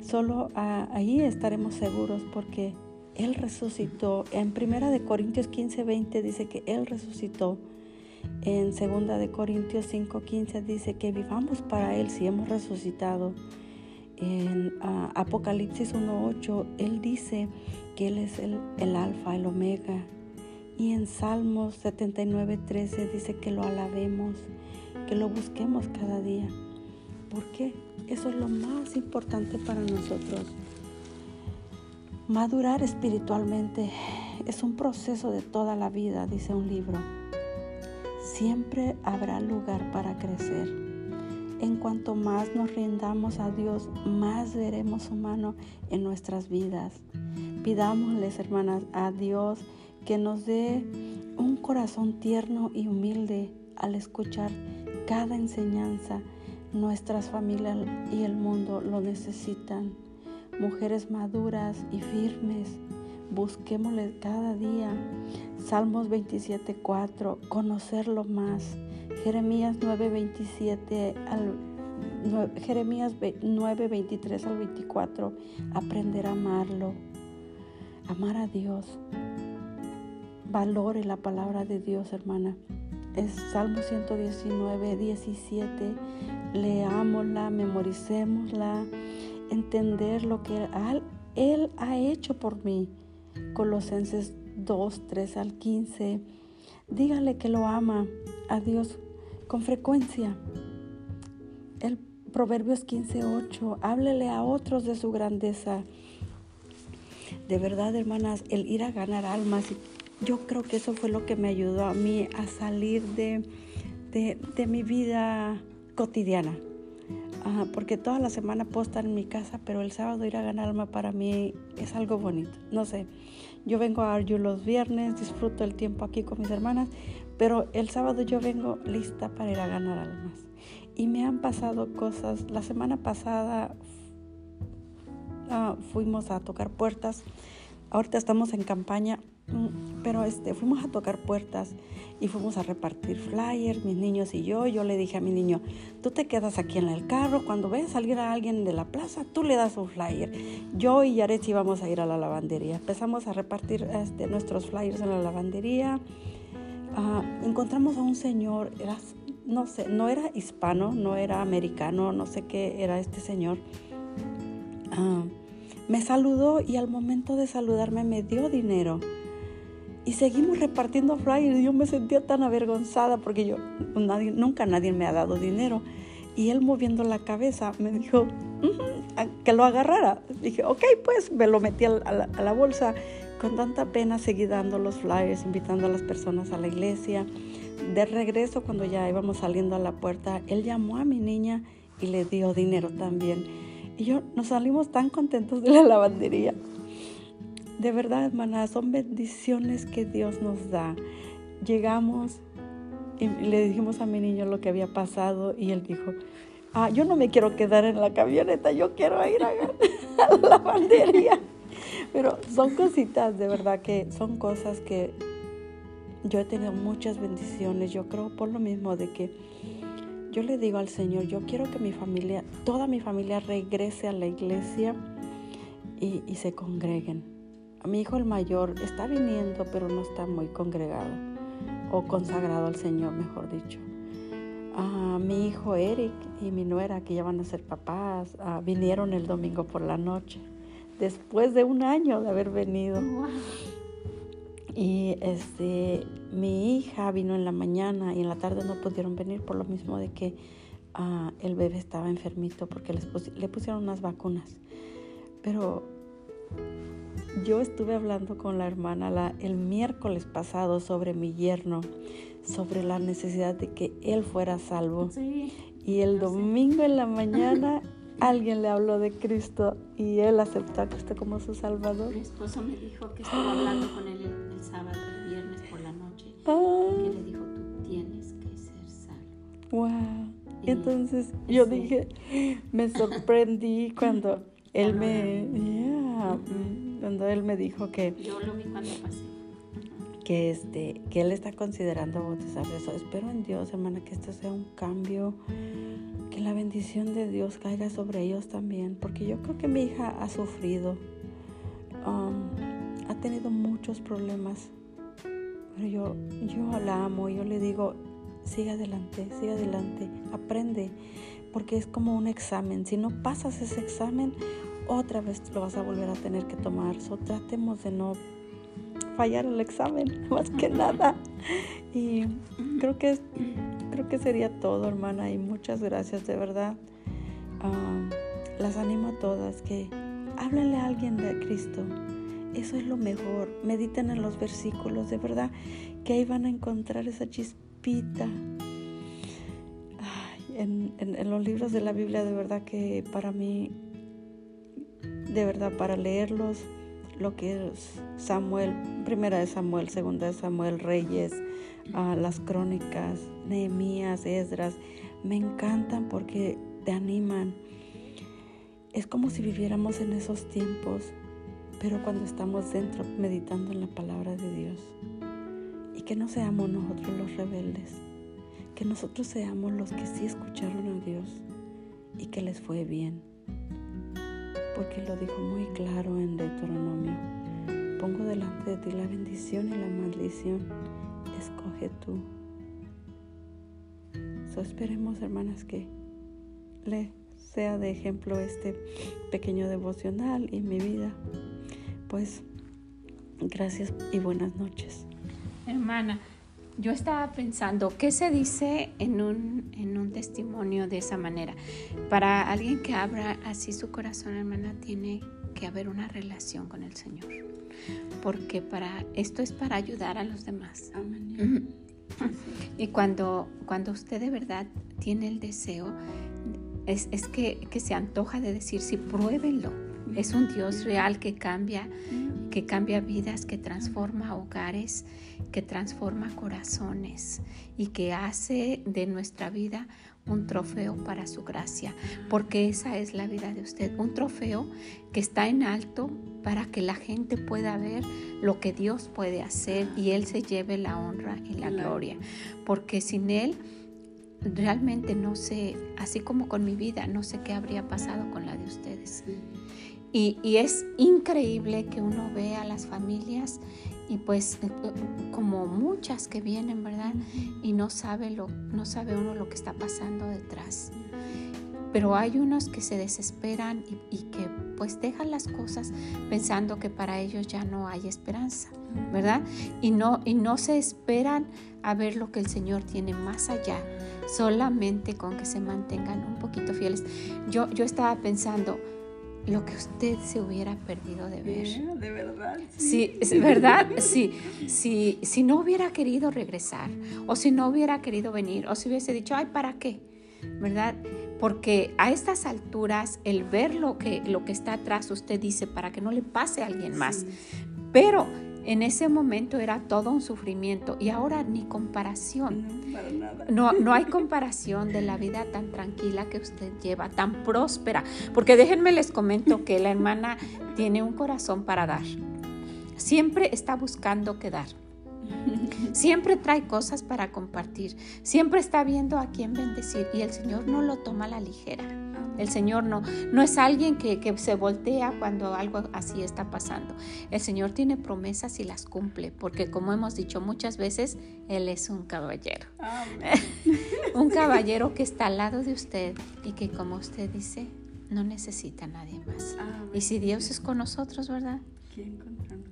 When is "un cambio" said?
294.51-295.33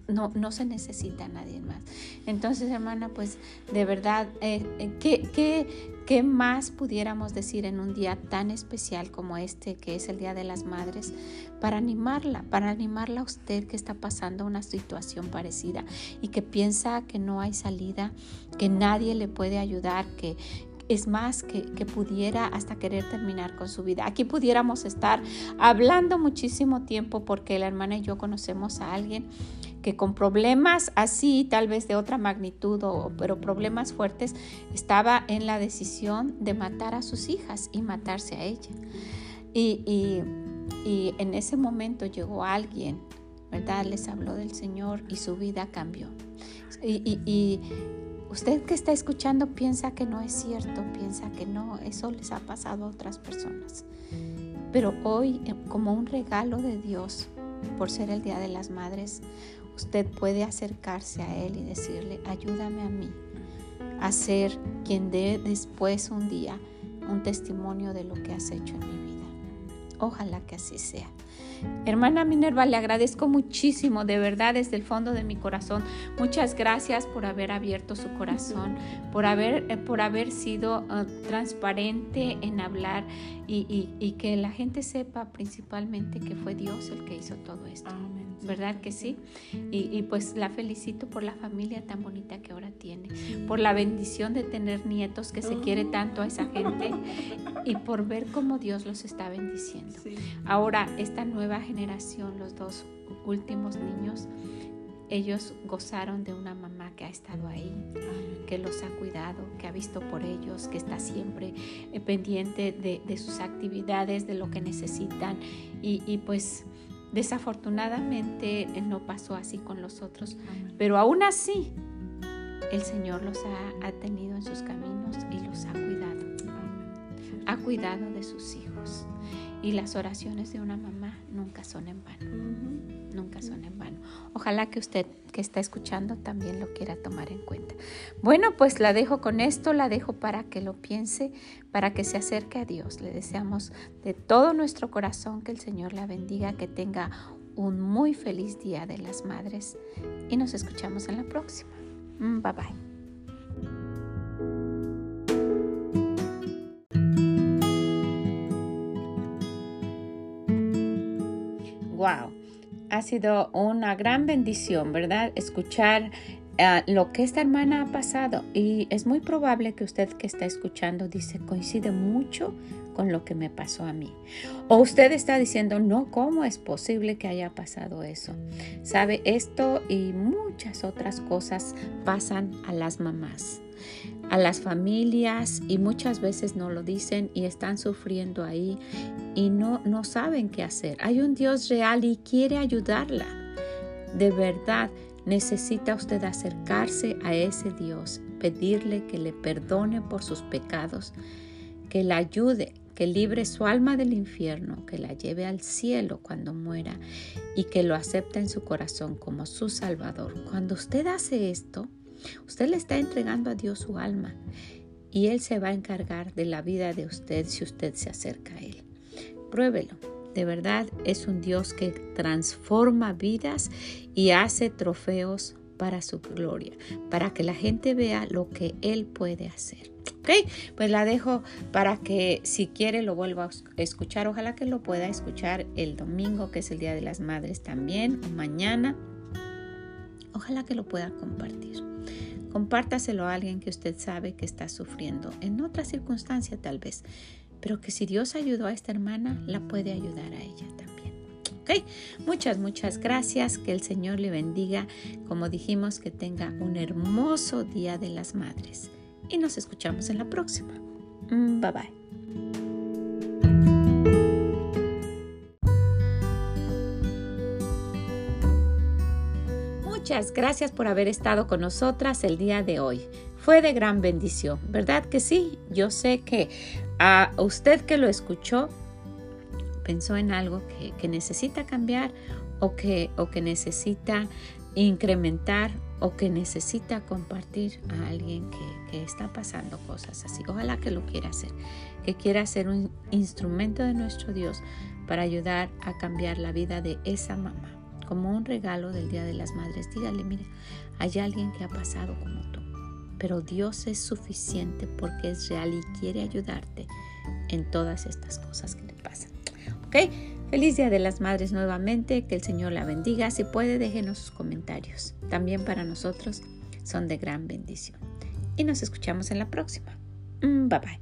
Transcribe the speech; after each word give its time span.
No, 0.08 0.32
no 0.34 0.50
se 0.52 0.64
necesita 0.64 1.26
a 1.26 1.28
nadie 1.28 1.60
más. 1.60 1.78
Entonces, 2.26 2.70
hermana, 2.70 3.08
pues 3.08 3.38
de 3.72 3.84
verdad, 3.84 4.26
eh, 4.40 4.66
eh, 4.78 4.92
¿qué, 4.98 5.22
qué, 5.32 5.92
qué 6.06 6.22
más 6.22 6.70
pudiéramos 6.70 7.34
decir 7.34 7.64
en 7.66 7.80
un 7.80 7.94
día 7.94 8.16
tan 8.16 8.50
especial 8.50 9.10
como 9.10 9.36
este, 9.36 9.76
que 9.76 9.94
es 9.94 10.08
el 10.08 10.18
Día 10.18 10.34
de 10.34 10.44
las 10.44 10.64
Madres, 10.64 11.12
para 11.60 11.76
animarla, 11.76 12.44
para 12.50 12.70
animarla 12.70 13.20
a 13.20 13.24
usted 13.24 13.66
que 13.66 13.76
está 13.76 13.94
pasando 13.94 14.44
una 14.44 14.62
situación 14.62 15.28
parecida 15.28 15.84
y 16.20 16.28
que 16.28 16.42
piensa 16.42 17.02
que 17.02 17.18
no 17.18 17.40
hay 17.40 17.54
salida, 17.54 18.12
que 18.58 18.68
nadie 18.68 19.14
le 19.14 19.28
puede 19.28 19.58
ayudar, 19.58 20.06
que, 20.16 20.36
es 20.88 21.06
más 21.06 21.42
que, 21.42 21.62
que, 21.62 21.86
pudiera 21.86 22.46
hasta 22.46 22.76
querer 22.76 23.08
terminar 23.08 23.56
con 23.56 23.68
su 23.68 23.82
vida. 23.82 24.06
Aquí 24.06 24.24
pudiéramos 24.24 24.84
estar 24.84 25.22
hablando 25.58 26.18
muchísimo 26.18 26.82
tiempo 26.82 27.24
porque 27.24 27.58
la 27.58 27.66
hermana 27.66 27.96
y 27.96 28.02
yo 28.02 28.18
conocemos 28.18 28.80
a 28.80 28.92
alguien 28.92 29.26
que 29.82 29.96
con 29.96 30.14
problemas 30.14 30.92
así, 30.94 31.46
tal 31.50 31.68
vez 31.68 31.88
de 31.88 31.96
otra 31.96 32.18
magnitud, 32.18 32.82
o, 32.84 33.12
pero 33.18 33.40
problemas 33.40 33.92
fuertes, 33.92 34.34
estaba 34.72 35.24
en 35.28 35.46
la 35.46 35.58
decisión 35.58 36.36
de 36.40 36.54
matar 36.54 36.94
a 36.94 37.02
sus 37.02 37.28
hijas 37.28 37.68
y 37.72 37.82
matarse 37.82 38.36
a 38.36 38.44
ella. 38.44 38.70
Y, 39.52 39.82
y, 39.86 40.22
y 40.88 41.14
en 41.18 41.34
ese 41.34 41.56
momento 41.56 42.06
llegó 42.06 42.44
alguien, 42.44 43.00
¿verdad? 43.50 43.84
Les 43.84 44.08
habló 44.08 44.34
del 44.34 44.54
Señor 44.54 45.02
y 45.08 45.16
su 45.16 45.36
vida 45.36 45.66
cambió. 45.70 46.08
y, 46.82 47.20
y 47.26 47.60
Usted 48.32 48.62
que 48.62 48.72
está 48.72 48.92
escuchando 48.92 49.48
piensa 49.48 49.90
que 49.90 50.06
no 50.06 50.22
es 50.22 50.32
cierto, 50.32 50.82
piensa 50.94 51.30
que 51.32 51.44
no, 51.44 51.78
eso 51.80 52.10
les 52.10 52.32
ha 52.32 52.38
pasado 52.38 52.86
a 52.86 52.88
otras 52.88 53.18
personas. 53.18 53.84
Pero 54.72 54.94
hoy, 55.04 55.42
eh, 55.44 55.54
como 55.68 55.92
un 55.92 56.06
regalo 56.06 56.56
de 56.56 56.78
Dios, 56.78 57.28
por 57.76 57.90
ser 57.90 58.08
el 58.08 58.22
Día 58.22 58.38
de 58.38 58.48
las 58.48 58.70
Madres, 58.70 59.20
usted 59.76 60.06
puede 60.06 60.44
acercarse 60.44 61.22
a 61.22 61.36
Él 61.44 61.56
y 61.56 61.64
decirle, 61.64 62.20
ayúdame 62.26 62.82
a 62.82 62.88
mí 62.88 63.10
a 64.00 64.10
ser 64.12 64.58
quien 64.84 65.10
dé 65.10 65.40
después 65.42 66.10
un 66.10 66.28
día 66.28 66.58
un 67.08 67.22
testimonio 67.22 67.92
de 67.92 68.04
lo 68.04 68.14
que 68.14 68.32
has 68.32 68.50
hecho 68.50 68.74
en 68.74 68.80
mi 68.80 69.12
vida. 69.14 69.26
Ojalá 69.98 70.40
que 70.40 70.56
así 70.56 70.78
sea. 70.78 71.08
Hermana 71.84 72.24
Minerva, 72.24 72.66
le 72.66 72.76
agradezco 72.76 73.28
muchísimo, 73.28 74.04
de 74.04 74.18
verdad, 74.18 74.54
desde 74.54 74.76
el 74.76 74.82
fondo 74.82 75.12
de 75.12 75.22
mi 75.22 75.36
corazón. 75.36 75.84
Muchas 76.18 76.54
gracias 76.54 77.06
por 77.06 77.24
haber 77.24 77.52
abierto 77.52 77.94
su 77.94 78.12
corazón, 78.14 78.76
por 79.12 79.26
haber, 79.26 79.70
eh, 79.70 79.76
por 79.76 80.00
haber 80.00 80.32
sido 80.32 80.80
uh, 80.80 81.04
transparente 81.28 82.38
en 82.42 82.60
hablar 82.60 83.04
y, 83.54 84.12
que 84.12 84.36
la 84.36 84.50
gente 84.50 84.82
sepa 84.82 85.26
principalmente 85.32 86.20
que 86.20 86.34
fue 86.34 86.54
Dios 86.54 86.88
el 86.88 87.04
que 87.04 87.16
hizo 87.16 87.34
todo 87.36 87.66
esto. 87.66 87.90
¿Verdad 88.42 88.80
que 88.80 88.92
sí? 88.92 89.16
Y, 89.70 90.02
pues 90.02 90.34
la 90.36 90.48
felicito 90.48 91.06
por 91.06 91.22
la 91.22 91.34
familia 91.34 91.82
tan 91.82 92.02
bonita 92.02 92.40
que 92.40 92.52
ahora 92.52 92.70
tiene, 92.70 93.08
por 93.46 93.60
la 93.60 93.72
bendición 93.72 94.32
de 94.34 94.42
tener 94.42 94.86
nietos 94.86 95.32
que 95.32 95.42
se 95.42 95.58
quiere 95.60 95.84
tanto 95.84 96.22
a 96.22 96.26
esa 96.26 96.46
gente 96.46 96.90
y 97.64 97.76
por 97.76 98.06
ver 98.06 98.26
cómo 98.26 98.58
Dios 98.58 98.86
los 98.86 99.04
está 99.04 99.28
bendiciendo. 99.28 99.96
Ahora, 100.44 100.88
esta 100.98 101.24
nueva 101.24 101.60
generación, 101.60 102.38
los 102.38 102.56
dos 102.56 102.84
últimos 103.24 103.76
niños, 103.76 104.28
ellos 105.12 105.52
gozaron 105.66 106.24
de 106.24 106.32
una 106.32 106.54
mamá 106.54 106.92
que 106.96 107.04
ha 107.04 107.10
estado 107.10 107.46
ahí, 107.46 107.70
que 108.46 108.56
los 108.56 108.82
ha 108.82 108.88
cuidado, 108.88 109.44
que 109.58 109.66
ha 109.66 109.70
visto 109.70 110.00
por 110.00 110.24
ellos, 110.24 110.68
que 110.68 110.78
está 110.78 110.98
siempre 110.98 111.52
eh, 111.92 112.00
pendiente 112.00 112.72
de, 112.72 113.18
sus 113.18 113.40
actividades, 113.40 114.26
de 114.26 114.34
lo 114.34 114.50
que 114.50 114.62
necesitan. 114.62 115.38
Y, 115.82 116.18
pues 116.24 116.64
desafortunadamente 117.12 118.62
eh, 118.62 118.80
no 118.80 119.00
pasó 119.00 119.34
así 119.34 119.58
con 119.58 119.82
los 119.82 120.00
otros, 120.00 120.38
pero 120.78 120.96
aún 120.96 121.22
así 121.22 121.70
el 122.72 122.80
Señor 122.80 123.22
los 123.22 123.38
ha, 123.82 123.92
tenido 123.92 124.34
en 124.34 124.42
sus 124.42 124.62
caminos 124.62 125.18
y 125.30 125.46
los 125.46 125.66
ha 125.66 125.72
cuidado. 125.72 126.24
ha 127.46 127.56
cuidado 127.58 128.10
de 128.12 128.22
sus 128.22 128.56
hijos. 128.56 129.06
Y 129.62 129.72
las 129.72 129.94
oraciones 129.94 130.52
de 130.52 130.60
una 130.60 130.76
mamá 130.76 131.16
nunca 131.30 131.62
son 131.62 131.88
en 131.88 132.02
vano. 132.02 132.30
Nunca 133.14 133.40
son 133.40 133.64
en 133.64 133.78
vano. 133.78 134.00
Ojalá 134.32 134.66
que 134.70 134.78
usted 134.78 135.06
que 135.32 135.40
está 135.40 135.60
escuchando 135.60 136.16
también 136.16 136.60
lo 136.60 136.72
quiera 136.74 136.96
tomar 136.96 137.30
en 137.30 137.38
cuenta. 137.44 137.74
Bueno, 138.22 138.56
pues 138.56 138.80
la 138.80 138.92
dejo 138.92 139.20
con 139.20 139.40
esto, 139.40 139.72
la 139.72 139.88
dejo 139.88 140.14
para 140.14 140.44
que 140.44 140.60
lo 140.60 140.74
piense, 140.74 141.32
para 141.70 141.94
que 141.94 142.04
se 142.04 142.18
acerque 142.18 142.58
a 142.58 142.64
Dios. 142.64 143.00
Le 143.00 143.12
deseamos 143.12 143.72
de 144.02 144.14
todo 144.14 144.52
nuestro 144.52 144.90
corazón 144.90 145.42
que 145.42 145.52
el 145.52 145.60
Señor 145.60 145.92
la 145.92 146.06
bendiga, 146.06 146.54
que 146.54 146.68
tenga 146.68 147.10
un 147.54 147.80
muy 147.80 148.14
feliz 148.14 148.58
Día 148.60 148.86
de 148.86 148.98
las 148.98 149.24
Madres 149.24 149.78
y 150.28 150.36
nos 150.36 150.54
escuchamos 150.54 151.08
en 151.08 151.18
la 151.18 151.24
próxima. 151.24 151.70
Bye 152.18 152.52
bye. 152.52 152.91
Wow, 162.02 162.32
ha 162.90 163.00
sido 163.00 163.48
una 163.52 163.94
gran 163.94 164.26
bendición, 164.26 164.92
¿verdad? 164.92 165.30
Escuchar 165.36 166.10
eh, 166.58 166.82
lo 166.88 167.12
que 167.12 167.22
esta 167.22 167.40
hermana 167.40 167.82
ha 167.82 167.92
pasado 167.92 168.44
y 168.52 168.88
es 168.90 169.06
muy 169.06 169.20
probable 169.20 169.74
que 169.74 169.84
usted 169.84 170.08
que 170.08 170.26
está 170.26 170.44
escuchando 170.44 171.06
dice, 171.06 171.38
coincide 171.38 171.92
mucho 171.92 172.54
con 172.92 173.12
lo 173.12 173.24
que 173.24 173.36
me 173.36 173.50
pasó 173.50 173.84
a 173.84 173.92
mí. 173.92 174.12
O 174.66 174.78
usted 174.78 175.12
está 175.12 175.38
diciendo, 175.38 175.78
no, 175.78 176.10
¿cómo 176.10 176.44
es 176.44 176.58
posible 176.58 177.18
que 177.18 177.28
haya 177.28 177.50
pasado 177.50 178.02
eso? 178.02 178.34
Sabe, 178.82 179.22
esto 179.24 179.80
y 179.88 180.12
muchas 180.12 180.82
otras 180.82 181.20
cosas 181.20 181.76
pasan 182.04 182.50
a 182.66 182.72
las 182.72 182.98
mamás 182.98 183.61
a 184.30 184.38
las 184.38 184.60
familias 184.60 185.60
y 185.68 185.78
muchas 185.78 186.20
veces 186.20 186.56
no 186.56 186.70
lo 186.70 186.82
dicen 186.82 187.30
y 187.34 187.44
están 187.44 187.78
sufriendo 187.78 188.44
ahí 188.44 188.78
y 189.34 189.50
no, 189.50 189.80
no 189.84 190.04
saben 190.04 190.48
qué 190.48 190.62
hacer. 190.62 190.96
Hay 191.00 191.20
un 191.20 191.34
Dios 191.34 191.68
real 191.68 192.04
y 192.04 192.16
quiere 192.16 192.58
ayudarla. 192.58 193.26
De 194.16 194.30
verdad, 194.30 194.90
necesita 195.24 195.94
usted 195.94 196.24
acercarse 196.24 197.16
a 197.22 197.34
ese 197.34 197.70
Dios, 197.72 198.20
pedirle 198.40 199.06
que 199.06 199.18
le 199.18 199.32
perdone 199.32 200.00
por 200.00 200.22
sus 200.22 200.42
pecados, 200.42 201.12
que 201.88 202.02
la 202.04 202.16
ayude, 202.16 202.74
que 202.94 203.06
libre 203.06 203.44
su 203.44 203.66
alma 203.66 203.96
del 203.96 204.12
infierno, 204.12 204.84
que 204.86 204.98
la 204.98 205.12
lleve 205.12 205.46
al 205.46 205.60
cielo 205.60 206.20
cuando 206.22 206.54
muera 206.54 206.98
y 207.56 207.64
que 207.64 207.82
lo 207.82 207.94
acepte 207.94 208.38
en 208.38 208.48
su 208.48 208.64
corazón 208.64 209.14
como 209.14 209.46
su 209.46 209.68
Salvador. 209.68 210.34
Cuando 210.50 210.74
usted 210.74 211.06
hace 211.06 211.50
esto, 211.50 211.88
Usted 212.46 212.68
le 212.68 212.76
está 212.76 212.98
entregando 212.98 213.50
a 213.50 213.54
Dios 213.54 213.80
su 213.80 213.98
alma 213.98 214.34
y 215.10 215.28
Él 215.28 215.40
se 215.40 215.58
va 215.58 215.68
a 215.68 215.74
encargar 215.74 216.34
de 216.34 216.46
la 216.46 216.62
vida 216.62 216.92
de 216.92 217.06
usted 217.06 217.46
si 217.46 217.64
usted 217.64 217.94
se 217.94 218.10
acerca 218.10 218.54
a 218.54 218.60
Él. 218.60 218.82
Pruébelo. 219.50 219.96
De 220.34 220.46
verdad 220.46 220.86
es 221.04 221.26
un 221.26 221.42
Dios 221.42 221.74
que 221.74 221.90
transforma 221.90 223.12
vidas 223.12 223.70
y 224.14 224.30
hace 224.30 224.70
trofeos 224.70 225.56
para 225.76 226.00
su 226.00 226.20
gloria, 226.20 226.72
para 227.10 227.34
que 227.34 227.42
la 227.42 227.54
gente 227.54 227.94
vea 227.94 228.26
lo 228.30 228.48
que 228.48 228.74
Él 228.80 229.04
puede 229.04 229.48
hacer. 229.48 229.92
Ok, 230.20 230.30
pues 230.76 230.90
la 230.90 231.04
dejo 231.04 231.42
para 231.72 231.96
que 231.96 232.40
si 232.44 232.68
quiere 232.68 233.02
lo 233.02 233.14
vuelva 233.14 233.44
a 233.46 233.82
escuchar. 233.82 234.28
Ojalá 234.28 234.54
que 234.54 234.64
lo 234.64 234.82
pueda 234.82 235.08
escuchar 235.08 235.66
el 235.76 235.96
domingo, 235.96 236.50
que 236.50 236.60
es 236.60 236.70
el 236.70 236.78
Día 236.78 236.94
de 236.94 237.00
las 237.02 237.20
Madres 237.20 237.62
también, 237.62 238.20
mañana. 238.36 238.96
Ojalá 240.32 240.64
que 240.64 240.74
lo 240.74 240.84
pueda 240.84 241.10
compartir. 241.10 241.91
Compártaselo 242.52 243.24
a 243.24 243.32
alguien 243.32 243.60
que 243.60 243.70
usted 243.70 243.94
sabe 243.98 244.34
que 244.34 244.44
está 244.44 244.68
sufriendo, 244.68 245.30
en 245.40 245.60
otra 245.62 245.84
circunstancia 245.84 246.58
tal 246.58 246.78
vez, 246.78 247.02
pero 247.62 247.80
que 247.80 247.90
si 247.90 248.04
Dios 248.04 248.34
ayudó 248.34 248.66
a 248.66 248.72
esta 248.72 248.92
hermana, 248.92 249.42
la 249.46 249.60
puede 249.60 249.92
ayudar 249.92 250.32
a 250.34 250.42
ella 250.42 250.66
también. 250.76 251.14
¿Ok? 251.62 251.84
Muchas, 252.26 252.58
muchas 252.58 252.98
gracias. 252.98 253.56
Que 253.56 253.72
el 253.72 253.82
Señor 253.82 254.18
le 254.18 254.30
bendiga. 254.30 254.88
Como 255.28 255.48
dijimos, 255.48 256.00
que 256.00 256.10
tenga 256.10 256.48
un 256.60 256.76
hermoso 256.76 257.62
Día 257.62 257.98
de 257.98 258.08
las 258.08 258.34
Madres. 258.34 258.90
Y 259.28 259.38
nos 259.38 259.56
escuchamos 259.58 260.10
en 260.10 260.18
la 260.18 260.28
próxima. 260.28 260.74
Mm, 261.30 261.60
bye 261.60 261.70
bye. 261.70 262.01
Gracias 270.34 270.72
por 270.72 270.88
haber 270.88 271.08
estado 271.08 271.46
con 271.46 271.62
nosotras 271.62 272.22
el 272.22 272.36
día 272.36 272.62
de 272.62 272.80
hoy. 272.80 273.00
Fue 273.38 273.62
de 273.62 273.72
gran 273.72 274.02
bendición, 274.02 274.60
¿verdad 274.68 275.06
que 275.06 275.20
sí? 275.20 275.58
Yo 275.70 275.90
sé 275.90 276.20
que 276.20 276.50
a 276.98 277.32
usted 277.38 277.80
que 277.80 277.96
lo 277.96 278.08
escuchó 278.08 278.68
pensó 279.84 280.18
en 280.18 280.30
algo 280.30 280.60
que, 280.98 281.08
necesita 281.08 281.64
cambiar 281.64 282.12
o 282.60 282.76
que, 282.76 283.08
o 283.16 283.30
que 283.30 283.40
necesita 283.40 284.26
incrementar 284.74 285.70
o 285.98 286.14
que 286.14 286.28
necesita 286.28 287.00
compartir 287.00 287.80
a 287.88 288.08
alguien 288.08 288.50
que, 288.50 288.90
que, 288.90 289.02
está 289.02 289.32
pasando 289.32 289.78
cosas 289.86 290.26
así. 290.26 290.42
Ojalá 290.46 290.76
que 290.76 290.90
lo 290.90 291.06
quiera 291.06 291.30
hacer, 291.30 291.50
que 292.04 292.14
quiera 292.14 292.44
ser 292.44 292.68
un 292.68 292.90
instrumento 293.10 293.82
de 293.82 293.94
nuestro 293.94 294.34
Dios 294.34 294.62
para 295.08 295.22
ayudar 295.22 295.70
a 295.80 295.96
cambiar 295.96 296.36
la 296.36 296.52
vida 296.52 296.82
de 296.82 296.98
esa 297.04 297.34
mamá 297.34 297.81
como 298.12 298.36
un 298.36 298.44
regalo 298.44 298.92
del 298.92 299.10
Día 299.10 299.24
de 299.24 299.32
las 299.32 299.54
Madres, 299.54 299.88
dígale, 299.94 300.22
mire, 300.22 300.44
hay 300.98 301.18
alguien 301.18 301.50
que 301.52 301.64
ha 301.64 301.68
pasado 301.68 302.14
como 302.20 302.42
tú, 302.52 302.60
pero 303.16 303.40
Dios 303.40 303.86
es 303.86 303.98
suficiente 303.98 304.86
porque 304.86 305.30
es 305.30 305.48
real 305.48 305.72
y 305.72 305.80
quiere 305.98 306.20
ayudarte 306.20 306.86
en 307.48 307.70
todas 307.70 308.04
estas 308.04 308.38
cosas 308.38 308.76
que 308.76 308.82
le 308.82 308.92
pasan. 308.92 309.30
¿Ok? 309.86 310.12
Feliz 310.50 310.76
Día 310.76 310.90
de 310.90 310.98
las 310.98 311.22
Madres 311.22 311.52
nuevamente, 311.52 312.26
que 312.26 312.34
el 312.34 312.42
Señor 312.42 312.72
la 312.72 312.84
bendiga. 312.84 313.30
Si 313.30 313.44
puede, 313.44 313.78
déjenos 313.78 314.18
sus 314.18 314.30
comentarios. 314.30 315.14
También 315.30 315.64
para 315.64 315.82
nosotros 315.82 316.42
son 316.84 317.08
de 317.08 317.16
gran 317.16 317.48
bendición. 317.48 317.98
Y 318.58 318.64
nos 318.64 318.82
escuchamos 318.82 319.30
en 319.30 319.38
la 319.38 319.48
próxima. 319.48 319.96
Mm, 320.42 320.68
bye 320.68 320.80
bye. 320.80 321.00